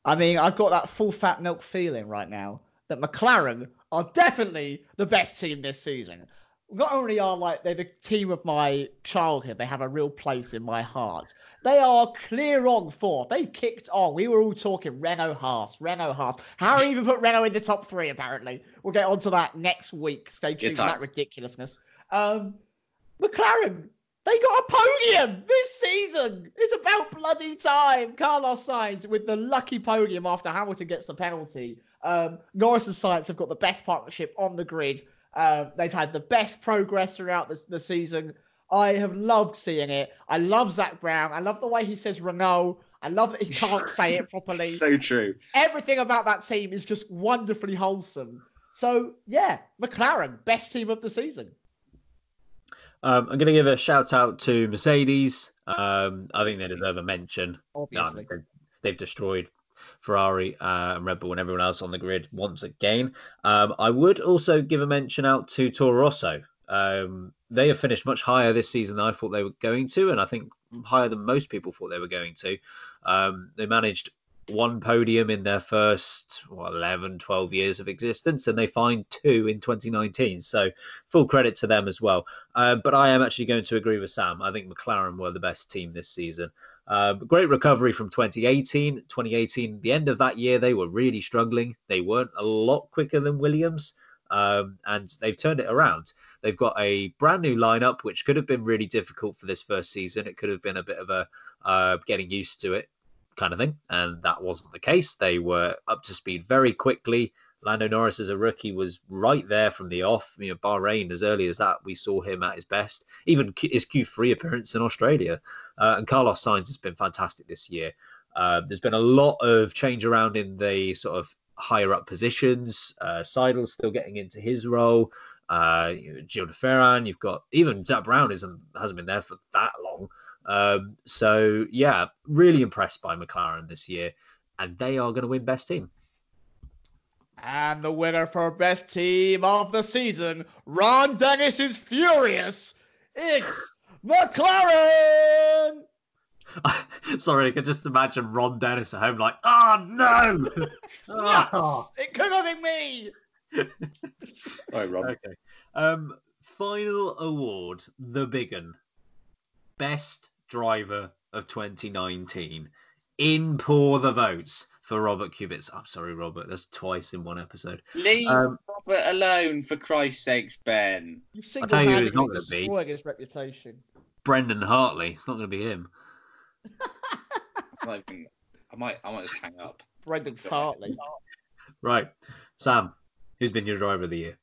I 0.04 0.14
mean, 0.16 0.38
I've 0.38 0.54
got 0.54 0.70
that 0.70 0.88
full 0.88 1.10
fat 1.10 1.42
milk 1.42 1.60
feeling 1.64 2.06
right 2.06 2.30
now 2.30 2.60
that 2.86 3.00
McLaren 3.00 3.66
are 3.90 4.08
definitely 4.14 4.84
the 4.98 5.04
best 5.04 5.40
team 5.40 5.62
this 5.62 5.82
season. 5.82 6.28
Not 6.70 6.92
only 6.92 7.18
are 7.18 7.36
like 7.36 7.64
they 7.64 7.74
the 7.74 7.88
team 8.04 8.30
of 8.30 8.44
my 8.44 8.88
childhood, 9.02 9.58
they 9.58 9.66
have 9.66 9.80
a 9.80 9.88
real 9.88 10.10
place 10.10 10.54
in 10.54 10.62
my 10.62 10.80
heart. 10.80 11.34
They 11.64 11.80
are 11.80 12.12
clear 12.28 12.68
on 12.68 12.92
four. 12.92 13.26
They 13.28 13.46
kicked 13.46 13.88
on. 13.92 14.14
We 14.14 14.28
were 14.28 14.42
all 14.42 14.54
talking 14.54 15.00
Renault 15.00 15.34
Haas, 15.34 15.80
Renault 15.80 16.12
Haas. 16.12 16.36
Harry 16.58 16.86
even 16.88 17.04
put 17.04 17.18
Renault 17.18 17.44
in 17.44 17.52
the 17.52 17.60
top 17.60 17.88
three, 17.88 18.10
apparently. 18.10 18.62
We'll 18.84 18.92
get 18.92 19.06
onto 19.06 19.30
that 19.30 19.56
next 19.56 19.92
week. 19.92 20.30
Stay 20.30 20.54
tuned 20.54 20.76
for 20.76 20.84
that 20.84 21.00
ridiculousness. 21.00 21.78
Um, 22.12 22.54
McLaren, 23.20 23.88
they 24.24 24.38
got 24.38 24.58
a 24.58 24.64
podium 24.68 25.44
this 25.46 25.70
season. 25.82 26.50
It's 26.56 26.74
about 26.74 27.10
bloody 27.10 27.56
time. 27.56 28.14
Carlos 28.14 28.66
Sainz 28.66 29.06
with 29.06 29.26
the 29.26 29.36
lucky 29.36 29.78
podium 29.78 30.26
after 30.26 30.48
Hamilton 30.48 30.86
gets 30.86 31.06
the 31.06 31.14
penalty. 31.14 31.78
Um, 32.02 32.38
Norris 32.54 32.86
and 32.86 32.94
Sainz 32.94 33.26
have 33.26 33.36
got 33.36 33.48
the 33.48 33.54
best 33.54 33.84
partnership 33.84 34.34
on 34.38 34.56
the 34.56 34.64
grid. 34.64 35.02
Uh, 35.34 35.66
they've 35.76 35.92
had 35.92 36.12
the 36.12 36.20
best 36.20 36.60
progress 36.60 37.16
throughout 37.16 37.48
the, 37.48 37.60
the 37.68 37.80
season. 37.80 38.34
I 38.70 38.94
have 38.94 39.14
loved 39.14 39.56
seeing 39.56 39.90
it. 39.90 40.12
I 40.28 40.38
love 40.38 40.72
Zak 40.72 41.00
Brown. 41.00 41.32
I 41.32 41.40
love 41.40 41.60
the 41.60 41.68
way 41.68 41.84
he 41.84 41.96
says 41.96 42.20
Renault. 42.20 42.80
I 43.02 43.08
love 43.08 43.32
that 43.32 43.42
he 43.42 43.52
can't 43.52 43.88
say 43.88 44.16
it 44.16 44.30
properly. 44.30 44.68
So 44.68 44.96
true. 44.96 45.34
Everything 45.54 45.98
about 45.98 46.24
that 46.24 46.46
team 46.46 46.72
is 46.72 46.84
just 46.84 47.10
wonderfully 47.10 47.74
wholesome. 47.74 48.42
So 48.74 49.12
yeah, 49.26 49.58
McLaren, 49.80 50.42
best 50.44 50.72
team 50.72 50.88
of 50.88 51.02
the 51.02 51.10
season. 51.10 51.50
Um, 53.04 53.28
I'm 53.30 53.38
going 53.38 53.46
to 53.46 53.52
give 53.52 53.66
a 53.66 53.76
shout 53.76 54.12
out 54.12 54.38
to 54.40 54.66
Mercedes. 54.68 55.52
Um, 55.66 56.28
I 56.34 56.42
think 56.44 56.58
they 56.58 56.68
deserve 56.68 56.96
a 56.96 57.02
mention. 57.02 57.58
Obviously. 57.74 58.26
They- 58.30 58.44
they've 58.82 58.96
destroyed 58.98 59.48
Ferrari 60.00 60.56
uh, 60.60 60.96
and 60.96 61.06
Red 61.06 61.18
Bull 61.20 61.30
and 61.32 61.40
everyone 61.40 61.62
else 61.62 61.80
on 61.80 61.90
the 61.90 61.96
grid 61.98 62.28
once 62.32 62.62
again. 62.62 63.14
Um, 63.44 63.74
I 63.78 63.88
would 63.88 64.20
also 64.20 64.60
give 64.60 64.82
a 64.82 64.86
mention 64.86 65.24
out 65.24 65.48
to 65.50 65.70
Toro 65.70 65.92
Rosso. 66.02 66.42
Um, 66.68 67.32
they 67.50 67.68
have 67.68 67.78
finished 67.78 68.04
much 68.04 68.20
higher 68.22 68.52
this 68.52 68.68
season 68.68 68.96
than 68.96 69.06
I 69.06 69.12
thought 69.12 69.30
they 69.30 69.42
were 69.44 69.54
going 69.62 69.88
to, 69.88 70.10
and 70.10 70.20
I 70.20 70.26
think 70.26 70.50
higher 70.84 71.08
than 71.08 71.24
most 71.24 71.48
people 71.48 71.72
thought 71.72 71.88
they 71.90 71.98
were 71.98 72.08
going 72.08 72.34
to. 72.40 72.58
Um, 73.04 73.52
they 73.56 73.66
managed 73.66 74.10
one 74.48 74.80
podium 74.80 75.30
in 75.30 75.42
their 75.42 75.60
first 75.60 76.42
what, 76.48 76.72
11, 76.72 77.18
12 77.18 77.54
years 77.54 77.80
of 77.80 77.88
existence, 77.88 78.46
and 78.46 78.58
they 78.58 78.66
find 78.66 79.04
two 79.10 79.48
in 79.48 79.60
2019. 79.60 80.40
So, 80.40 80.70
full 81.08 81.26
credit 81.26 81.54
to 81.56 81.66
them 81.66 81.88
as 81.88 82.00
well. 82.00 82.26
Uh, 82.54 82.76
but 82.76 82.94
I 82.94 83.10
am 83.10 83.22
actually 83.22 83.46
going 83.46 83.64
to 83.64 83.76
agree 83.76 83.98
with 83.98 84.10
Sam. 84.10 84.42
I 84.42 84.52
think 84.52 84.68
McLaren 84.72 85.18
were 85.18 85.32
the 85.32 85.40
best 85.40 85.70
team 85.70 85.92
this 85.92 86.08
season. 86.08 86.50
Uh, 86.86 87.14
great 87.14 87.48
recovery 87.48 87.92
from 87.92 88.10
2018. 88.10 88.96
2018, 89.08 89.80
the 89.80 89.92
end 89.92 90.08
of 90.08 90.18
that 90.18 90.38
year, 90.38 90.58
they 90.58 90.74
were 90.74 90.88
really 90.88 91.20
struggling. 91.20 91.74
They 91.88 92.00
weren't 92.00 92.30
a 92.36 92.44
lot 92.44 92.90
quicker 92.90 93.20
than 93.20 93.38
Williams, 93.38 93.94
um, 94.30 94.78
and 94.84 95.08
they've 95.20 95.36
turned 95.36 95.60
it 95.60 95.70
around. 95.70 96.12
They've 96.42 96.56
got 96.56 96.74
a 96.78 97.08
brand 97.18 97.42
new 97.42 97.56
lineup, 97.56 98.02
which 98.02 98.26
could 98.26 98.36
have 98.36 98.46
been 98.46 98.64
really 98.64 98.86
difficult 98.86 99.36
for 99.36 99.46
this 99.46 99.62
first 99.62 99.92
season. 99.92 100.26
It 100.26 100.36
could 100.36 100.50
have 100.50 100.62
been 100.62 100.76
a 100.76 100.82
bit 100.82 100.98
of 100.98 101.10
a 101.10 101.28
uh, 101.64 101.96
getting 102.06 102.30
used 102.30 102.60
to 102.60 102.74
it 102.74 102.88
kind 103.36 103.52
of 103.52 103.58
thing, 103.58 103.76
and 103.90 104.22
that 104.22 104.42
wasn't 104.42 104.72
the 104.72 104.78
case. 104.78 105.14
They 105.14 105.38
were 105.38 105.76
up 105.88 106.02
to 106.04 106.14
speed 106.14 106.46
very 106.46 106.72
quickly. 106.72 107.32
Lando 107.62 107.88
Norris 107.88 108.20
as 108.20 108.28
a 108.28 108.36
rookie 108.36 108.72
was 108.72 109.00
right 109.08 109.48
there 109.48 109.70
from 109.70 109.88
the 109.88 110.02
off. 110.02 110.34
You 110.38 110.50
know, 110.50 110.56
Bahrain 110.56 111.10
as 111.10 111.22
early 111.22 111.48
as 111.48 111.56
that, 111.58 111.78
we 111.84 111.94
saw 111.94 112.20
him 112.20 112.42
at 112.42 112.56
his 112.56 112.66
best. 112.66 113.06
Even 113.26 113.54
his 113.58 113.86
Q3 113.86 114.32
appearance 114.32 114.74
in 114.74 114.82
Australia, 114.82 115.40
uh, 115.78 115.94
and 115.98 116.06
Carlos 116.06 116.42
Sainz 116.42 116.66
has 116.68 116.78
been 116.78 116.94
fantastic 116.94 117.46
this 117.48 117.70
year. 117.70 117.92
Uh, 118.36 118.60
there's 118.66 118.80
been 118.80 118.94
a 118.94 118.98
lot 118.98 119.36
of 119.40 119.74
change 119.74 120.04
around 120.04 120.36
in 120.36 120.56
the 120.56 120.92
sort 120.94 121.16
of 121.16 121.34
higher 121.56 121.94
up 121.94 122.06
positions. 122.06 122.94
Uh, 123.00 123.22
Seidl's 123.22 123.72
still 123.72 123.90
getting 123.90 124.16
into 124.16 124.40
his 124.40 124.66
role. 124.66 125.12
Uh, 125.48 125.92
you 125.96 126.12
know, 126.12 126.20
Gilles 126.28 126.58
Ferran, 126.58 127.06
you've 127.06 127.20
got 127.20 127.42
even 127.52 127.84
Zak 127.84 128.04
Brown 128.04 128.32
isn't 128.32 128.60
hasn't 128.74 128.96
been 128.96 129.06
there 129.06 129.22
for 129.22 129.36
that 129.52 129.72
long. 129.84 130.08
Um, 130.46 130.96
so 131.04 131.66
yeah, 131.70 132.06
really 132.26 132.62
impressed 132.62 133.00
by 133.02 133.16
McLaren 133.16 133.68
this 133.68 133.88
year, 133.88 134.12
and 134.58 134.78
they 134.78 134.98
are 134.98 135.10
going 135.10 135.22
to 135.22 135.28
win 135.28 135.44
best 135.44 135.68
team. 135.68 135.90
And 137.42 137.82
the 137.82 137.92
winner 137.92 138.26
for 138.26 138.50
best 138.50 138.88
team 138.88 139.44
of 139.44 139.72
the 139.72 139.82
season, 139.82 140.44
Ron 140.64 141.16
Dennis 141.16 141.60
is 141.60 141.76
furious. 141.76 142.74
It's 143.14 143.46
McLaren. 144.04 145.82
Sorry, 147.18 147.48
I 147.48 147.50
can 147.50 147.64
just 147.64 147.86
imagine 147.86 148.32
Ron 148.32 148.58
Dennis 148.58 148.94
at 148.94 149.00
home, 149.00 149.18
like, 149.18 149.34
oh 149.44 149.86
no, 149.88 150.48
yes, 151.08 151.88
it 151.98 152.14
could 152.14 152.32
have 152.32 152.44
been 152.44 152.62
me. 152.62 153.10
Sorry, 154.70 154.88
Rob. 154.88 155.04
Okay. 155.06 155.34
Um, 155.74 156.16
final 156.40 157.18
award, 157.18 157.84
the 157.98 158.26
big 158.26 158.52
one, 158.52 158.74
best 159.78 160.30
driver 160.58 161.10
of 161.32 161.46
2019. 161.48 162.68
In 163.18 163.58
pour 163.58 163.98
the 163.98 164.12
votes 164.12 164.66
for 164.82 165.00
Robert 165.00 165.32
Kubica. 165.32 165.68
I'm 165.74 165.84
sorry, 165.86 166.14
Robert. 166.14 166.48
That's 166.48 166.66
twice 166.66 167.12
in 167.12 167.24
one 167.24 167.40
episode. 167.40 167.82
Leave 167.94 168.28
Um, 168.28 168.58
Robert 168.68 169.02
alone, 169.06 169.62
for 169.62 169.76
Christ's 169.76 170.24
sakes, 170.24 170.56
Ben. 170.64 171.20
You 171.32 171.42
I'll 171.60 171.68
tell 171.68 171.82
you 171.84 171.90
who 171.96 172.04
it's 172.04 172.14
not 172.14 172.26
gonna 172.28 172.40
be. 172.50 172.68
his 172.90 173.04
reputation. 173.04 173.76
Brendan 174.24 174.62
Hartley. 174.62 175.12
It's 175.14 175.26
not 175.26 175.34
going 175.34 175.50
to 175.50 175.56
be 175.56 175.62
him. 175.68 175.88
I'm 177.82 177.88
not 177.88 178.02
even- 178.10 178.26
I 178.72 178.76
might, 178.76 178.98
I 179.04 179.12
might 179.12 179.26
just 179.26 179.38
hang 179.38 179.58
up. 179.60 179.82
Brendan 180.06 180.34
Fartley. 180.36 180.96
Right, 181.82 182.10
Sam. 182.56 182.92
Who's 183.38 183.52
been 183.52 183.66
your 183.66 183.76
driver 183.78 184.04
of 184.04 184.10
the 184.10 184.18
year? 184.18 184.38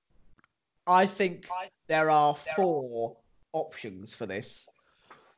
I 0.88 1.07
think 1.07 1.47
there 1.88 2.09
are 2.12 2.36
four 2.55 3.18
options 3.53 4.14
for 4.14 4.26
this. 4.28 4.68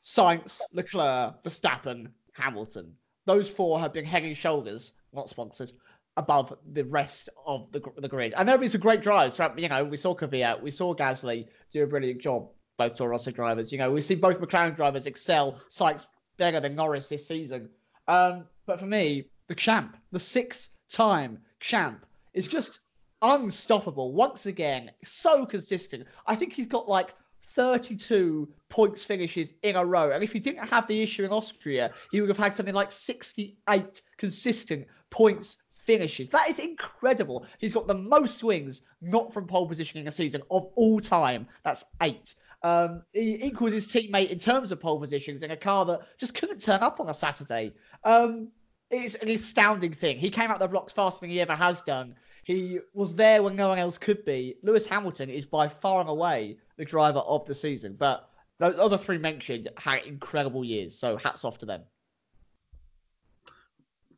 Sainz, 0.03 0.61
Leclerc, 0.73 1.43
Verstappen, 1.43 2.07
Hamilton. 2.33 2.93
Those 3.25 3.49
four 3.49 3.79
have 3.79 3.93
been 3.93 4.05
and 4.05 4.33
shoulders, 4.35 4.93
not 5.13 5.29
sponsored, 5.29 5.71
above 6.17 6.53
the 6.73 6.83
rest 6.83 7.29
of 7.45 7.71
the, 7.71 7.81
the 7.97 8.07
grid. 8.07 8.33
And 8.35 8.47
there 8.47 8.55
been 8.59 8.69
some 8.69 8.81
great 8.81 9.01
drives. 9.01 9.35
Throughout, 9.35 9.57
you 9.57 9.69
know, 9.69 9.83
we 9.83 9.97
saw 9.97 10.13
Kvyat, 10.13 10.61
we 10.61 10.71
saw 10.71 10.93
Gasly 10.93 11.47
do 11.71 11.83
a 11.83 11.87
brilliant 11.87 12.21
job. 12.21 12.49
Both 12.77 12.97
Toro 12.97 13.11
Rosso 13.11 13.31
drivers. 13.31 13.71
You 13.71 13.77
know, 13.77 13.91
we 13.91 14.01
see 14.01 14.15
both 14.15 14.39
McLaren 14.39 14.75
drivers 14.75 15.05
excel. 15.05 15.59
Sykes 15.69 16.07
better 16.37 16.59
than 16.59 16.75
Norris 16.75 17.07
this 17.07 17.27
season. 17.27 17.69
Um, 18.07 18.45
but 18.65 18.79
for 18.79 18.87
me, 18.87 19.27
the 19.47 19.55
champ, 19.55 19.95
the 20.11 20.19
six-time 20.19 21.39
champ, 21.59 22.05
is 22.33 22.47
just 22.47 22.79
unstoppable 23.21 24.11
once 24.11 24.47
again. 24.47 24.91
So 25.05 25.45
consistent. 25.45 26.07
I 26.25 26.35
think 26.35 26.53
he's 26.53 26.67
got 26.67 26.89
like 26.89 27.13
32 27.55 28.49
points 28.69 29.03
finishes 29.03 29.53
in 29.61 29.75
a 29.75 29.85
row. 29.85 30.11
And 30.11 30.23
if 30.23 30.31
he 30.31 30.39
didn't 30.39 30.67
have 30.67 30.87
the 30.87 31.01
issue 31.01 31.23
in 31.23 31.31
Austria, 31.31 31.91
he 32.11 32.21
would 32.21 32.29
have 32.29 32.37
had 32.37 32.55
something 32.55 32.75
like 32.75 32.91
68 32.91 34.01
consistent 34.17 34.87
points 35.09 35.57
finishes. 35.73 36.29
That 36.29 36.49
is 36.49 36.59
incredible. 36.59 37.45
He's 37.59 37.73
got 37.73 37.87
the 37.87 37.93
most 37.93 38.43
wins 38.43 38.81
not 39.01 39.33
from 39.33 39.47
pole 39.47 39.67
position 39.67 39.99
in 39.99 40.07
a 40.07 40.11
season 40.11 40.41
of 40.49 40.67
all 40.75 40.99
time. 40.99 41.47
That's 41.63 41.83
eight. 42.01 42.33
Um, 42.63 43.03
he 43.11 43.43
equals 43.43 43.73
his 43.73 43.87
teammate 43.87 44.29
in 44.29 44.39
terms 44.39 44.71
of 44.71 44.79
pole 44.79 44.99
positions 44.99 45.43
in 45.43 45.51
a 45.51 45.57
car 45.57 45.85
that 45.85 46.01
just 46.17 46.33
couldn't 46.33 46.61
turn 46.61 46.81
up 46.81 46.99
on 46.99 47.09
a 47.09 47.13
Saturday. 47.13 47.73
Um, 48.03 48.49
it's 48.89 49.15
an 49.15 49.29
astounding 49.29 49.93
thing. 49.93 50.17
He 50.17 50.29
came 50.29 50.49
out 50.49 50.59
the 50.59 50.67
blocks 50.67 50.93
faster 50.93 51.21
than 51.21 51.29
he 51.29 51.41
ever 51.41 51.55
has 51.55 51.81
done. 51.81 52.15
He 52.43 52.79
was 52.93 53.15
there 53.15 53.41
when 53.41 53.55
no 53.55 53.69
one 53.69 53.79
else 53.79 53.97
could 53.97 54.25
be. 54.25 54.57
Lewis 54.63 54.85
Hamilton 54.85 55.29
is 55.29 55.45
by 55.45 55.67
far 55.67 56.01
and 56.01 56.09
away 56.09 56.57
the 56.77 56.85
driver 56.85 57.19
of 57.19 57.45
the 57.45 57.55
season, 57.55 57.95
but 57.97 58.29
those 58.59 58.77
other 58.77 58.97
three 58.97 59.17
mentioned 59.17 59.69
had 59.77 60.03
incredible 60.03 60.63
years. 60.63 60.97
So 60.97 61.17
hats 61.17 61.45
off 61.45 61.57
to 61.59 61.65
them. 61.65 61.83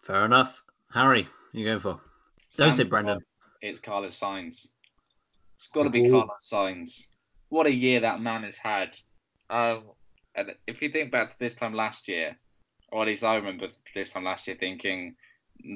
Fair 0.02 0.26
enough. 0.26 0.64
Harry, 0.92 1.28
who 1.52 1.60
you 1.60 1.66
going 1.66 1.80
for? 1.80 2.00
Don't 2.58 2.74
say 2.74 2.78
Sam's 2.78 2.90
Brendan. 2.90 3.20
It's 3.62 3.80
Carlos 3.80 4.20
Sainz. 4.20 4.68
It's 5.58 5.68
got 5.74 5.84
to 5.84 5.90
be 5.90 6.08
Ooh. 6.08 6.12
Carlos 6.12 6.50
Sainz. 6.52 7.02
What 7.50 7.68
a 7.68 7.74
year 7.74 8.00
that 8.00 8.22
man 8.22 8.44
has 8.44 8.58
had. 8.58 8.96
Um, 9.50 9.84
and 10.36 10.52
if 10.68 10.82
you 10.82 10.90
think 10.90 11.12
back 11.12 11.30
to 11.30 11.40
this 11.40 11.56
time 11.56 11.74
last 11.74 12.08
year, 12.08 12.38
or 12.92 13.04
at 13.04 13.08
least 13.08 13.24
I 13.24 13.36
remember 13.36 13.68
this 13.94 14.12
time 14.12 14.24
last 14.24 14.48
year 14.48 14.58
thinking 14.60 15.16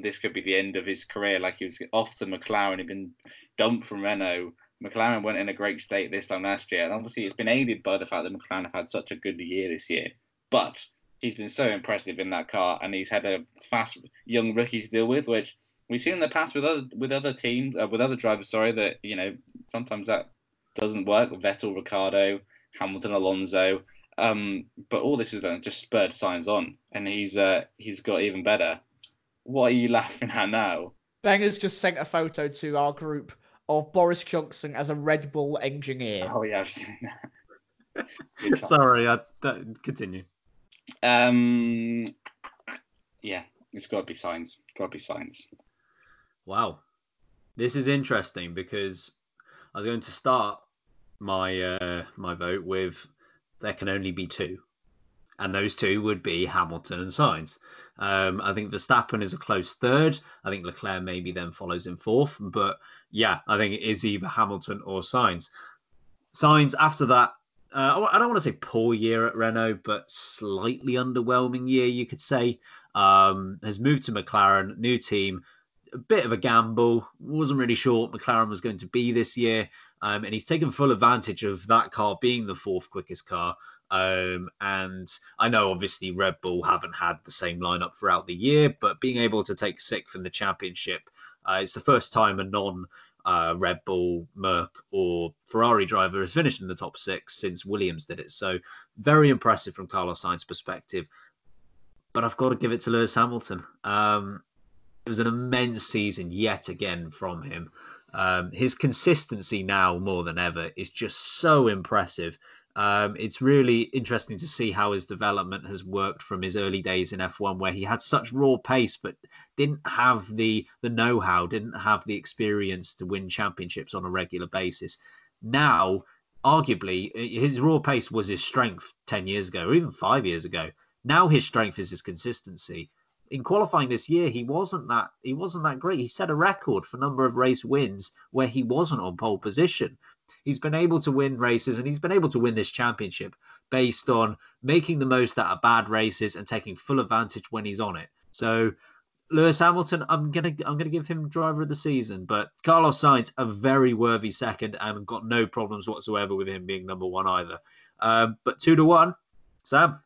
this 0.02 0.18
could 0.18 0.32
be 0.32 0.42
the 0.42 0.56
end 0.56 0.76
of 0.76 0.86
his 0.86 1.04
career. 1.04 1.38
Like 1.38 1.56
he 1.56 1.64
was 1.64 1.80
off 1.92 2.16
to 2.16 2.26
McLaren, 2.26 2.78
he'd 2.78 2.86
been 2.86 3.12
dumped 3.58 3.86
from 3.86 4.02
Renault. 4.02 4.52
McLaren 4.82 5.22
went 5.22 5.38
in 5.38 5.48
a 5.48 5.54
great 5.54 5.80
state 5.80 6.10
this 6.10 6.26
time 6.26 6.42
last 6.42 6.72
year, 6.72 6.84
and 6.84 6.92
obviously 6.92 7.24
it's 7.24 7.34
been 7.34 7.48
aided 7.48 7.82
by 7.82 7.98
the 7.98 8.06
fact 8.06 8.24
that 8.24 8.32
McLaren 8.32 8.64
have 8.64 8.74
had 8.74 8.90
such 8.90 9.10
a 9.10 9.16
good 9.16 9.38
year 9.38 9.68
this 9.68 9.90
year. 9.90 10.08
But 10.50 10.82
he's 11.20 11.34
been 11.34 11.48
so 11.48 11.68
impressive 11.68 12.18
in 12.18 12.30
that 12.30 12.48
car, 12.48 12.78
and 12.82 12.94
he's 12.94 13.10
had 13.10 13.24
a 13.24 13.44
fast 13.68 13.98
young 14.24 14.54
rookie 14.54 14.80
to 14.80 14.88
deal 14.88 15.06
with, 15.06 15.28
which 15.28 15.56
we've 15.88 16.00
seen 16.00 16.14
in 16.14 16.20
the 16.20 16.28
past 16.28 16.54
with 16.54 16.64
other 16.64 16.84
with 16.96 17.12
other 17.12 17.32
teams, 17.32 17.76
uh, 17.76 17.86
with 17.86 18.00
other 18.00 18.16
drivers. 18.16 18.48
Sorry, 18.48 18.72
that 18.72 18.96
you 19.02 19.16
know 19.16 19.36
sometimes 19.68 20.06
that 20.06 20.30
doesn't 20.74 21.06
work. 21.06 21.30
Vettel, 21.32 21.74
Ricciardo, 21.74 22.40
Hamilton, 22.78 23.12
Alonso. 23.12 23.82
Um, 24.18 24.66
but 24.90 25.02
all 25.02 25.16
this 25.16 25.30
has 25.30 25.42
done 25.42 25.62
just 25.62 25.80
spurred 25.80 26.10
Sainz 26.10 26.46
on, 26.46 26.76
and 26.92 27.06
he's 27.06 27.36
uh, 27.36 27.64
he's 27.76 28.00
got 28.00 28.22
even 28.22 28.42
better. 28.42 28.80
What 29.44 29.72
are 29.72 29.74
you 29.74 29.88
laughing 29.88 30.30
at 30.30 30.48
now? 30.48 30.92
Benger's 31.22 31.58
just 31.58 31.78
sent 31.78 31.98
a 31.98 32.04
photo 32.04 32.48
to 32.48 32.76
our 32.76 32.92
group 32.92 33.32
of 33.68 33.92
Boris 33.92 34.22
Johnson 34.24 34.74
as 34.74 34.90
a 34.90 34.94
Red 34.94 35.32
Bull 35.32 35.58
engineer. 35.60 36.30
Oh 36.32 36.42
yeah, 36.42 36.60
I've 36.60 36.70
seen 36.70 36.98
that. 37.02 38.08
Sorry, 38.66 39.06
I, 39.06 39.20
that, 39.42 39.82
continue. 39.82 40.24
Um, 41.02 42.14
yeah, 43.22 43.42
it's 43.72 43.86
got 43.86 44.00
to 44.00 44.06
be 44.06 44.14
Sainz. 44.14 44.56
Got 44.76 44.90
to 44.90 44.98
be 44.98 45.02
Sainz. 45.02 45.46
Wow, 46.46 46.80
this 47.56 47.76
is 47.76 47.88
interesting 47.88 48.54
because 48.54 49.12
I 49.74 49.78
was 49.78 49.86
going 49.86 50.00
to 50.00 50.10
start 50.10 50.60
my 51.20 51.60
uh, 51.60 52.04
my 52.16 52.34
vote 52.34 52.64
with 52.64 53.06
there 53.60 53.74
can 53.74 53.88
only 53.88 54.10
be 54.10 54.26
two, 54.26 54.58
and 55.40 55.54
those 55.54 55.74
two 55.74 56.02
would 56.02 56.22
be 56.22 56.44
Hamilton 56.44 57.00
and 57.00 57.10
Sainz. 57.10 57.58
Um, 57.98 58.40
I 58.42 58.52
think 58.52 58.70
Verstappen 58.70 59.22
is 59.22 59.32
a 59.32 59.38
close 59.38 59.74
third. 59.74 60.18
I 60.44 60.50
think 60.50 60.64
Leclerc 60.64 61.02
maybe 61.02 61.32
then 61.32 61.50
follows 61.50 61.86
in 61.86 61.96
fourth, 61.96 62.36
but 62.38 62.78
yeah, 63.10 63.40
I 63.48 63.56
think 63.56 63.74
it 63.74 63.82
is 63.82 64.04
either 64.04 64.28
Hamilton 64.28 64.82
or 64.84 65.00
Sainz. 65.00 65.50
Sainz 66.34 66.74
after 66.78 67.06
that. 67.06 67.34
Uh, 67.72 68.08
I 68.10 68.18
don't 68.18 68.28
want 68.28 68.36
to 68.36 68.42
say 68.42 68.52
poor 68.52 68.94
year 68.94 69.28
at 69.28 69.36
Renault, 69.36 69.78
but 69.84 70.10
slightly 70.10 70.94
underwhelming 70.94 71.68
year, 71.68 71.86
you 71.86 72.04
could 72.04 72.20
say. 72.20 72.58
Um, 72.94 73.60
has 73.62 73.78
moved 73.78 74.04
to 74.04 74.12
McLaren, 74.12 74.76
new 74.78 74.98
team, 74.98 75.42
a 75.92 75.98
bit 75.98 76.24
of 76.24 76.32
a 76.32 76.36
gamble. 76.36 77.08
Wasn't 77.20 77.60
really 77.60 77.76
sure 77.76 78.00
what 78.00 78.12
McLaren 78.12 78.48
was 78.48 78.60
going 78.60 78.78
to 78.78 78.88
be 78.88 79.12
this 79.12 79.36
year, 79.36 79.68
um, 80.02 80.24
and 80.24 80.34
he's 80.34 80.44
taken 80.44 80.70
full 80.70 80.90
advantage 80.90 81.44
of 81.44 81.66
that 81.68 81.92
car 81.92 82.18
being 82.20 82.46
the 82.46 82.56
fourth 82.56 82.90
quickest 82.90 83.26
car. 83.26 83.56
Um, 83.90 84.48
and 84.60 85.08
I 85.38 85.48
know 85.48 85.70
obviously 85.70 86.12
Red 86.12 86.40
Bull 86.40 86.62
haven't 86.62 86.94
had 86.94 87.18
the 87.24 87.30
same 87.30 87.60
lineup 87.60 87.96
throughout 87.96 88.26
the 88.26 88.34
year, 88.34 88.74
but 88.80 89.00
being 89.00 89.18
able 89.18 89.42
to 89.44 89.54
take 89.54 89.80
sixth 89.80 90.14
in 90.14 90.22
the 90.22 90.30
championship, 90.30 91.02
uh, 91.44 91.58
it's 91.62 91.72
the 91.72 91.80
first 91.80 92.12
time 92.12 92.38
a 92.38 92.44
non 92.44 92.86
uh, 93.24 93.54
Red 93.56 93.80
Bull, 93.84 94.26
Merc, 94.34 94.74
or 94.90 95.34
Ferrari 95.44 95.86
driver 95.86 96.20
has 96.20 96.34
finished 96.34 96.62
in 96.62 96.68
the 96.68 96.74
top 96.74 96.96
six 96.96 97.36
since 97.36 97.66
Williams 97.66 98.06
did 98.06 98.20
it. 98.20 98.30
So 98.30 98.58
very 98.96 99.28
impressive 99.28 99.74
from 99.74 99.88
Carlos 99.88 100.22
Sainz's 100.22 100.44
perspective. 100.44 101.06
But 102.12 102.24
I've 102.24 102.36
got 102.36 102.50
to 102.50 102.56
give 102.56 102.72
it 102.72 102.80
to 102.82 102.90
Lewis 102.90 103.14
Hamilton. 103.14 103.64
Um, 103.84 104.42
it 105.06 105.08
was 105.08 105.20
an 105.20 105.26
immense 105.26 105.82
season 105.82 106.30
yet 106.30 106.68
again 106.68 107.10
from 107.10 107.42
him. 107.42 107.70
Um, 108.12 108.50
his 108.52 108.74
consistency 108.74 109.62
now 109.62 109.98
more 109.98 110.24
than 110.24 110.38
ever 110.38 110.70
is 110.76 110.90
just 110.90 111.40
so 111.40 111.68
impressive. 111.68 112.38
Um, 112.76 113.16
it's 113.18 113.42
really 113.42 113.82
interesting 113.82 114.38
to 114.38 114.46
see 114.46 114.70
how 114.70 114.92
his 114.92 115.06
development 115.06 115.66
has 115.66 115.84
worked 115.84 116.22
from 116.22 116.42
his 116.42 116.56
early 116.56 116.82
days 116.82 117.12
in 117.12 117.20
F1, 117.20 117.58
where 117.58 117.72
he 117.72 117.82
had 117.82 118.00
such 118.00 118.32
raw 118.32 118.56
pace 118.56 118.96
but 118.96 119.16
didn't 119.56 119.80
have 119.86 120.34
the 120.34 120.66
the 120.80 120.90
know-how, 120.90 121.46
didn't 121.46 121.74
have 121.74 122.04
the 122.04 122.14
experience 122.14 122.94
to 122.94 123.06
win 123.06 123.28
championships 123.28 123.94
on 123.94 124.04
a 124.04 124.10
regular 124.10 124.46
basis. 124.46 124.98
Now, 125.42 126.04
arguably, 126.44 127.10
his 127.14 127.60
raw 127.60 127.78
pace 127.78 128.10
was 128.10 128.28
his 128.28 128.44
strength 128.44 128.92
ten 129.06 129.26
years 129.26 129.48
ago, 129.48 129.68
or 129.68 129.74
even 129.74 129.90
five 129.90 130.24
years 130.24 130.44
ago. 130.44 130.70
Now 131.02 131.28
his 131.28 131.44
strength 131.46 131.78
is 131.78 131.90
his 131.90 132.02
consistency 132.02 132.90
in 133.30 133.44
qualifying 133.44 133.88
this 133.88 134.08
year, 134.08 134.28
he 134.28 134.42
wasn't 134.42 134.88
that 134.88 135.10
he 135.22 135.32
wasn't 135.34 135.62
that 135.62 135.78
great. 135.78 136.00
He 136.00 136.08
set 136.08 136.30
a 136.30 136.34
record 136.34 136.84
for 136.84 136.96
number 136.96 137.24
of 137.24 137.36
race 137.36 137.64
wins 137.64 138.10
where 138.32 138.48
he 138.48 138.64
wasn't 138.64 139.00
on 139.00 139.16
pole 139.16 139.38
position. 139.38 139.96
He's 140.44 140.58
been 140.58 140.74
able 140.74 141.00
to 141.00 141.12
win 141.12 141.38
races 141.38 141.78
and 141.78 141.86
he's 141.86 141.98
been 141.98 142.12
able 142.12 142.28
to 142.30 142.38
win 142.38 142.54
this 142.54 142.70
championship 142.70 143.34
based 143.70 144.08
on 144.08 144.36
making 144.62 144.98
the 144.98 145.06
most 145.06 145.38
out 145.38 145.50
of 145.50 145.62
bad 145.62 145.88
races 145.88 146.36
and 146.36 146.46
taking 146.46 146.76
full 146.76 147.00
advantage 147.00 147.50
when 147.50 147.64
he's 147.64 147.80
on 147.80 147.96
it. 147.96 148.08
So 148.32 148.72
Lewis 149.30 149.58
Hamilton, 149.60 150.04
I'm 150.08 150.30
gonna 150.30 150.54
I'm 150.66 150.76
gonna 150.76 150.90
give 150.90 151.06
him 151.06 151.28
driver 151.28 151.62
of 151.62 151.68
the 151.68 151.74
season, 151.74 152.24
but 152.24 152.50
Carlos 152.64 152.98
Sainz 152.98 153.32
a 153.38 153.44
very 153.44 153.94
worthy 153.94 154.30
second 154.30 154.76
and 154.80 155.06
got 155.06 155.24
no 155.24 155.46
problems 155.46 155.88
whatsoever 155.88 156.34
with 156.34 156.48
him 156.48 156.66
being 156.66 156.84
number 156.84 157.06
one 157.06 157.28
either. 157.28 157.58
Um, 158.00 158.36
but 158.44 158.58
two 158.58 158.74
to 158.76 158.84
one, 158.84 159.14
Sam. 159.62 160.00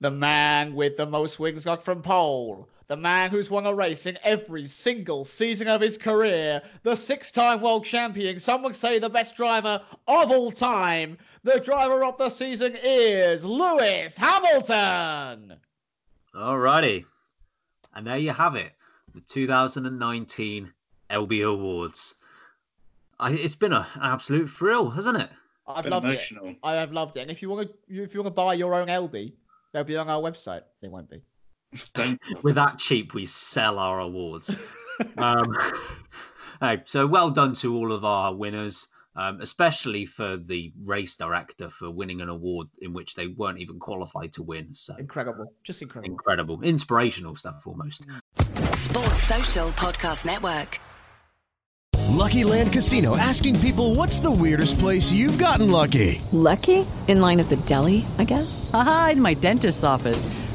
The 0.00 0.10
man 0.10 0.74
with 0.74 0.98
the 0.98 1.06
most 1.06 1.38
wins 1.38 1.64
got 1.64 1.82
from 1.82 2.02
pole. 2.02 2.68
The 2.88 2.96
man 2.96 3.30
who's 3.30 3.50
won 3.50 3.66
a 3.66 3.74
race 3.74 4.06
in 4.06 4.16
every 4.22 4.66
single 4.66 5.24
season 5.24 5.66
of 5.66 5.80
his 5.80 5.98
career. 5.98 6.62
The 6.84 6.94
six 6.94 7.32
time 7.32 7.60
world 7.60 7.84
champion. 7.84 8.38
Some 8.38 8.62
would 8.62 8.76
say 8.76 9.00
the 9.00 9.10
best 9.10 9.36
driver 9.36 9.82
of 10.06 10.30
all 10.30 10.52
time. 10.52 11.18
The 11.42 11.58
driver 11.58 12.04
of 12.04 12.16
the 12.16 12.30
season 12.30 12.76
is 12.80 13.44
Lewis 13.44 14.16
Hamilton. 14.16 15.56
Alrighty. 16.32 17.04
And 17.94 18.06
there 18.06 18.18
you 18.18 18.30
have 18.30 18.54
it. 18.54 18.72
The 19.14 19.20
2019 19.20 20.72
LB 21.10 21.48
Awards. 21.48 22.14
I, 23.18 23.32
it's 23.32 23.56
been 23.56 23.72
a, 23.72 23.86
an 23.94 24.02
absolute 24.02 24.48
thrill, 24.48 24.90
hasn't 24.90 25.16
it? 25.16 25.30
I've 25.66 25.86
loved 25.86 26.06
emotional. 26.06 26.50
it. 26.50 26.58
I 26.62 26.74
have 26.74 26.92
loved 26.92 27.16
it. 27.16 27.20
And 27.20 27.30
if 27.32 27.42
you 27.42 27.48
want 27.48 27.68
to, 27.68 28.02
if 28.02 28.14
you 28.14 28.22
want 28.22 28.26
to 28.26 28.36
buy 28.36 28.54
your 28.54 28.74
own 28.74 28.86
LB, 28.86 29.32
they'll 29.72 29.82
be 29.82 29.96
on 29.96 30.08
our 30.08 30.20
website. 30.20 30.62
They 30.80 30.88
won't 30.88 31.10
be. 31.10 31.22
We're 32.42 32.54
that 32.54 32.78
cheap. 32.78 33.14
We 33.14 33.26
sell 33.26 33.78
our 33.78 34.00
awards. 34.00 34.58
um, 35.18 35.54
hey, 36.60 36.82
so 36.84 37.06
well 37.06 37.30
done 37.30 37.54
to 37.56 37.74
all 37.76 37.92
of 37.92 38.04
our 38.04 38.34
winners. 38.34 38.88
Um, 39.18 39.40
especially 39.40 40.04
for 40.04 40.36
the 40.36 40.74
race 40.84 41.16
director 41.16 41.70
for 41.70 41.90
winning 41.90 42.20
an 42.20 42.28
award 42.28 42.66
in 42.82 42.92
which 42.92 43.14
they 43.14 43.28
weren't 43.28 43.58
even 43.58 43.78
qualified 43.78 44.34
to 44.34 44.42
win. 44.42 44.74
So 44.74 44.94
incredible, 44.96 45.54
just 45.64 45.80
incredible, 45.80 46.12
incredible, 46.12 46.60
inspirational 46.60 47.34
stuff 47.34 47.66
almost. 47.66 48.04
Sports 48.74 49.22
Social 49.22 49.68
Podcast 49.70 50.26
Network. 50.26 50.80
Lucky 52.10 52.44
Land 52.44 52.72
Casino 52.72 53.16
asking 53.16 53.58
people, 53.60 53.94
"What's 53.94 54.18
the 54.18 54.30
weirdest 54.30 54.78
place 54.78 55.10
you've 55.10 55.38
gotten 55.38 55.70
lucky?" 55.70 56.20
Lucky 56.32 56.86
in 57.08 57.20
line 57.20 57.40
at 57.40 57.48
the 57.48 57.56
deli, 57.64 58.04
I 58.18 58.24
guess. 58.24 58.70
Aha, 58.74 59.10
in 59.12 59.22
my 59.22 59.32
dentist's 59.32 59.82
office. 59.82 60.26